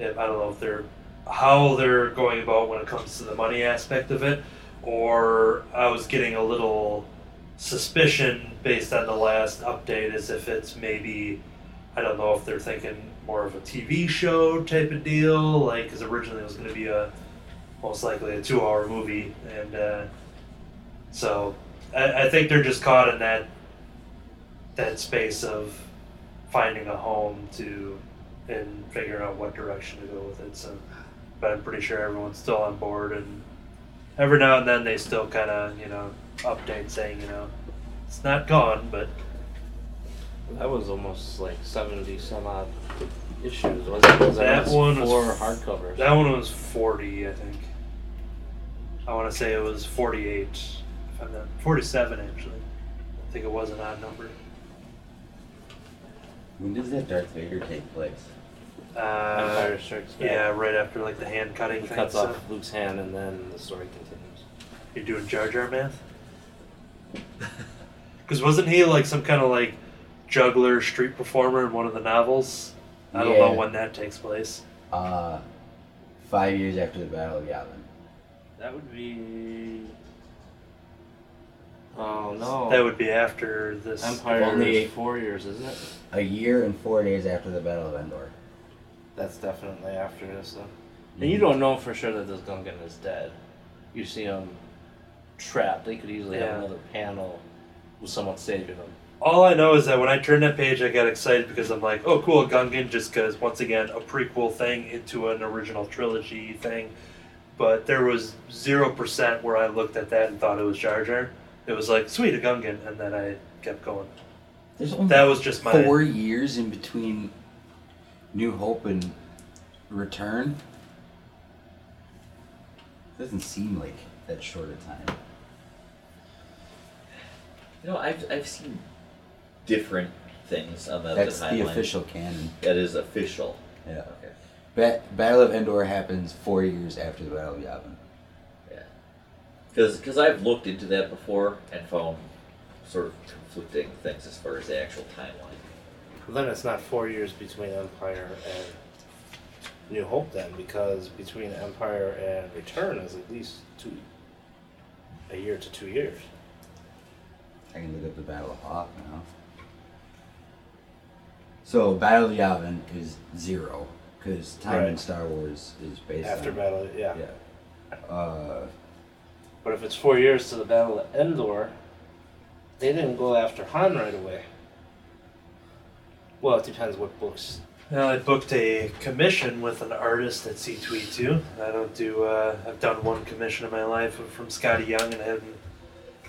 if, 0.00 0.18
I 0.18 0.26
don't 0.26 0.38
know 0.38 0.50
if 0.50 0.58
they're, 0.58 0.84
how 1.30 1.76
they're 1.76 2.10
going 2.10 2.42
about 2.42 2.68
when 2.68 2.80
it 2.80 2.86
comes 2.88 3.18
to 3.18 3.24
the 3.24 3.34
money 3.36 3.62
aspect 3.62 4.10
of 4.10 4.22
it. 4.24 4.42
Or 4.82 5.62
I 5.72 5.88
was 5.88 6.06
getting 6.06 6.34
a 6.34 6.42
little 6.42 7.04
suspicion 7.58 8.50
based 8.62 8.92
on 8.92 9.06
the 9.06 9.14
last 9.14 9.60
update 9.60 10.14
as 10.14 10.30
if 10.30 10.48
it's 10.48 10.74
maybe 10.74 11.40
I 11.94 12.00
don't 12.00 12.16
know 12.16 12.34
if 12.34 12.46
they're 12.46 12.58
thinking 12.58 13.09
more 13.30 13.46
of 13.46 13.54
a 13.54 13.60
TV 13.60 14.08
show 14.08 14.60
type 14.64 14.90
of 14.90 15.04
deal, 15.04 15.60
like 15.60 15.84
because 15.84 16.02
originally 16.02 16.40
it 16.40 16.44
was 16.44 16.54
going 16.54 16.68
to 16.68 16.74
be 16.74 16.88
a 16.88 17.12
most 17.80 18.02
likely 18.02 18.34
a 18.34 18.42
two-hour 18.42 18.88
movie, 18.88 19.32
and 19.48 19.74
uh, 19.76 20.04
so 21.12 21.54
I, 21.94 22.24
I 22.24 22.28
think 22.28 22.48
they're 22.48 22.64
just 22.64 22.82
caught 22.82 23.08
in 23.08 23.20
that 23.20 23.46
that 24.74 24.98
space 24.98 25.44
of 25.44 25.80
finding 26.50 26.88
a 26.88 26.96
home 26.96 27.48
to 27.52 27.98
and 28.48 28.84
figuring 28.90 29.22
out 29.22 29.36
what 29.36 29.54
direction 29.54 30.00
to 30.00 30.06
go 30.08 30.22
with 30.22 30.40
it. 30.40 30.56
So, 30.56 30.76
but 31.40 31.52
I'm 31.52 31.62
pretty 31.62 31.82
sure 31.82 32.00
everyone's 32.00 32.36
still 32.36 32.56
on 32.56 32.78
board, 32.78 33.12
and 33.12 33.42
every 34.18 34.40
now 34.40 34.58
and 34.58 34.66
then 34.66 34.82
they 34.82 34.96
still 34.96 35.28
kind 35.28 35.50
of 35.50 35.78
you 35.78 35.86
know 35.86 36.10
update 36.38 36.90
saying 36.90 37.20
you 37.20 37.28
know 37.28 37.48
it's 38.08 38.24
not 38.24 38.48
gone, 38.48 38.88
but 38.90 39.08
That 40.58 40.68
was 40.68 40.88
almost 40.88 41.38
like 41.38 41.58
seventy 41.62 42.18
some 42.18 42.44
odd 42.44 42.66
issues. 43.44 43.88
Was 43.88 44.02
it? 44.04 44.20
Was 44.20 44.36
That 44.36 44.66
it 44.68 44.72
one 44.74 45.00
was 45.00 45.08
four 45.08 45.24
f- 45.32 45.38
hardcovers? 45.38 45.96
That 45.96 46.12
one 46.12 46.30
was 46.32 46.50
40, 46.50 47.28
I 47.28 47.32
think. 47.32 47.56
I 49.08 49.14
want 49.14 49.30
to 49.30 49.36
say 49.36 49.52
it 49.54 49.62
was 49.62 49.84
48. 49.84 50.46
If 50.48 51.22
I'm 51.22 51.32
not, 51.32 51.46
47, 51.60 52.20
actually. 52.20 52.52
I 52.54 53.32
think 53.32 53.44
it 53.44 53.50
was 53.50 53.70
an 53.70 53.80
odd 53.80 54.00
number. 54.00 54.28
When 56.58 56.74
does 56.74 56.90
that 56.90 57.08
Darth 57.08 57.28
Vader 57.30 57.60
take 57.60 57.92
place? 57.94 58.12
Uh, 58.96 59.78
Empire 59.78 60.02
yeah, 60.18 60.48
right 60.48 60.74
after 60.74 61.00
like 61.00 61.18
the 61.18 61.24
hand 61.28 61.54
cutting 61.54 61.82
He 61.82 61.86
thing. 61.86 61.96
cuts 61.96 62.14
so 62.14 62.26
off 62.28 62.50
Luke's 62.50 62.70
hand, 62.70 62.98
and 62.98 63.14
then 63.14 63.48
the 63.52 63.58
story 63.58 63.86
continues. 63.86 64.44
You're 64.94 65.04
doing 65.04 65.26
Jar 65.28 65.48
Jar 65.48 65.68
math? 65.68 66.00
Because 68.26 68.44
wasn't 68.44 68.68
he 68.68 68.84
like 68.84 69.06
some 69.06 69.22
kind 69.24 69.42
of 69.42 69.50
like 69.50 69.74
juggler 70.28 70.80
street 70.80 71.16
performer 71.16 71.66
in 71.66 71.72
one 71.72 71.84
of 71.88 71.94
the 71.94 71.98
novels? 72.00 72.74
I 73.14 73.24
don't 73.24 73.38
know 73.38 73.52
when 73.52 73.72
that 73.72 73.92
takes 73.94 74.16
place. 74.18 74.62
Uh, 74.92 75.38
five 76.28 76.58
years 76.58 76.76
after 76.76 76.98
the 77.00 77.06
Battle 77.06 77.38
of 77.38 77.44
Yavin. 77.44 77.66
That 78.58 78.72
would 78.74 78.92
be. 78.92 79.86
Oh 81.96 82.34
no. 82.38 82.70
That 82.70 82.82
would 82.84 82.98
be 82.98 83.10
after 83.10 83.76
this. 83.76 84.04
Empire 84.04 84.44
Only- 84.44 84.84
is 84.84 84.90
four 84.92 85.18
years, 85.18 85.46
isn't 85.46 85.64
it? 85.66 85.78
A 86.12 86.20
year 86.20 86.64
and 86.64 86.76
four 86.78 87.02
days 87.02 87.26
after 87.26 87.50
the 87.50 87.60
Battle 87.60 87.88
of 87.94 88.00
Endor. 88.00 88.30
That's 89.16 89.36
definitely 89.36 89.92
after 89.92 90.26
this, 90.26 90.52
though. 90.52 90.66
And 91.20 91.30
you 91.30 91.38
don't 91.38 91.58
know 91.58 91.76
for 91.76 91.92
sure 91.94 92.12
that 92.12 92.26
this 92.28 92.40
Gungan 92.40 92.80
is 92.86 92.94
dead. 92.96 93.32
You 93.92 94.04
see 94.04 94.24
him 94.24 94.48
trapped. 95.36 95.84
They 95.84 95.96
could 95.96 96.10
easily 96.10 96.38
Yeah. 96.38 96.46
have 96.46 96.58
another 96.58 96.78
panel 96.92 97.40
with 98.00 98.10
someone 98.10 98.36
saving 98.38 98.76
him. 98.76 98.92
All 99.20 99.44
I 99.44 99.52
know 99.52 99.74
is 99.74 99.84
that 99.84 100.00
when 100.00 100.08
I 100.08 100.18
turned 100.18 100.42
that 100.44 100.56
page, 100.56 100.80
I 100.80 100.88
got 100.88 101.06
excited 101.06 101.48
because 101.48 101.70
I'm 101.70 101.82
like, 101.82 102.06
oh, 102.06 102.22
cool, 102.22 102.48
Gungan, 102.48 102.88
just 102.88 103.12
because, 103.12 103.38
once 103.38 103.60
again, 103.60 103.90
a 103.90 104.00
prequel 104.00 104.50
thing 104.50 104.88
into 104.88 105.28
an 105.28 105.42
original 105.42 105.84
trilogy 105.84 106.54
thing. 106.54 106.90
But 107.58 107.86
there 107.86 108.04
was 108.04 108.34
0% 108.50 109.42
where 109.42 109.58
I 109.58 109.66
looked 109.66 109.96
at 109.96 110.08
that 110.08 110.30
and 110.30 110.40
thought 110.40 110.58
it 110.58 110.62
was 110.62 110.78
Jar 110.78 111.04
Jar. 111.04 111.30
It 111.66 111.72
was 111.74 111.90
like, 111.90 112.08
sweet, 112.08 112.34
a 112.34 112.38
Gungan, 112.38 112.86
and 112.86 112.96
then 112.96 113.12
I 113.12 113.36
kept 113.60 113.84
going. 113.84 114.08
There's 114.78 114.94
only 114.94 115.08
That 115.08 115.24
was 115.24 115.42
just 115.42 115.62
my. 115.64 115.84
four 115.84 116.00
years 116.00 116.56
in 116.56 116.70
between 116.70 117.30
New 118.32 118.52
Hope 118.52 118.86
and 118.86 119.12
Return. 119.90 120.56
It 123.18 123.22
Doesn't 123.22 123.40
seem 123.40 123.78
like 123.78 123.98
that 124.26 124.42
short 124.42 124.70
a 124.70 124.76
time. 124.86 125.16
You 127.84 127.90
know, 127.90 127.98
I've, 127.98 128.24
I've 128.30 128.48
seen 128.48 128.78
different 129.70 130.10
things 130.48 130.88
on 130.88 131.04
the, 131.04 131.14
That's 131.14 131.38
the 131.38 131.46
the 131.46 131.50
timeline. 131.62 131.70
official 131.70 132.02
canon. 132.02 132.50
That 132.62 132.76
is 132.76 132.96
official. 132.96 133.56
Yeah. 133.86 134.00
Okay. 134.00 134.32
Ba- 134.74 135.02
Battle 135.16 135.42
of 135.42 135.54
Endor 135.54 135.84
happens 135.84 136.32
four 136.32 136.64
years 136.64 136.98
after 136.98 137.22
the 137.22 137.30
Battle 137.30 137.54
of 137.54 137.60
Yavin. 137.60 137.94
Yeah. 138.70 138.82
Because 139.74 140.18
I've 140.18 140.42
looked 140.42 140.66
into 140.66 140.86
that 140.86 141.08
before 141.08 141.58
and 141.72 141.86
found 141.88 142.16
sort 142.88 143.06
of 143.06 143.12
conflicting 143.28 143.90
things 144.02 144.26
as 144.26 144.36
far 144.38 144.56
as 144.56 144.66
the 144.66 144.82
actual 144.82 145.04
timeline. 145.16 145.54
But 146.26 146.34
then 146.34 146.48
it's 146.48 146.64
not 146.64 146.80
four 146.80 147.08
years 147.08 147.30
between 147.32 147.70
Empire 147.70 148.30
and 148.56 148.64
New 149.88 150.04
Hope, 150.04 150.32
then, 150.32 150.50
because 150.56 151.08
between 151.08 151.52
Empire 151.52 152.10
and 152.20 152.52
Return 152.56 152.98
is 152.98 153.14
at 153.14 153.30
least 153.30 153.54
two, 153.78 153.96
a 155.30 155.36
year 155.36 155.56
to 155.58 155.70
two 155.70 155.86
years. 155.88 156.18
I 157.70 157.78
can 157.78 157.92
look 157.96 158.10
up 158.10 158.16
the 158.16 158.22
Battle 158.22 158.50
of 158.50 158.58
Hoth 158.58 158.88
now. 159.08 159.22
So 161.70 161.94
Battle 161.94 162.30
of 162.30 162.36
Yavin 162.36 162.80
is 162.98 163.14
zero 163.38 163.86
because 164.18 164.54
time 164.56 164.86
in 164.86 164.98
Star 164.98 165.24
Wars 165.24 165.74
is 165.80 166.00
based 166.00 166.26
After 166.26 166.50
on 166.50 166.56
Battle, 166.56 166.88
yeah. 166.96 167.14
Yeah. 167.16 167.96
Uh, 168.12 168.66
But 169.62 169.74
if 169.74 169.84
it's 169.84 169.94
four 169.94 170.18
years 170.18 170.48
to 170.50 170.56
the 170.56 170.64
Battle 170.64 170.98
of 170.98 171.14
Endor, 171.14 171.70
they 172.80 172.92
didn't 172.92 173.18
go 173.18 173.36
after 173.36 173.64
Han 173.66 173.94
right 173.94 174.12
away. 174.12 174.46
Well, 176.40 176.58
it 176.58 176.64
depends 176.64 176.96
what 176.96 177.16
books. 177.20 177.60
Well, 177.88 178.08
I 178.08 178.18
booked 178.18 178.52
a 178.52 178.90
commission 178.98 179.60
with 179.60 179.80
an 179.80 179.92
artist 179.92 180.48
at 180.48 180.56
C2E2. 180.56 181.40
I 181.62 181.70
don't 181.70 181.94
do, 181.94 182.24
uh, 182.24 182.56
I've 182.66 182.80
done 182.80 183.04
one 183.04 183.24
commission 183.24 183.64
in 183.64 183.70
my 183.70 183.84
life 183.84 184.14
from 184.32 184.48
Skottie 184.48 184.88
Young 184.88 185.14
and 185.14 185.22
had, 185.22 185.42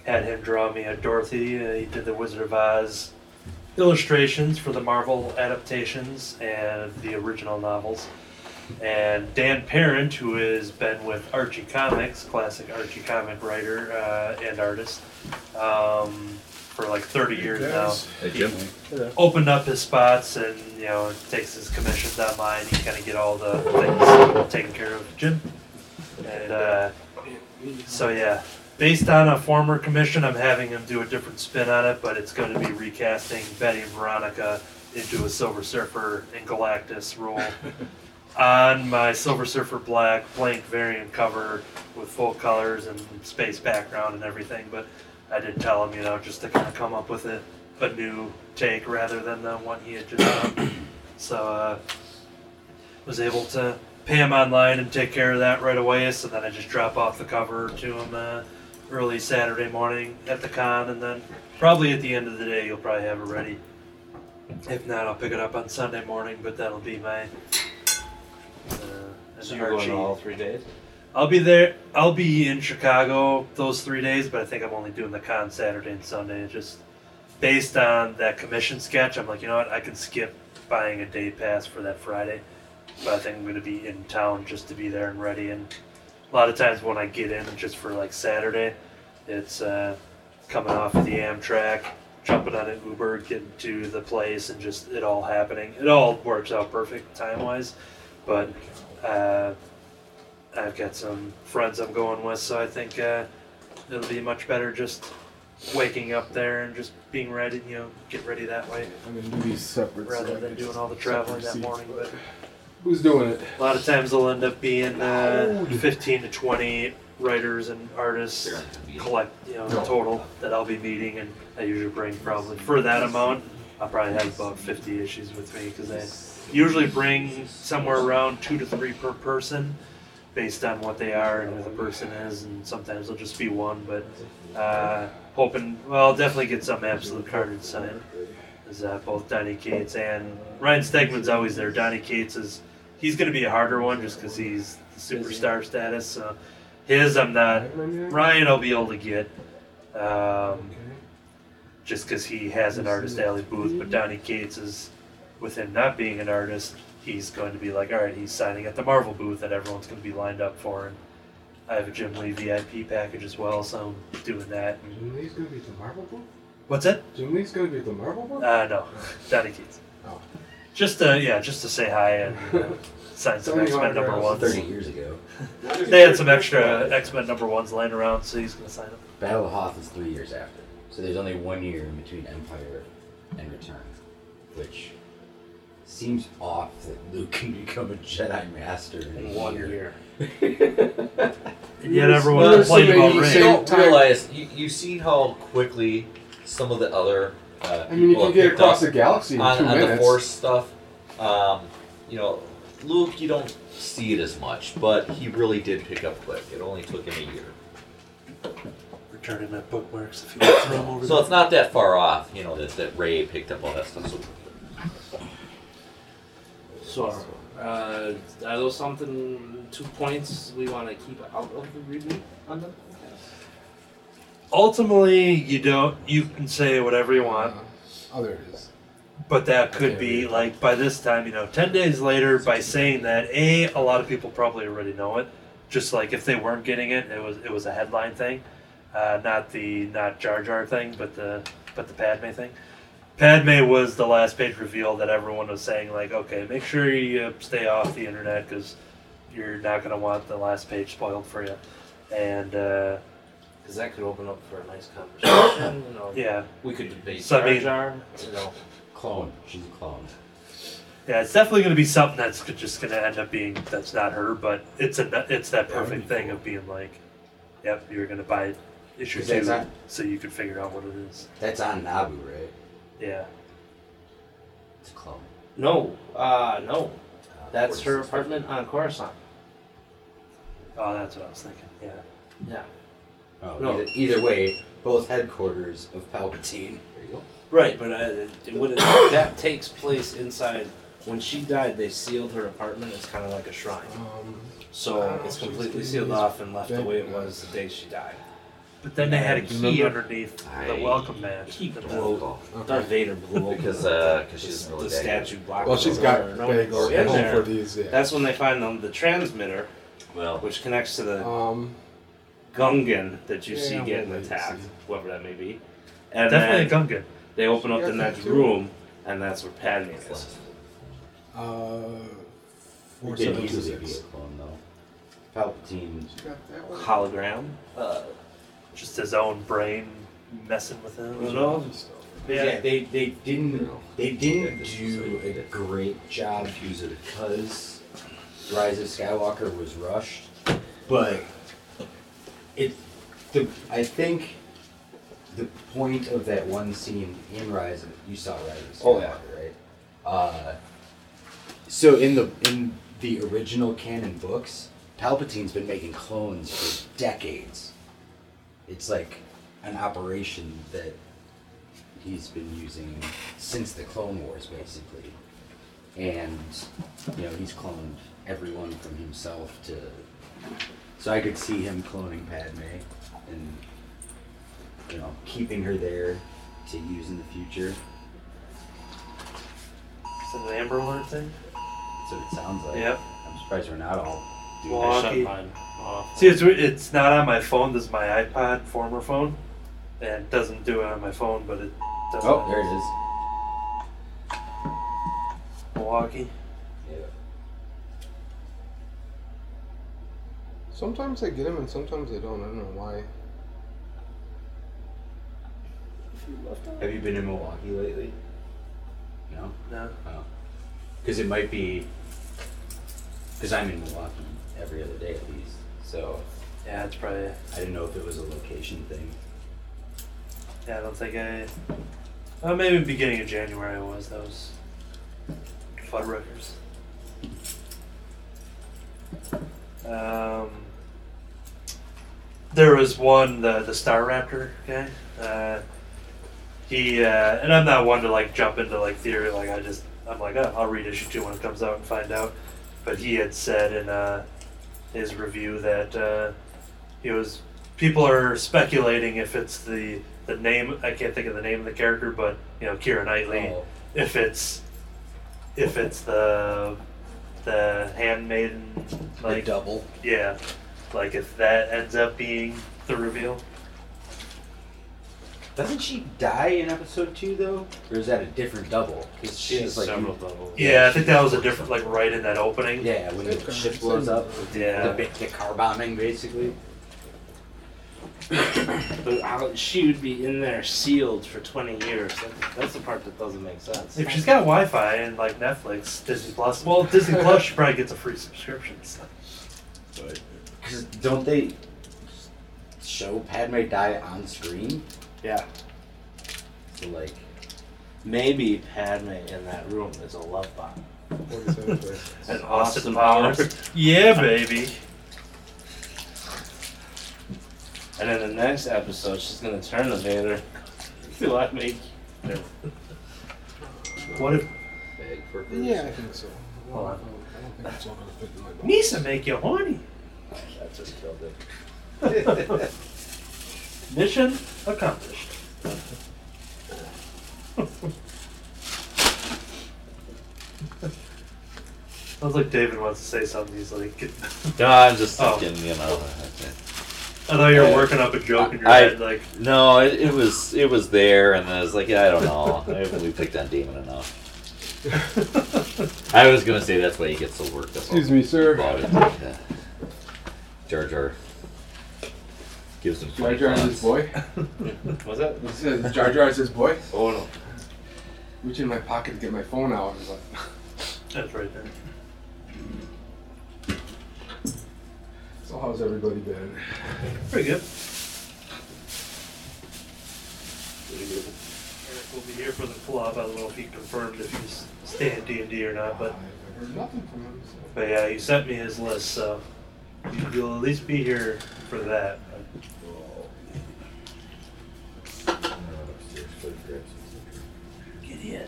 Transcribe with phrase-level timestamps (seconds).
[0.05, 1.65] had him draw me a Dorothy.
[1.65, 3.13] Uh, he did the Wizard of Oz
[3.77, 8.07] illustrations for the Marvel adaptations and the original novels.
[8.81, 14.59] And Dan Parent, who has been with Archie Comics, classic Archie comic writer uh, and
[14.59, 15.01] artist,
[15.59, 17.91] um, for like 30 years now
[18.21, 18.51] Hey, Jim?
[19.17, 22.65] opened up his spots and you know takes his commissions online.
[22.67, 25.17] He kind of get all the things taken care of.
[25.17, 25.41] Jim,
[26.25, 26.89] and uh,
[27.87, 28.41] so yeah,
[28.81, 32.17] based on a former commission, I'm having him do a different spin on it, but
[32.17, 34.59] it's going to be recasting Betty and Veronica
[34.95, 37.39] into a Silver Surfer and Galactus role.
[38.39, 41.61] on my Silver Surfer Black blank variant cover
[41.95, 44.87] with full colors and space background and everything, but
[45.31, 47.39] I did tell him, you know, just to kind of come up with a,
[47.81, 50.71] a new take rather than the one he had just done.
[51.17, 51.77] so uh,
[53.05, 56.11] was able to pay him online and take care of that right away.
[56.11, 58.41] So then I just drop off the cover to him uh,
[58.91, 61.21] early Saturday morning at the con, and then
[61.59, 63.57] probably at the end of the day you'll probably have it ready.
[64.69, 67.23] If not, I'll pick it up on Sunday morning, but that'll be my.
[68.69, 68.75] Uh,
[69.39, 70.61] So you're going all three days?
[71.15, 71.75] I'll be there.
[71.95, 75.51] I'll be in Chicago those three days, but I think I'm only doing the con
[75.51, 76.47] Saturday and Sunday.
[76.47, 76.77] Just
[77.39, 79.69] based on that commission sketch, I'm like, you know what?
[79.69, 80.35] I can skip
[80.69, 82.41] buying a day pass for that Friday,
[83.03, 85.49] but I think I'm going to be in town just to be there and ready.
[85.49, 85.67] And
[86.31, 88.73] a lot of times when I get in just for like Saturday,
[89.27, 89.95] it's uh,
[90.47, 91.83] coming off of the Amtrak,
[92.23, 95.73] jumping on an Uber, getting to the place, and just it all happening.
[95.79, 97.75] It all works out perfect time wise,
[98.25, 98.51] but
[99.03, 99.53] uh,
[100.55, 103.25] I've got some friends I'm going with, so I think uh,
[103.89, 105.11] it'll be much better just
[105.75, 109.35] waking up there and just being ready, you know, get ready that way I'm gonna
[109.35, 110.07] do these separate.
[110.07, 111.87] rather I than doing all the traveling that morning.
[111.95, 112.11] But
[112.83, 113.41] Who's doing it?
[113.59, 118.45] a lot of times they'll end up being uh, 15 to 20 writers and artists
[118.45, 119.83] They're not gonna be- collect, you know, No.
[119.85, 123.43] total that I'll be meeting, and I usually bring probably for that amount.
[123.79, 128.57] I'll probably have about 50 issues with me because I usually bring somewhere around two
[128.57, 129.75] to three per person,
[130.33, 133.49] based on what they are and who the person is, and sometimes it'll just be
[133.49, 133.85] one.
[133.87, 134.05] But
[134.59, 138.01] uh, hoping, well, I'll definitely get some absolute carnage signed.
[138.69, 141.71] Is uh, both Donny Cates and Ryan Stegman's always there.
[141.71, 142.61] Donny Cates is
[143.01, 146.05] he's going to be a harder one just because he's the superstar status.
[146.05, 146.37] So
[146.87, 147.75] his I'm not.
[147.75, 149.29] Ryan I'll be able to get.
[149.95, 150.71] Um,
[151.83, 154.91] just because he has an artist alley booth, but Donny Cates is,
[155.41, 158.65] with him not being an artist, he's going to be like, all right, he's signing
[158.65, 160.87] at the Marvel booth that everyone's going to be lined up for.
[160.87, 160.95] And
[161.71, 164.77] I have a Jim Lee VIP package as well, so I'm doing that.
[164.83, 166.19] Jim Lee's gonna be at the Marvel booth?
[166.67, 167.01] What's that?
[167.15, 168.43] Jim Lee's gonna be at the Marvel booth?
[168.43, 168.85] Uh, no,
[169.29, 169.79] Donny Cates.
[170.05, 170.19] Oh.
[170.73, 172.67] Just to, yeah, just to say hi and uh,
[173.15, 174.23] sign some X Men number autographs.
[174.41, 174.53] ones.
[174.55, 175.17] Thirty years ago,
[175.87, 178.89] They had some extra X Men number ones laying around, so he's going to sign
[178.89, 178.99] them.
[179.19, 182.83] Battle of Hoth is three years after, so there's only one year in between Empire
[183.37, 183.75] and Return,
[184.55, 184.91] which
[185.85, 189.67] seems off that Luke can become a Jedi Master in, in one year.
[189.67, 189.93] year.
[191.83, 193.27] And yet everyone You're complained about assuming You he's Rey.
[193.41, 196.07] saying- don't realize you you see how quickly
[196.45, 197.33] some of the other
[197.63, 200.25] uh, I mean, you can get across the galaxy in on, two on the force
[200.25, 200.71] stuff.
[201.19, 201.61] Um,
[202.09, 202.41] you know,
[202.83, 206.43] Luke, you don't see it as much, but he really did pick up quick.
[206.53, 207.45] It only took him a year,
[209.11, 211.21] Returning my bookmarks if you want to throw them over so there.
[211.21, 212.31] it's not that far off.
[212.33, 214.19] You know that that Rey picked up all that stuff so.
[216.83, 217.25] So,
[217.57, 218.13] uh,
[218.45, 222.73] are those something, two points we want to keep out of the reboot on them?
[224.53, 225.97] Ultimately, you don't.
[226.07, 227.59] You can say whatever you want, Uh,
[228.15, 228.69] oh, there it is.
[229.29, 232.37] but that could be like by this time, you know, ten days later.
[232.39, 235.27] By saying that, a a lot of people probably already know it.
[235.69, 238.43] Just like if they weren't getting it, it was it was a headline thing,
[238.93, 241.41] uh, not the not Jar Jar thing, but the
[241.75, 242.51] but the Padme thing.
[243.17, 247.33] Padme was the last page reveal that everyone was saying like, okay, make sure you
[247.39, 248.75] stay off the internet because
[249.33, 251.55] you're not gonna want the last page spoiled for you.
[252.13, 252.97] And uh,
[253.71, 255.81] Because that could open up for a nice conversation.
[255.87, 257.95] you know, yeah, we could debate So, I Jar mean- Jar.
[258.27, 258.51] You know,
[258.93, 259.31] Clone.
[259.47, 260.05] She's a clone.
[261.07, 263.53] Yeah, it's definitely going to be something that's g- just going to end up being
[263.71, 266.35] that's not her, but it's a it's that That would perfect be thing cool.
[266.35, 266.91] of being like,
[267.63, 268.55] yep, you're going to buy
[268.99, 271.29] issue Is that two, not- so you can figure out what it is.
[271.39, 272.51] That's on Naboo, right?
[272.99, 273.23] Yeah,
[274.81, 275.21] It's a clone.
[275.55, 276.91] no, uh, no.
[277.41, 278.07] Uh, That's her 46.
[278.09, 279.11] apartment on Coruscant.
[280.77, 281.69] oh, that's what I was thinking.
[281.81, 281.89] Yeah,
[282.49, 282.63] Yeah.
[283.43, 283.73] Oh, No.
[283.81, 286.77] either, either way, both headquarters of Palpatine.
[286.95, 287.21] There you go.
[287.51, 288.77] Right, but uh, it,
[289.11, 290.67] that takes place inside.
[291.05, 292.93] When she died, they sealed her apartment.
[292.93, 293.81] It's kind of like a shrine.
[293.95, 294.35] Um,
[294.71, 298.15] So it's completely sealed off and left the way it was the day she died.
[298.83, 300.37] but then they had a key remember- underneath
[300.67, 301.49] the welcome mat.
[301.49, 302.21] He The- broke.
[302.55, 302.67] okay.
[302.67, 305.01] Darth Vader blew open Because the, uh, cause the, she's the really bad.
[305.27, 305.67] statue blocked.
[305.67, 306.03] Well, the she's door.
[306.03, 307.35] got Nobody bags go in there.
[307.35, 307.77] for these.
[307.77, 307.89] Yeah.
[307.91, 309.67] That's when they find them the transmitter,
[310.15, 311.75] Well, which connects to the um,
[312.53, 315.59] Gungan that you Yeah, see getting attacked, whoever that may be.
[316.11, 317.03] And Definitely a then Gungan.
[317.35, 318.69] they open up the next room,
[319.05, 320.37] and that's where Padme is.
[321.35, 321.81] uh,
[323.01, 323.99] four It didn't seven two easily be a six.
[324.11, 324.57] clone, though.
[325.41, 326.05] Palpatine.
[326.25, 326.79] Got that one?
[326.81, 327.45] Hologram.
[327.77, 328.01] Uh,
[328.75, 329.87] just his own brain
[330.47, 331.25] messing with him.
[331.25, 331.63] You know?
[332.27, 332.43] Yeah.
[332.43, 337.81] Yeah, they, they didn't they didn't do a great job use it because
[338.53, 340.25] Rise of Skywalker was rushed,
[340.87, 341.21] but
[342.55, 342.73] it
[343.33, 344.35] the I think
[345.37, 348.99] the point of that one scene in Rise of you saw Rise of Skywalker, Oh,
[348.99, 349.13] yeah.
[349.37, 349.53] right?
[350.05, 350.55] Uh,
[351.67, 356.51] so in the in the original canon books, Palpatine's been making clones
[356.83, 357.71] for decades.
[358.67, 359.17] It's like
[359.63, 360.93] an operation that
[362.03, 363.01] he's been using
[363.37, 365.11] since the Clone Wars, basically.
[365.97, 366.39] And
[367.17, 367.95] you know, he's cloned
[368.27, 369.77] everyone from himself to.
[371.01, 372.61] So I could see him cloning Padme
[373.31, 373.53] and
[374.91, 376.17] you know keeping her there
[376.69, 377.69] to use in the future.
[380.05, 381.31] Is it an Amber Alert thing?
[381.53, 382.77] That's what it sounds like.
[382.77, 382.99] Yep.
[383.27, 384.21] I'm surprised we're not all
[384.63, 385.23] doing I Milwaukee.
[385.23, 385.51] shut mine.
[385.79, 386.17] off.
[386.19, 387.73] See, it's it's not on my phone.
[387.73, 389.35] This is my iPod former phone,
[390.01, 391.71] and it doesn't do it on my phone, but it
[392.13, 392.23] does.
[392.23, 392.83] Oh, there it is.
[395.75, 396.29] Milwaukee.
[400.81, 402.41] Sometimes I get them and sometimes I don't.
[402.41, 403.03] I don't know why.
[406.79, 408.11] Have you been in Milwaukee lately?
[409.31, 409.51] No.
[409.69, 409.89] No.
[410.07, 410.23] Oh.
[410.99, 411.85] Because it might be.
[413.35, 414.25] Because I'm in Milwaukee
[414.59, 416.19] every other day at least, so
[416.65, 417.27] Yeah, it's probably.
[417.27, 419.07] I didn't know if it was a location thing.
[420.67, 421.45] Yeah, I don't think I.
[422.41, 424.07] Oh, maybe beginning of January I was.
[424.07, 424.49] That was
[425.77, 426.53] Fuddruckers.
[429.85, 430.49] Um,
[432.53, 434.89] there was one the the Star Raptor guy.
[435.19, 435.61] Uh,
[436.67, 439.29] he uh, and I'm not one to like jump into like theory.
[439.29, 441.85] Like I just I'm like oh, I'll read issue two when it comes out and
[441.85, 442.33] find out.
[442.83, 444.25] But he had said in uh,
[444.93, 446.31] his review that uh,
[447.03, 447.41] he was
[447.77, 451.65] people are speculating if it's the the name I can't think of the name of
[451.65, 453.49] the character, but you know Keira Knightley.
[453.49, 453.65] Oh.
[453.93, 454.61] If it's
[455.55, 456.77] if it's the
[457.43, 458.85] the handmaiden
[459.23, 459.83] like double.
[460.03, 460.37] yeah,
[460.93, 462.55] like if that ends up being
[462.87, 463.37] the reveal.
[465.55, 469.07] Doesn't she die in episode two though, or is that a different double?
[469.19, 470.57] Because She has like, several doubles.
[470.57, 472.85] Yeah, I think that was a different like right in that opening.
[472.85, 474.87] yeah, when the ship blows up, with the, Yeah.
[474.87, 476.53] the, big- the car bombing basically.
[479.03, 482.13] But how, she would be in there sealed for 20 years.
[482.15, 483.97] That, that's the part that doesn't make sense.
[483.97, 487.91] If she's got Wi-Fi and like Netflix, Disney Plus, well, Disney Plus, she probably gets
[487.91, 488.77] a free subscription.
[488.83, 489.01] So.
[490.61, 491.51] Because don't they
[492.81, 494.83] show Padme die on screen?
[495.23, 495.43] Yeah.
[496.75, 497.13] So like,
[498.03, 500.83] Maybe Padme in that room is a love bomb.
[501.09, 502.33] What is that?
[502.33, 503.71] And Austin Austin Powers.
[503.75, 504.69] yeah, baby.
[507.99, 510.41] And in the next episode, she's gonna turn to Vader.
[511.19, 511.77] Do I make
[512.23, 512.37] her?
[514.17, 514.47] What if
[514.97, 516.27] Bag for yeah, I think so.
[516.71, 516.91] Hold on.
[516.93, 518.63] I don't think it's all gonna fit in my box.
[518.63, 519.79] Nisa make you horny?
[520.59, 522.71] That just killed it.
[523.95, 525.27] Mission accomplished.
[532.19, 533.55] Sounds like David wants to say something.
[533.55, 533.99] He's like,
[534.59, 535.37] No, I'm just Oh.
[535.37, 535.99] thinking, you know.
[537.29, 538.99] I thought you were working up a joke in your I- head.
[538.99, 542.25] Like, No, it, it was it was there, and I was like, yeah, I don't
[542.25, 542.63] know.
[542.67, 544.17] Maybe we picked on Damon enough.
[546.13, 547.83] I was gonna say that's why he gets so worked up.
[547.83, 548.53] Excuse me, sir.
[548.55, 549.37] About it.
[550.71, 550.79] Yeah.
[550.79, 551.11] Jar Jar
[552.81, 554.09] gives him Jar funny Jar is his boy.
[555.05, 555.37] Was that?
[555.41, 556.77] He says Jar Jar is his boy.
[556.93, 557.27] Oh no.
[558.43, 559.95] Reach in my pocket to get my phone out.
[559.95, 560.19] I like,
[561.13, 561.65] that's right there.
[565.43, 566.55] so how's everybody been?
[567.29, 567.61] Pretty good.
[570.87, 571.25] Pretty good.
[571.91, 573.17] Eric will be here for the club.
[573.17, 576.13] I don't know if he confirmed if he's staying D and D or not, but
[576.13, 577.41] I've heard nothing from him.
[577.45, 577.57] So.
[577.75, 579.60] but yeah, he sent me his list, so you-
[580.33, 581.39] you'll at least be here
[581.69, 582.19] for that.
[588.07, 588.47] Get in.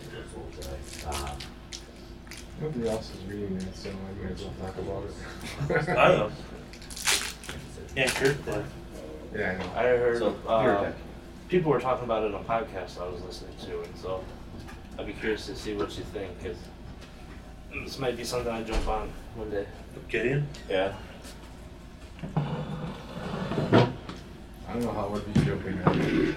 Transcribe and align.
Nobody 2.61 2.89
else 2.89 3.11
is 3.13 3.23
reading 3.25 3.57
it, 3.57 3.75
so 3.75 3.89
I 3.89 4.23
might 4.23 4.31
as 4.31 4.41
well 4.41 4.53
talk 4.61 4.77
about 4.77 5.03
it. 5.05 5.89
I 5.89 6.07
know. 6.09 6.31
Yeah, 7.95 8.07
Kurt 8.09 8.45
did. 8.45 8.65
Yeah, 9.35 9.51
I 9.51 9.57
know. 9.57 9.71
I 9.75 9.83
heard 9.97 10.19
So, 10.19 10.35
uh, 10.47 10.91
people 11.49 11.71
were 11.71 11.79
talking 11.79 12.05
about 12.05 12.23
it 12.23 12.33
on 12.33 12.41
a 12.41 12.43
podcast 12.43 13.01
I 13.01 13.07
was 13.07 13.21
listening 13.23 13.55
to, 13.65 13.81
and 13.81 13.97
so 13.97 14.23
I'd 14.97 15.07
be 15.07 15.13
curious 15.13 15.45
to 15.47 15.55
see 15.55 15.75
what 15.75 15.97
you 15.97 16.03
think, 16.05 16.37
because 16.41 16.57
this 17.83 17.99
might 17.99 18.15
be 18.15 18.23
something 18.23 18.51
I 18.51 18.63
jump 18.63 18.87
on 18.87 19.11
one 19.35 19.49
day. 19.49 19.65
Gideon. 20.07 20.47
Yeah. 20.69 20.93
I 24.67 24.73
don't 24.73 24.83
know 24.83 24.91
how 24.91 25.05
I 25.07 25.09
would 25.11 25.33
be 25.33 25.39
jumping 25.45 25.81
on 25.83 26.01
it. 26.01 26.35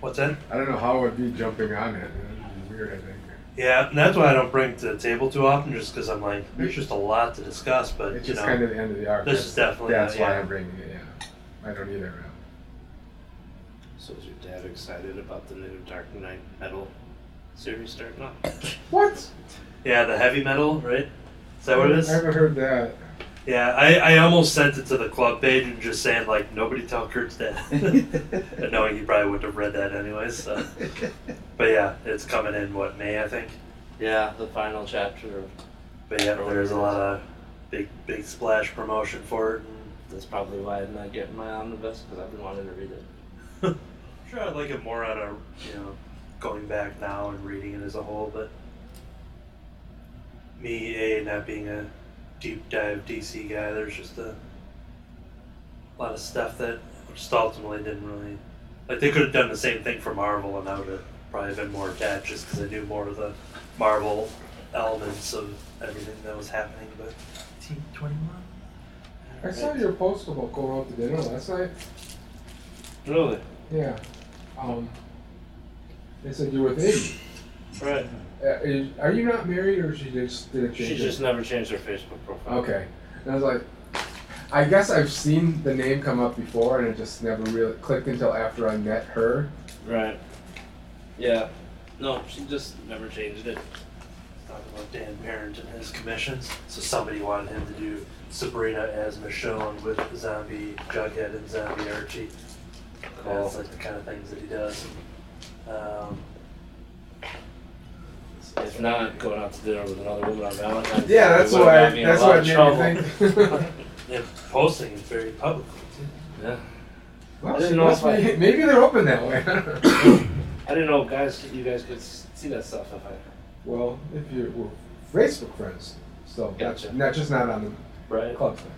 What's 0.00 0.16
that? 0.18 0.36
I 0.50 0.56
don't 0.56 0.68
know 0.70 0.78
how 0.78 0.98
I 0.98 1.00
would 1.02 1.16
be 1.16 1.30
jumping 1.36 1.72
on 1.74 1.94
it. 1.94 2.10
It'd 2.10 2.68
be 2.68 2.74
weird, 2.74 2.88
I 2.92 2.96
think. 2.96 3.16
Yeah, 3.56 3.88
and 3.88 3.98
that's 3.98 4.16
why 4.16 4.30
I 4.30 4.32
don't 4.32 4.50
bring 4.50 4.70
it 4.72 4.78
to 4.78 4.92
the 4.92 4.98
table 4.98 5.30
too 5.30 5.46
often, 5.46 5.72
just 5.72 5.94
because 5.94 6.08
I'm 6.08 6.22
like, 6.22 6.44
there's 6.56 6.74
just 6.74 6.90
a 6.90 6.94
lot 6.94 7.34
to 7.36 7.42
discuss. 7.42 7.92
But 7.92 8.14
It's 8.14 8.26
you 8.28 8.34
just 8.34 8.44
know, 8.46 8.52
kind 8.52 8.62
of 8.64 8.70
the 8.70 8.76
end 8.78 8.90
of 8.92 8.96
the 8.98 9.06
arc. 9.08 9.24
this 9.24 9.34
That's- 9.34 9.46
is 9.48 9.54
definitely 9.54 9.92
That's 9.94 10.14
uh, 10.16 10.18
why 10.18 10.30
yeah. 10.30 10.38
I'm 10.40 10.46
bringing 10.48 10.70
it. 10.76 10.96
Yeah, 10.96 11.68
I 11.70 11.72
don't 11.74 11.90
either. 11.90 12.06
Man. 12.10 12.24
So 13.98 14.14
is 14.14 14.24
your 14.24 14.34
dad 14.42 14.64
excited 14.64 15.18
about 15.18 15.48
the 15.48 15.56
new 15.56 15.78
Dark 15.86 16.12
Knight 16.14 16.40
Metal 16.58 16.88
series 17.54 17.90
starting 17.90 18.22
up? 18.22 18.34
What? 18.90 19.28
Yeah, 19.84 20.04
the 20.04 20.16
heavy 20.16 20.42
metal, 20.42 20.80
right? 20.80 21.08
Is 21.60 21.66
that 21.66 21.76
what 21.78 21.90
it 21.90 21.98
is? 21.98 22.08
I 22.08 22.14
is? 22.14 22.16
haven't 22.22 22.34
heard 22.34 22.54
that. 22.56 22.94
Yeah, 23.46 23.70
I, 23.70 23.94
I 23.94 24.18
almost 24.18 24.54
sent 24.54 24.76
it 24.76 24.86
to 24.86 24.98
the 24.98 25.08
club 25.08 25.40
page 25.40 25.64
and 25.64 25.80
just 25.80 26.02
saying 26.02 26.26
like 26.26 26.52
nobody 26.54 26.86
tell 26.86 27.08
Kurt's 27.08 27.36
dad, 27.36 27.58
knowing 28.70 28.98
he 28.98 29.02
probably 29.02 29.30
wouldn't 29.30 29.44
have 29.44 29.56
read 29.56 29.72
that 29.72 29.94
anyways. 29.94 30.42
So. 30.44 30.64
But 31.60 31.72
yeah, 31.72 31.96
it's 32.06 32.24
coming 32.24 32.54
in 32.54 32.72
what 32.72 32.96
May 32.96 33.22
I 33.22 33.28
think. 33.28 33.50
Yeah, 34.00 34.32
the 34.38 34.46
final 34.46 34.86
chapter 34.86 35.44
But 36.08 36.24
yeah, 36.24 36.36
there's 36.36 36.70
a 36.70 36.76
lot 36.78 36.98
of 36.98 37.20
big 37.70 37.86
big 38.06 38.24
splash 38.24 38.74
promotion 38.74 39.20
for 39.24 39.56
it. 39.56 39.58
And 39.58 39.76
that's 40.10 40.24
probably 40.24 40.60
why 40.60 40.80
I'm 40.80 40.94
not 40.94 41.12
getting 41.12 41.36
my 41.36 41.50
omnibus 41.50 42.00
because 42.00 42.24
I've 42.24 42.32
been 42.32 42.42
wanting 42.42 42.64
to 42.64 42.72
read 42.72 42.90
it. 42.92 43.04
I'm 43.62 43.78
sure 44.30 44.40
I'd 44.40 44.56
like 44.56 44.70
it 44.70 44.82
more 44.82 45.04
out 45.04 45.18
of 45.18 45.36
you 45.68 45.74
know 45.74 45.94
going 46.40 46.66
back 46.66 46.98
now 46.98 47.28
and 47.28 47.44
reading 47.44 47.74
it 47.74 47.82
as 47.82 47.94
a 47.94 48.02
whole, 48.02 48.30
but 48.32 48.48
me 50.62 50.96
a 50.96 51.24
not 51.24 51.46
being 51.46 51.68
a 51.68 51.84
deep 52.40 52.68
dive 52.68 53.04
DC 53.06 53.48
guy, 53.48 53.72
there's 53.72 53.96
just 53.96 54.18
a 54.18 54.34
lot 55.98 56.12
of 56.12 56.18
stuff 56.18 56.58
that 56.58 56.78
just 57.14 57.32
ultimately 57.32 57.78
didn't 57.78 58.06
really 58.06 58.36
like. 58.88 59.00
They 59.00 59.10
could 59.10 59.22
have 59.22 59.32
done 59.32 59.48
the 59.48 59.56
same 59.56 59.82
thing 59.82 60.00
for 60.00 60.14
Marvel, 60.14 60.58
and 60.58 60.68
I 60.68 60.78
would 60.78 60.88
have 60.88 61.04
probably 61.30 61.54
been 61.54 61.70
more 61.70 61.90
attached 61.90 62.26
just 62.26 62.46
because 62.46 62.62
I 62.62 62.68
knew 62.68 62.82
more 62.86 63.06
of 63.08 63.16
the 63.16 63.32
Marvel 63.78 64.28
elements 64.74 65.32
of 65.34 65.54
everything 65.82 66.14
that 66.24 66.36
was 66.36 66.48
happening. 66.50 66.88
But 66.98 67.12
T 67.60 67.76
twenty 67.92 68.14
one, 68.14 68.42
I 69.44 69.52
saw 69.52 69.74
your 69.74 69.92
post 69.92 70.28
about 70.28 70.52
going 70.52 70.78
out 70.80 70.88
to 70.88 70.94
dinner 70.94 71.20
last 71.20 71.48
night. 71.48 71.70
Really? 73.06 73.38
Yeah. 73.70 73.96
Um, 74.58 74.88
they 76.22 76.32
said 76.32 76.52
you 76.52 76.62
were 76.62 76.74
with 76.74 76.84
Iggy. 76.84 77.18
Right. 77.82 78.06
Uh, 78.42 78.58
is, 78.62 78.88
are 78.98 79.12
you 79.12 79.24
not 79.26 79.48
married, 79.48 79.78
or 79.80 79.94
she 79.94 80.10
just 80.10 80.50
did 80.52 80.64
it 80.64 80.74
change? 80.74 80.88
She 80.88 80.94
it? 80.94 80.98
just 80.98 81.20
never 81.20 81.42
changed 81.42 81.70
her 81.70 81.78
Facebook 81.78 82.24
profile. 82.24 82.58
Okay. 82.58 82.86
And 83.24 83.32
I 83.32 83.34
was 83.34 83.44
like, 83.44 83.62
I 84.52 84.64
guess 84.64 84.90
I've 84.90 85.12
seen 85.12 85.62
the 85.62 85.74
name 85.74 86.02
come 86.02 86.20
up 86.20 86.36
before, 86.36 86.80
and 86.80 86.88
it 86.88 86.96
just 86.96 87.22
never 87.22 87.42
really 87.50 87.74
clicked 87.74 88.08
until 88.08 88.34
after 88.34 88.68
I 88.68 88.76
met 88.78 89.04
her. 89.06 89.50
Right. 89.86 90.18
Yeah. 91.18 91.48
No, 92.00 92.22
she 92.28 92.44
just 92.46 92.74
never 92.88 93.08
changed 93.08 93.46
it. 93.46 93.58
Talking 94.48 94.64
about 94.74 94.92
Dan 94.92 95.16
Parent 95.18 95.58
and 95.58 95.68
his 95.68 95.90
commissions. 95.90 96.50
So 96.68 96.80
somebody 96.80 97.20
wanted 97.20 97.50
him 97.50 97.66
to 97.66 97.72
do 97.74 98.06
Sabrina 98.30 98.84
as 98.92 99.18
Michonne 99.18 99.80
with 99.82 100.00
Zombie 100.16 100.74
Jughead 100.88 101.36
and 101.36 101.48
Zombie 101.48 101.90
Archie. 101.90 102.28
Cool. 103.22 103.34
That's 103.34 103.56
like 103.56 103.70
the 103.70 103.76
kind 103.76 103.96
of 103.96 104.04
things 104.04 104.30
that 104.30 104.40
he 104.40 104.46
does. 104.46 104.86
Um, 105.68 106.18
If 108.64 108.80
not, 108.80 109.18
going 109.18 109.40
out 109.40 109.52
to 109.52 109.60
dinner 109.62 109.82
with 109.82 110.00
another 110.00 110.26
woman 110.28 110.44
on 110.44 110.52
Valentine's 110.54 111.06
Day 111.06 111.14
Yeah, 111.14 111.28
that's 111.38 111.52
would've 111.52 111.66
why. 111.66 111.74
got 111.74 111.92
me 111.92 112.02
in 112.02 112.08
a 112.08 112.10
That's 112.12 112.22
lot 112.22 112.28
what 112.28 112.38
of 112.38 112.46
made 112.46 112.54
trouble. 112.54 112.94
me 112.94 113.00
think. 113.58 113.72
and 114.10 114.24
posting 114.50 114.92
it 114.92 114.98
very 115.00 115.30
publicly 115.32 115.80
too. 115.96 116.06
Yeah. 116.46 116.56
well, 117.42 117.56
I 117.56 117.58
didn't 117.58 117.76
know 117.76 117.90
if 117.90 118.04
I- 118.04 118.16
maybe 118.36 118.62
they're 118.62 118.82
open 118.82 119.04
that 119.06 119.22
way. 119.22 119.42
I 120.66 120.74
didn't 120.74 120.86
know, 120.90 121.04
guys. 121.04 121.44
You 121.52 121.64
guys 121.64 121.82
could 121.82 122.00
see 122.00 122.48
that 122.48 122.64
stuff 122.64 122.86
if 122.94 123.04
I. 123.04 123.10
well, 123.64 123.98
if 124.14 124.32
you 124.32 124.52
were 124.56 124.70
Facebook 125.20 125.54
friends, 125.56 125.94
so 126.26 126.54
that's 126.58 126.82
Gotcha. 126.84 126.96
not 126.96 127.12
just 127.14 127.30
not 127.30 127.48
on 127.50 127.64
the 127.64 127.72
Right. 128.14 128.36
club 128.36 128.56
thing. 128.56 128.70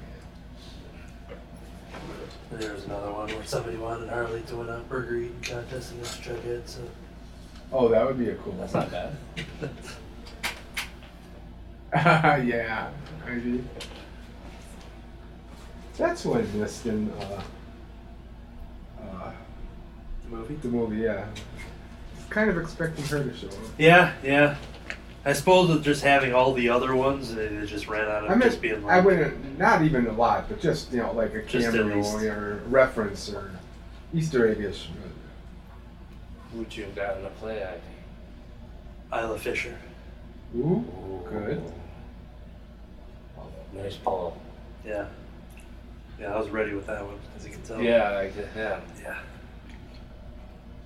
And 2.51 2.61
there 2.61 2.75
was 2.75 2.85
another 2.85 3.11
one 3.13 3.29
where 3.29 3.45
somebody 3.47 3.77
wanted 3.79 4.11
Harley 4.11 4.43
to 4.43 4.57
win 4.57 4.69
a 4.69 4.79
burger 4.81 5.17
eating 5.17 5.41
contest 5.43 5.93
against 5.93 6.21
Jughead. 6.23 6.63
So 6.67 6.81
Oh, 7.73 7.89
that 7.89 8.07
would 8.07 8.19
be 8.19 8.29
a 8.29 8.35
cool. 8.37 8.55
That's 8.59 8.75
not 8.75 8.91
bad. 8.91 9.17
yeah, 12.45 12.91
maybe. 13.27 13.65
That's 15.97 16.25
missed 16.25 16.87
in 16.87 17.11
uh, 17.13 17.43
uh, 19.01 19.33
the 20.25 20.37
movie. 20.37 20.55
the 20.57 20.69
movie. 20.69 20.97
Yeah, 20.99 21.27
kind 22.29 22.51
of 22.51 22.59
expecting 22.59 23.05
her 23.07 23.25
to 23.25 23.37
show 23.37 23.49
up. 23.49 23.55
Yeah, 23.79 24.13
yeah. 24.23 24.57
I 25.25 25.35
suppose 25.35 25.69
with 25.69 25.85
just 25.85 26.03
having 26.03 26.35
all 26.35 26.53
the 26.53 26.69
other 26.69 26.97
ones, 26.97 27.35
they 27.35 27.49
just 27.67 27.87
ran 27.87 28.09
out 28.09 28.25
of 28.25 28.31
I 28.31 28.35
mean, 28.35 28.43
just 28.43 28.61
being 28.61 28.83
like. 28.83 28.93
I 28.93 29.01
wouldn't, 29.01 29.59
not 29.59 29.83
even 29.83 30.07
a 30.09 30.13
lot, 30.13 30.49
but 30.49 30.61
just 30.61 30.93
you 30.93 30.99
know, 30.99 31.13
like 31.13 31.35
a 31.35 31.43
cameo 31.43 32.03
or 32.27 32.61
reference 32.67 33.31
or 33.31 33.53
Easter 34.13 34.53
eggish. 34.53 34.87
Who'd 36.53 36.77
you 36.77 36.85
have 36.85 36.95
gotten 36.95 37.23
to 37.23 37.31
play 37.31 37.63
acting? 37.63 37.81
Isla 39.13 39.39
Fisher. 39.39 39.77
Ooh, 40.57 40.85
good. 41.29 41.63
Nice 43.75 43.97
Paul. 43.97 44.37
Yeah. 44.87 45.07
Yeah, 46.21 46.35
I 46.35 46.39
was 46.39 46.51
ready 46.51 46.75
with 46.75 46.87
that 46.87 47.05
one, 47.05 47.19
as 47.37 47.45
you 47.47 47.53
can 47.53 47.63
tell. 47.63 47.81
Yeah, 47.81 48.19
I 48.19 48.29
get, 48.29 48.49
yeah. 48.55 48.81
Yeah. 49.03 49.19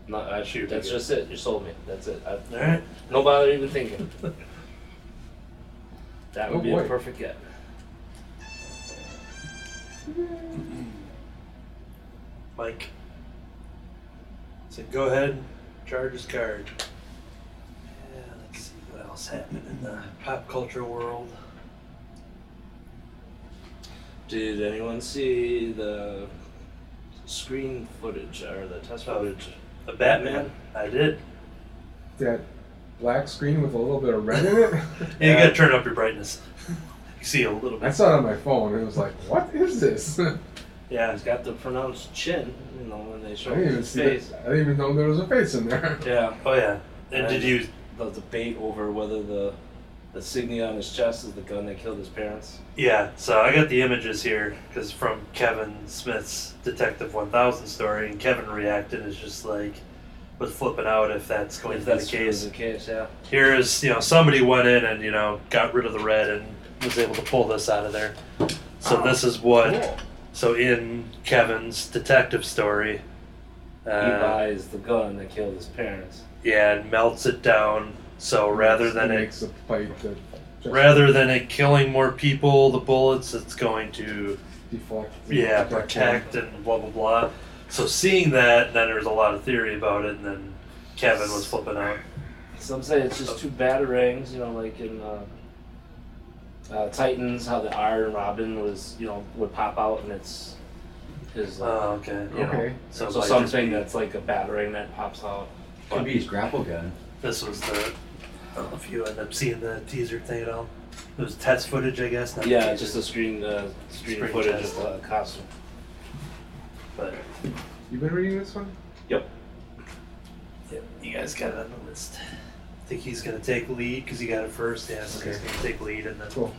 No, 0.09 0.19
I 0.21 0.45
Shoot, 0.45 0.71
That's 0.71 0.89
just 0.89 1.11
it. 1.11 1.29
You 1.29 1.37
sold 1.37 1.65
me. 1.65 1.73
That's 1.87 2.07
it. 2.07 2.23
I, 2.25 2.31
All 2.31 2.39
right. 2.53 2.83
no 3.11 3.23
bother 3.25 3.51
even 3.51 3.69
thinking. 3.69 4.09
That 6.33 6.51
would 6.51 6.59
Oh, 6.59 6.63
be 6.63 6.71
a 6.71 6.83
perfect 6.83 7.19
get. 7.19 7.35
Mike. 12.59 12.89
So 14.69 14.83
go 14.93 15.07
ahead, 15.07 15.43
charge 15.87 16.13
his 16.13 16.27
card. 16.27 16.67
Yeah, 18.15 18.23
let's 18.41 18.65
see 18.65 18.73
what 18.93 19.07
else 19.07 19.29
happened 19.29 19.63
in 19.69 19.83
the 19.83 19.99
pop 20.25 20.49
culture 20.49 20.85
world. 20.85 21.31
Did 24.29 24.61
anyone 24.63 25.01
see 25.01 25.73
the 25.73 26.27
screen 27.27 27.87
footage 28.01 28.43
or 28.43 28.67
the 28.67 28.81
test 28.81 29.09
Oh. 29.09 29.21
footage? 29.21 29.49
The 29.87 29.93
Batman. 29.93 30.51
I 30.75 30.89
did. 30.89 31.19
That 32.19 32.41
black 33.01 33.29
screen 33.29 33.63
with 33.63 33.75
a 33.75 33.79
little 33.79 34.01
bit 34.01 34.15
of 34.15 34.27
red 34.27 34.45
in 34.45 34.57
it. 34.57 34.73
Yeah, 35.21 35.31
you 35.31 35.35
gotta 35.45 35.55
turn 35.55 35.73
up 35.73 35.85
your 35.85 35.95
brightness. 35.95 36.41
You 37.19 37.25
see 37.25 37.43
a 37.45 37.51
little 37.51 37.79
I 37.79 37.87
bit. 37.89 37.95
saw 37.95 38.15
it 38.15 38.19
on 38.19 38.23
my 38.25 38.37
phone. 38.37 38.75
and 38.75 38.83
It 38.83 38.85
was 38.85 38.97
like, 38.99 39.13
what 39.29 39.53
is 39.55 39.81
this? 39.81 40.21
I 40.91 40.95
Yeah. 40.95 41.13
He's 41.13 41.23
got 41.23 41.45
the 41.45 41.53
pronounced 41.53 42.13
chin, 42.15 42.55
you 42.81 42.89
know, 42.89 42.97
when 42.99 43.23
they 43.23 43.35
show 43.35 43.51
didn't 43.51 43.65
even 43.65 43.77
his 43.79 43.89
see 43.91 44.01
face. 44.03 44.29
that. 44.29 44.41
I 44.41 44.51
didn't 44.51 44.61
even 44.61 44.77
know 44.79 44.93
there 44.95 45.09
was 45.09 45.19
a 45.19 45.27
face 45.27 45.55
in 45.55 45.69
there. 45.69 45.99
Yeah. 46.07 46.35
Oh 46.45 46.55
yeah. 46.55 46.79
And 47.13 47.29
did 47.29 47.43
you? 47.43 47.67
The 47.99 48.11
debate 48.11 48.57
over 48.61 48.91
whether 48.93 49.23
the 49.23 49.55
the 50.13 50.19
insignia 50.21 50.69
on 50.69 50.77
his 50.77 50.93
chest 50.93 51.25
is 51.25 51.33
the 51.33 51.43
gun 51.43 51.67
that 51.67 51.79
killed 51.79 51.99
his 51.99 52.09
parents. 52.09 52.59
Yeah. 52.77 53.11
So 53.17 53.41
I 53.41 53.55
got 53.55 53.69
the 53.69 53.83
images 53.83 54.23
here 54.23 54.57
because 54.69 54.91
from 54.93 55.21
Kevin 55.35 55.75
Smith's 55.87 56.55
Detective 56.65 57.13
1000 57.15 57.67
story, 57.67 58.11
and 58.11 58.19
Kevin 58.21 58.49
reacted 58.51 59.03
as 59.03 59.17
just 59.17 59.45
like 59.45 59.75
was 60.39 60.53
flipping 60.53 60.87
out 60.87 61.11
if 61.11 61.27
that's 61.27 61.59
going 61.59 61.79
If 61.79 61.85
to 61.85 61.91
be 61.91 61.93
that's 61.93 62.11
the 62.11 62.17
true 62.17 62.27
case. 62.27 62.45
the 62.45 62.51
case, 62.51 62.89
yeah. 62.89 63.07
here 63.31 63.55
is 63.55 63.83
you 63.83 63.91
know 63.91 64.01
somebody 64.01 64.43
went 64.43 64.69
in 64.69 64.85
and 64.85 65.03
you 65.03 65.11
know 65.11 65.41
got 65.51 65.73
rid 65.75 65.87
of 65.87 65.93
the 65.95 65.99
red 66.01 66.29
and 66.29 66.47
was 66.83 66.99
able 66.99 67.15
to 67.15 67.23
pull 67.23 67.49
this 67.49 67.71
out 67.71 67.87
of 67.87 67.93
there 67.95 68.15
so 68.81 69.01
this 69.03 69.25
is 69.25 69.41
what 69.41 69.73
Cool. 69.73 69.97
So 70.37 70.53
in 70.53 71.03
kevin's 71.25 71.87
detective 71.89 72.45
story 72.45 73.01
he 73.85 73.91
uh, 73.91 74.21
buys 74.21 74.69
the 74.69 74.79
gun 74.79 75.17
that 75.17 75.31
killed 75.31 75.55
his 75.55 75.67
parents. 75.67 76.23
yeah 76.45 76.75
and 76.75 76.91
melts 76.91 77.25
it 77.25 77.41
down 77.41 77.95
so 78.19 78.51
rather 78.51 78.91
than 78.91 79.11
it 79.11 79.19
makes 79.21 79.41
a 79.41 79.49
pipe 79.67 79.99
that 80.01 80.17
just 80.63 80.75
rather 80.75 81.11
than 81.11 81.31
it 81.31 81.49
killing 81.49 81.91
more 81.91 82.13
people 82.13 82.71
the 82.71 82.79
bullets 82.79 83.33
it's 83.33 83.55
going 83.55 83.91
to 83.91 84.39
deflect. 84.71 85.11
yeah 85.29 85.65
them. 85.65 85.81
protect 85.81 86.35
and 86.35 86.65
blah 86.65 86.77
blah 86.79 86.91
blah 86.91 87.31
so 87.71 87.87
seeing 87.87 88.29
that 88.31 88.75
then 88.75 88.89
there's 88.89 89.07
a 89.07 89.11
lot 89.11 89.35
of 89.35 89.43
theory 89.43 89.75
about 89.75 90.05
it 90.05 90.17
and 90.17 90.25
then 90.25 90.55
kevin 90.97 91.31
was 91.33 91.47
flipping 91.47 91.77
out 91.79 91.97
Some 92.59 92.83
say 92.83 93.01
it's 93.01 93.19
just 93.19 93.39
two 93.39 93.49
batarangs, 93.51 94.33
you 94.33 94.41
know, 94.41 94.51
like 94.53 94.81
in 94.81 95.01
uh, 95.01 95.21
uh, 96.73 96.89
Titans, 96.89 97.47
how 97.47 97.61
the 97.61 97.75
Iron 97.77 98.13
Robin 98.13 98.61
was, 98.63 98.97
you 98.99 99.07
know, 99.07 99.25
would 99.37 99.53
pop 99.53 99.79
out 99.79 100.03
and 100.03 100.13
it's 100.13 100.57
his. 101.35 101.61
Uh, 101.61 101.65
oh 101.65 101.93
okay 101.95 102.27
you 102.35 102.41
know, 102.43 102.49
Okay. 102.49 102.75
so, 102.91 103.11
so 103.11 103.21
something 103.21 103.71
that's 103.71 103.95
like 103.95 104.15
a 104.15 104.21
batarang 104.21 104.73
that 104.73 104.95
pops 104.97 105.23
out. 105.25 105.49
Could 105.91 106.05
be 106.05 106.15
his 106.15 106.27
grapple 106.27 106.65
gun. 106.65 106.93
This 107.23 107.43
was 107.47 107.61
the. 107.61 107.93
I 108.53 108.57
don't 108.57 108.71
know 108.71 108.77
if 108.77 108.91
you 108.91 109.05
end 109.05 109.19
up 109.19 109.33
seeing 109.35 109.61
the 109.61 109.81
teaser 109.89 110.19
thing 110.21 110.43
at 110.43 110.49
all. 110.49 110.67
It 111.19 111.23
was 111.23 111.35
test 111.37 111.69
footage, 111.69 112.01
I 112.01 112.09
guess. 112.09 112.37
Not 112.37 112.47
Yeah, 112.47 112.75
just 112.75 112.97
a 112.97 113.03
screen, 113.03 113.45
uh, 113.45 113.69
screen, 113.91 114.17
Screen 114.17 114.33
footage 114.33 114.61
test. 114.63 114.77
of 114.79 115.01
the 115.01 115.07
costume. 115.07 115.45
But 116.97 117.15
You 117.93 117.99
been 117.99 118.15
reading 118.15 118.39
this 118.39 118.55
one? 118.55 118.67
Yep. 119.11 119.29
Yep. 120.73 120.83
you 121.03 121.13
guys 121.13 121.35
got 121.35 121.51
it 121.51 121.59
on 121.59 121.71
the 121.85 121.89
list. 121.91 122.19
I 122.87 122.89
think 122.89 123.01
he's 123.01 123.21
gonna 123.21 123.41
take 123.41 123.69
lead 123.69 124.05
because 124.05 124.21
he 124.21 124.29
got 124.29 124.45
it 124.45 124.51
first. 124.53 124.89
Yeah, 124.89 125.05
so 125.07 125.19
he's 125.27 125.39
gonna 125.39 125.59
take 125.61 125.81
lead, 125.81 126.07
and 126.07 126.21
then 126.21 126.29
Cool. 126.31 126.55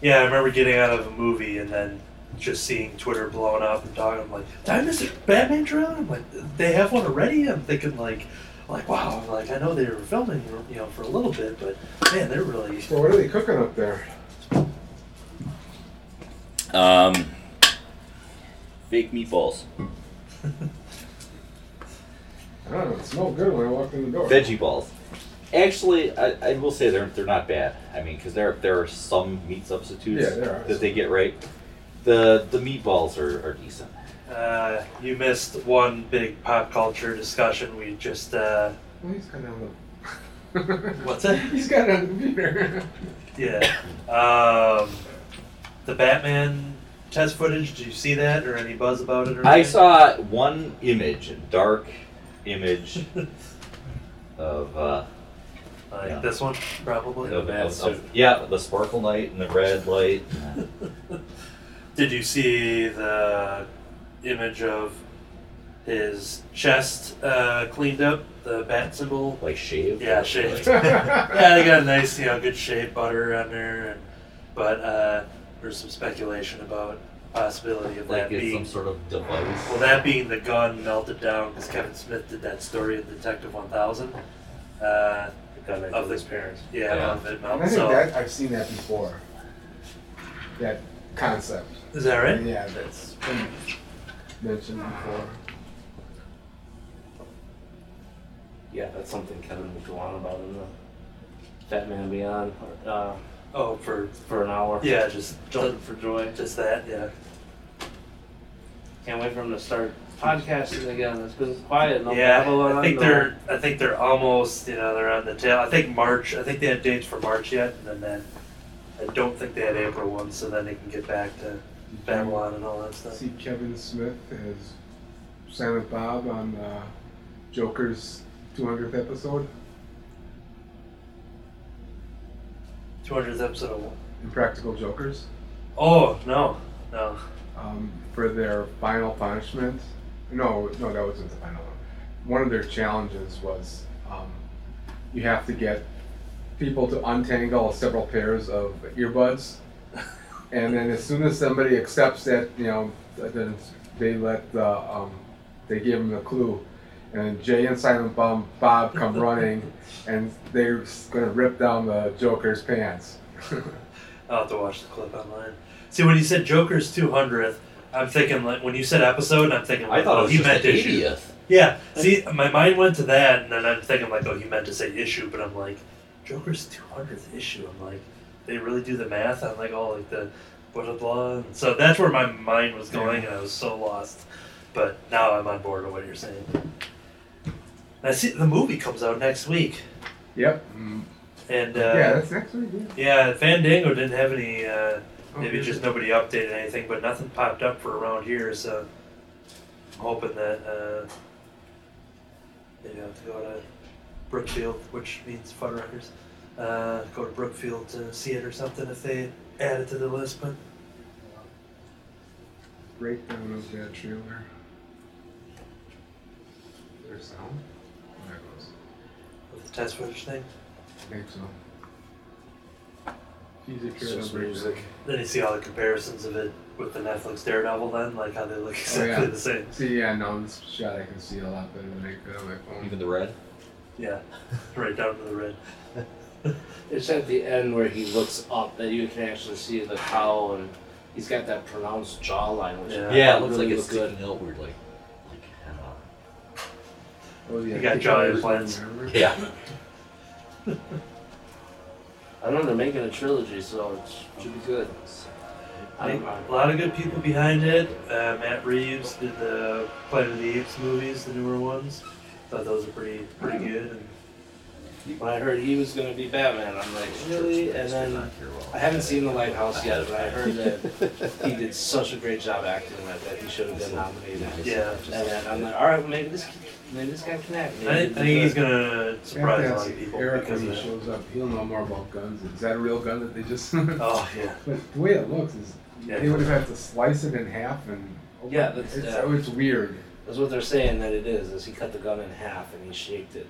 yeah, 0.00 0.18
I 0.18 0.24
remember 0.24 0.50
getting 0.50 0.74
out 0.76 0.90
of 0.90 1.06
a 1.06 1.10
movie 1.12 1.58
and 1.58 1.70
then 1.70 2.00
just 2.36 2.64
seeing 2.64 2.96
Twitter 2.96 3.28
blowing 3.28 3.62
up 3.62 3.84
and 3.84 3.94
talking. 3.94 4.22
I'm 4.22 4.32
like, 4.32 4.44
did 4.64 4.70
I 4.74 4.82
miss 4.82 5.02
a 5.02 5.10
Batman 5.26 5.64
trailer? 5.64 5.94
I'm 5.96 6.08
like, 6.08 6.22
they 6.56 6.72
have 6.72 6.90
one 6.90 7.06
already. 7.06 7.46
I'm 7.48 7.60
thinking 7.60 7.96
like, 7.96 8.26
like 8.68 8.88
wow, 8.88 9.20
I'm 9.22 9.30
like 9.30 9.50
I 9.52 9.58
know 9.58 9.72
they 9.72 9.84
were 9.86 9.94
filming, 10.00 10.42
you 10.68 10.76
know, 10.78 10.86
for 10.86 11.02
a 11.02 11.06
little 11.08 11.32
bit, 11.32 11.60
but 11.60 11.76
man, 12.12 12.28
they're 12.28 12.42
really 12.42 12.80
So 12.80 13.00
what 13.00 13.12
are 13.12 13.16
they 13.16 13.28
cooking 13.28 13.56
up 13.56 13.76
there? 13.76 14.04
Um, 16.74 17.14
fake 18.90 19.12
meatballs, 19.12 19.62
I 20.44 20.48
don't 22.72 22.90
know. 22.90 22.96
It 22.96 23.06
smelled 23.06 23.36
good 23.36 23.52
when 23.54 23.66
I 23.66 23.70
walked 23.70 23.94
in 23.94 24.10
the 24.10 24.18
door. 24.18 24.28
veggie 24.28 24.58
balls. 24.58 24.90
Actually, 25.54 26.16
I, 26.16 26.50
I 26.50 26.54
will 26.58 26.70
say 26.70 26.90
they're 26.90 27.06
they're 27.06 27.24
not 27.24 27.48
bad. 27.48 27.74
I 27.94 28.02
mean, 28.02 28.16
because 28.16 28.34
there 28.34 28.52
there 28.60 28.80
are 28.80 28.86
some 28.86 29.40
meat 29.48 29.66
substitutes 29.66 30.22
Yeah, 30.22 30.30
there 30.44 30.56
are. 30.56 30.64
that 30.68 30.80
they 30.80 30.92
get 30.92 31.10
right. 31.10 31.34
The 32.04 32.46
the 32.50 32.58
meatballs 32.58 33.16
are, 33.18 33.46
are 33.46 33.54
decent. 33.54 33.90
Uh, 34.30 34.82
you 35.02 35.16
missed 35.16 35.64
one 35.64 36.04
big 36.10 36.42
pop 36.42 36.70
culture 36.70 37.16
discussion. 37.16 37.76
We 37.78 37.96
just 37.96 38.34
uh, 38.34 38.72
Well, 39.02 39.12
he's 39.14 39.24
got 39.26 39.40
it 39.42 39.46
on 39.48 39.60
the. 39.60 40.60
What's 41.04 41.22
that? 41.22 41.38
He's 41.50 41.68
got 41.68 41.88
it 41.88 41.96
on 41.96 42.00
the 42.18 42.24
computer. 42.24 42.82
yeah, 43.38 43.74
um, 44.08 44.90
the 45.86 45.94
Batman 45.94 46.74
test 47.10 47.36
footage. 47.36 47.74
Did 47.74 47.86
you 47.86 47.92
see 47.92 48.12
that 48.14 48.46
or 48.46 48.56
any 48.56 48.74
buzz 48.74 49.00
about 49.00 49.28
it? 49.28 49.38
Or 49.38 49.46
I 49.46 49.54
anything? 49.56 49.72
saw 49.72 50.16
one 50.16 50.76
image, 50.82 51.30
a 51.30 51.36
dark 51.36 51.86
image 52.44 53.04
of 54.38 54.76
uh, 54.76 55.04
like 55.90 56.08
yeah. 56.10 56.18
this 56.20 56.40
one 56.40 56.54
probably. 56.84 57.32
of, 57.34 57.46
bad 57.46 57.66
of- 57.66 57.72
suit. 57.72 57.92
of- 57.94 58.10
yeah, 58.14 58.44
the 58.48 58.58
sparkle 58.58 59.00
light 59.00 59.30
and 59.32 59.40
the 59.40 59.48
red 59.48 59.86
light. 59.86 60.22
Did 61.96 62.12
you 62.12 62.22
see 62.22 62.88
the 62.88 63.66
image 64.22 64.62
of 64.62 64.92
his 65.84 66.42
chest 66.54 67.20
uh, 67.24 67.66
cleaned 67.72 68.00
up, 68.00 68.22
the 68.44 68.62
bat 68.68 68.94
symbol? 68.94 69.38
Like 69.42 69.56
shaved? 69.56 70.02
Yeah, 70.02 70.22
shaved. 70.22 70.66
yeah, 70.66 71.54
they 71.56 71.64
got 71.64 71.82
a 71.82 71.84
nice, 71.84 72.18
you 72.18 72.26
know, 72.26 72.38
good 72.40 72.56
shave 72.56 72.94
butter 72.94 73.34
on 73.34 73.50
there, 73.50 73.92
and, 73.92 74.00
but 74.54 74.80
uh, 74.80 75.24
there's 75.60 75.76
some 75.78 75.90
speculation 75.90 76.60
about 76.60 76.98
possibility 77.32 77.98
of 77.98 78.08
Like 78.08 78.28
that 78.28 78.32
it's 78.32 78.40
being 78.42 78.64
some 78.64 78.72
sort 78.72 78.86
of 78.88 79.08
device. 79.10 79.68
well, 79.68 79.78
that 79.80 80.02
being 80.04 80.28
the 80.28 80.38
gun 80.40 80.82
melted 80.84 81.20
down 81.20 81.50
because 81.52 81.68
Kevin 81.68 81.94
Smith 81.94 82.28
did 82.28 82.42
that 82.42 82.62
story 82.62 82.96
in 82.96 83.02
Detective 83.06 83.52
1000. 83.54 84.14
Uh, 84.14 84.14
The 84.80 84.82
gun 84.84 85.30
that 85.68 85.92
Of 85.94 86.08
his 86.10 86.22
parents. 86.22 86.60
yeah, 86.72 86.94
Yeah. 86.94 87.12
of 87.12 87.26
it 87.26 87.36
And 87.38 87.46
I 87.46 87.58
think 87.58 87.70
so, 87.70 87.88
that 87.88 88.14
I've 88.16 88.30
seen 88.30 88.50
that 88.52 88.66
before. 88.68 89.12
That 90.58 90.80
concept. 91.14 91.66
is 91.94 92.04
that 92.04 92.16
right? 92.18 92.40
Yeah, 92.42 92.66
that's 92.68 93.14
been 93.14 93.46
mentioned 94.42 94.78
before. 94.82 95.24
Yeah, 98.72 98.88
that's 98.94 99.10
something 99.10 99.40
Kevin 99.42 99.72
would 99.74 99.86
go 99.86 99.98
on 99.98 100.16
about 100.16 100.40
in 100.40 100.54
the 100.54 100.64
Fat 101.70 101.88
Man 101.88 102.10
Beyond 102.10 102.52
uh, 102.86 103.12
Oh, 103.54 103.76
for 103.76 104.08
for 104.28 104.44
an 104.44 104.50
hour. 104.50 104.80
yeah, 104.82 105.08
just 105.08 105.36
Jumping 105.50 105.78
for 105.80 105.94
joy. 105.94 106.30
just 106.34 106.56
that. 106.56 106.86
Yeah. 106.86 107.08
Can't 109.06 109.20
wait 109.22 109.32
for 109.32 109.40
him 109.42 109.50
to 109.52 109.58
start 109.58 109.92
podcasting 110.20 110.88
again. 110.88 111.20
It's 111.22 111.34
been 111.34 111.54
quiet. 111.64 112.04
No 112.04 112.12
yeah, 112.12 112.40
I 112.40 112.82
think 112.82 112.96
no- 112.96 113.00
they're. 113.02 113.36
I 113.48 113.56
think 113.58 113.78
they're 113.78 113.98
almost. 113.98 114.68
You 114.68 114.76
know, 114.76 114.94
they're 114.94 115.10
on 115.10 115.24
the 115.24 115.34
tail. 115.34 115.58
I 115.58 115.68
think 115.68 115.94
March. 115.94 116.34
I 116.34 116.42
think 116.42 116.60
they 116.60 116.66
had 116.66 116.82
dates 116.82 117.06
for 117.06 117.20
March 117.20 117.52
yet, 117.52 117.74
and 117.74 117.86
then 117.86 118.00
that. 118.00 118.20
I 119.00 119.12
don't 119.12 119.38
think 119.38 119.54
they 119.54 119.60
had 119.60 119.76
April 119.76 120.10
ones, 120.10 120.34
so 120.34 120.50
then 120.50 120.64
they 120.64 120.74
can 120.74 120.90
get 120.90 121.06
back 121.06 121.38
to 121.40 121.56
Babylon 122.04 122.54
and 122.54 122.64
all 122.64 122.82
that 122.82 122.94
stuff. 122.94 123.14
See 123.14 123.32
Kevin 123.38 123.76
Smith 123.76 124.16
as 124.32 125.54
Silent 125.54 125.88
Bob 125.90 126.28
on 126.28 126.56
uh, 126.56 126.82
Joker's 127.52 128.22
200th 128.56 128.98
episode. 128.98 129.46
200th 133.06 133.40
episode 133.40 133.84
of. 133.84 133.92
Impractical 134.24 134.74
Jokers. 134.74 135.26
Oh 135.76 136.18
no, 136.26 136.56
no. 136.90 137.16
um, 137.56 137.88
for 138.14 138.28
their 138.30 138.64
final 138.80 139.12
punishment. 139.12 139.80
No, 140.30 140.70
no, 140.78 140.92
that 140.92 141.06
wasn't 141.06 141.30
the 141.30 141.36
final 141.36 141.62
one. 141.62 141.72
One 142.24 142.42
of 142.42 142.50
their 142.50 142.64
challenges 142.64 143.40
was 143.42 143.84
um, 144.10 144.30
you 145.14 145.22
have 145.22 145.46
to 145.46 145.52
get 145.52 145.84
people 146.58 146.86
to 146.88 147.04
untangle 147.06 147.72
several 147.72 148.06
pairs 148.06 148.48
of 148.48 148.74
earbuds, 148.96 149.56
and 150.52 150.74
then 150.74 150.90
as 150.90 151.02
soon 151.02 151.22
as 151.22 151.38
somebody 151.38 151.76
accepts 151.76 152.24
that, 152.24 152.50
you 152.58 152.66
know, 152.66 152.92
then 153.16 153.54
they 153.98 154.14
let 154.14 154.50
the 154.52 154.66
um, 154.66 155.10
they 155.68 155.80
give 155.80 155.98
them 155.98 156.10
the 156.10 156.20
clue, 156.20 156.64
and 157.12 157.22
then 157.22 157.42
Jay 157.42 157.66
and 157.66 157.78
Silent 157.78 158.14
Bob, 158.14 158.46
Bob 158.60 158.94
come 158.94 159.16
running, 159.20 159.72
and 160.06 160.32
they're 160.52 160.84
gonna 161.10 161.30
rip 161.30 161.58
down 161.58 161.86
the 161.86 162.12
Joker's 162.18 162.62
pants. 162.62 163.18
I'll 164.30 164.40
have 164.40 164.48
to 164.50 164.56
watch 164.56 164.82
the 164.82 164.88
clip 164.88 165.14
online. 165.14 165.52
See, 165.90 166.02
when 166.02 166.18
you 166.18 166.24
said 166.24 166.44
Joker's 166.44 166.94
200th, 166.94 167.56
I'm 167.92 168.08
thinking 168.08 168.44
like 168.44 168.62
when 168.62 168.74
you 168.74 168.84
said 168.84 169.02
episode, 169.02 169.52
I'm 169.52 169.64
thinking 169.64 169.88
like, 169.88 170.00
I 170.00 170.04
thought 170.04 170.16
oh, 170.16 170.20
it 170.20 170.22
was 170.24 170.32
he 170.32 170.42
meant 170.42 170.62
the 170.62 170.74
issue. 170.74 171.02
80th. 171.02 171.20
Yeah. 171.48 171.78
See, 171.94 172.22
my 172.34 172.50
mind 172.50 172.76
went 172.76 172.96
to 172.96 173.04
that, 173.04 173.42
and 173.42 173.52
then 173.52 173.64
I'm 173.64 173.80
thinking 173.80 174.10
like, 174.10 174.26
oh, 174.26 174.38
he 174.38 174.44
meant 174.44 174.66
to 174.66 174.74
say 174.74 174.94
issue, 174.96 175.30
but 175.30 175.40
I'm 175.40 175.54
like, 175.56 175.78
Joker's 176.24 176.68
200th 176.68 177.34
issue. 177.34 177.66
I'm 177.66 177.86
like, 177.86 178.00
they 178.46 178.58
really 178.58 178.82
do 178.82 178.96
the 178.96 179.06
math 179.06 179.42
on 179.42 179.56
like 179.56 179.72
all 179.72 179.94
like 179.94 180.10
the 180.10 180.30
blah 180.74 180.84
blah 180.84 180.94
blah. 180.94 181.32
And 181.38 181.56
so 181.56 181.74
that's 181.74 181.98
where 181.98 182.10
my 182.10 182.26
mind 182.26 182.76
was 182.76 182.90
going, 182.90 183.24
and 183.24 183.34
I 183.34 183.40
was 183.40 183.52
so 183.52 183.76
lost. 183.76 184.20
But 184.74 184.98
now 185.10 185.32
I'm 185.38 185.46
on 185.46 185.62
board 185.62 185.84
with 185.84 185.92
what 185.92 186.04
you're 186.06 186.14
saying. 186.14 186.44
I 188.02 188.12
see 188.12 188.30
the 188.30 188.46
movie 188.46 188.76
comes 188.76 189.02
out 189.02 189.18
next 189.18 189.48
week, 189.48 189.82
Yep. 190.36 190.64
Mm, 190.76 191.02
and 191.48 191.76
uh, 191.76 191.80
yeah, 191.80 192.12
that's 192.12 192.30
next 192.30 192.54
week. 192.54 192.68
Yeah. 192.96 193.28
yeah, 193.28 193.32
Fandango 193.34 193.88
didn't 193.94 194.12
have 194.16 194.32
any. 194.32 194.66
Uh, 194.66 195.00
Maybe 195.38 195.60
just 195.60 195.82
nobody 195.82 196.08
updated 196.08 196.52
anything, 196.52 196.86
but 196.88 197.00
nothing 197.00 197.28
popped 197.30 197.62
up 197.62 197.80
for 197.80 197.96
around 197.96 198.24
here, 198.24 198.52
so 198.54 198.86
I'm 199.94 199.98
hoping 199.98 200.34
that 200.34 200.58
uh, 200.66 201.08
maybe 202.82 203.00
I 203.00 203.04
have 203.04 203.18
to 203.20 203.26
go 203.26 203.40
to 203.40 203.60
Brookfield, 204.30 204.80
which 204.90 205.20
means 205.26 205.52
Fuddruckers. 205.52 206.08
Uh, 206.58 207.04
go 207.14 207.24
to 207.24 207.30
Brookfield 207.30 207.88
to 207.90 208.12
see 208.12 208.32
it 208.32 208.44
or 208.44 208.50
something 208.50 208.88
if 208.88 209.02
they 209.02 209.30
add 209.60 209.80
it 209.80 209.88
to 209.88 209.98
the 209.98 210.08
list, 210.08 210.40
but 210.40 210.54
breakdown 212.98 213.52
of 213.52 213.70
that 213.72 213.94
trailer. 213.94 214.44
There's 217.08 217.26
sound? 217.28 217.58
There 218.26 218.36
it 218.36 218.56
goes. 218.56 218.66
with 219.54 219.66
the 219.66 219.72
test 219.72 219.96
footage 219.96 220.24
thing, 220.24 220.42
I 220.42 221.14
think 221.14 221.30
so. 221.30 221.40
Teaser 223.68 223.88
It's 223.88 224.14
just 224.14 224.34
music. 224.34 224.78
then 225.06 225.18
you 225.18 225.26
see 225.26 225.42
all 225.42 225.54
the 225.54 225.60
comparisons 225.60 226.24
of 226.24 226.36
it 226.36 226.52
with 226.78 226.94
the 226.94 227.00
Netflix 227.00 227.44
Daredevil, 227.44 227.90
then 227.90 228.16
like 228.16 228.34
how 228.34 228.46
they 228.46 228.54
look 228.56 228.68
Oh, 228.68 228.70
exactly 228.70 229.08
yeah. 229.10 229.24
the 229.30 229.38
same. 229.38 229.66
See, 229.72 229.98
yeah, 229.98 230.14
no, 230.14 230.40
this 230.40 230.60
shot 230.60 230.96
I 230.96 231.04
can 231.04 231.18
see 231.20 231.40
a 231.40 231.48
lot 231.48 231.74
better 231.74 231.86
than 231.88 232.06
I 232.06 232.14
could 232.26 232.36
on 232.40 232.48
my 232.48 232.56
phone. 232.56 232.84
Even 232.86 232.98
the 232.98 233.06
red. 233.06 233.34
Yeah, 233.98 234.20
right 234.76 234.96
down 234.96 235.16
to 235.18 235.22
the 235.24 235.36
red. 235.36 235.56
It's 236.90 237.10
at 237.10 237.26
the 237.26 237.44
end 237.44 237.74
where 237.74 237.88
he 237.88 238.06
looks 238.06 238.46
up 238.50 238.78
that 238.78 238.90
you 238.92 239.08
can 239.08 239.24
actually 239.24 239.56
see 239.56 239.84
the 239.84 239.96
cowl, 239.96 240.54
and 240.54 240.68
he's 241.14 241.28
got 241.28 241.46
that 241.48 241.66
pronounced 241.66 242.22
jawline, 242.22 242.78
which 242.84 242.92
Yeah. 242.94 243.12
Yeah, 243.12 243.36
it 243.36 243.40
looks 243.42 243.56
really 243.56 243.66
like 243.66 243.78
it's 243.78 243.92
look 243.92 244.00
good. 244.00 244.10
sticking 244.12 244.30
outward, 244.30 244.58
like. 244.58 244.74
like 245.28 245.42
uh, 245.68 246.60
oh, 247.52 247.58
yeah, 247.60 247.74
You 247.74 247.82
got 247.82 247.88
I 247.88 247.90
think 247.94 248.02
jaw 248.04 248.20
I 248.20 248.28
was- 248.28 248.36
implants. 248.36 248.78
remember? 248.78 249.18
yeah. 249.18 249.34
I 252.44 252.50
know 252.50 252.62
they're 252.62 252.74
making 252.74 253.00
a 253.00 253.10
trilogy, 253.10 253.60
so 253.60 253.92
it 253.92 254.42
should 254.42 254.54
be 254.54 254.60
good. 254.66 254.88
I 255.98 256.12
A 256.12 256.52
lot 256.52 256.70
of 256.70 256.76
good 256.78 256.94
people 256.94 257.20
behind 257.20 257.64
it. 257.64 257.88
Uh, 258.08 258.38
Matt 258.40 258.64
Reeves 258.64 259.14
did 259.16 259.36
the 259.40 259.88
Planet 260.10 260.30
of 260.30 260.38
the 260.38 260.60
Apes 260.60 260.78
movies, 260.78 261.24
the 261.24 261.34
newer 261.34 261.58
ones. 261.58 262.04
Thought 262.50 262.64
those 262.64 262.86
were 262.86 262.92
pretty 262.92 263.24
pretty 263.40 263.66
good. 263.66 264.00
And 265.08 265.20
When 265.20 265.28
I 265.28 265.40
heard 265.40 265.58
he 265.58 265.74
was 265.76 265.92
going 265.94 266.08
to 266.08 266.14
be 266.14 266.28
Batman, 266.28 266.76
I'm 266.76 266.94
like, 266.94 267.08
really? 267.28 267.70
And 267.72 267.90
then 267.90 268.30
I 268.72 268.78
haven't 268.78 269.02
seen 269.02 269.24
The 269.24 269.32
Lighthouse 269.32 269.84
yet, 269.84 270.06
but 270.08 270.20
I 270.20 270.28
heard 270.30 270.54
that 270.54 271.40
he 271.44 271.56
did 271.56 271.74
such 271.74 272.12
a 272.12 272.16
great 272.16 272.40
job 272.40 272.64
acting 272.64 272.96
in 272.98 273.06
that 273.06 273.20
that 273.24 273.38
he 273.38 273.48
should 273.48 273.68
have 273.68 273.78
been 273.78 273.94
nominated. 273.96 274.64
yeah, 274.64 274.92
And 274.92 275.12
then 275.12 275.46
I'm 275.48 275.62
like, 275.62 275.74
all 275.74 275.86
right, 275.86 275.98
well, 275.98 276.08
maybe 276.08 276.28
this 276.28 276.46
maybe 276.92 277.10
this 277.10 277.22
guy 277.22 277.38
can 277.38 277.54
act. 277.56 277.74
Maybe 277.80 277.88
I, 277.88 277.92
I 277.92 278.04
he'll 278.06 278.14
think 278.14 278.26
he's 278.42 278.54
good." 278.54 278.62
gonna 278.62 279.24
surprise 279.24 279.60
have 279.68 279.70
a 279.70 279.74
to 279.74 279.78
lot 279.80 279.88
of 279.90 279.98
people 279.98 280.20
Eric 280.20 280.40
because 280.42 280.60
when 280.62 280.70
he 280.70 280.76
that. 280.76 280.84
shows 280.84 281.08
up, 281.08 281.22
he'll 281.32 281.46
know 281.46 281.64
more 281.64 281.80
about 281.82 282.10
guns. 282.10 282.42
Is 282.54 282.60
that 282.60 282.76
a 282.76 282.78
real 282.78 282.98
gun 283.00 283.20
that 283.20 283.34
they 283.34 283.42
just? 283.42 283.72
Oh 283.74 284.28
yeah, 284.36 284.54
But 284.66 284.92
the 284.94 285.00
way 285.00 285.12
it 285.12 285.30
looks 285.30 285.54
is, 285.54 285.74
Yeah. 286.06 286.18
they 286.20 286.28
would 286.28 286.40
have 286.40 286.48
had 286.48 286.66
to 286.68 286.76
slice 286.76 287.24
it 287.24 287.34
in 287.34 287.46
half 287.46 287.86
and. 287.88 288.08
open 288.42 288.52
Yeah, 288.52 288.70
that's- 288.70 288.96
it's, 288.96 289.06
yeah. 289.06 289.20
oh, 289.24 289.32
it's 289.32 289.48
weird, 289.48 289.96
That's 290.26 290.38
what 290.38 290.50
they're 290.50 290.60
saying 290.60 291.00
that 291.00 291.12
it 291.12 291.26
is. 291.26 291.50
Is 291.52 291.64
he 291.64 291.72
cut 291.72 291.92
the 291.92 291.98
gun 291.98 292.20
in 292.20 292.30
half 292.30 292.72
and 292.74 292.84
he 292.86 292.92
shaped 292.92 293.34
it. 293.36 293.46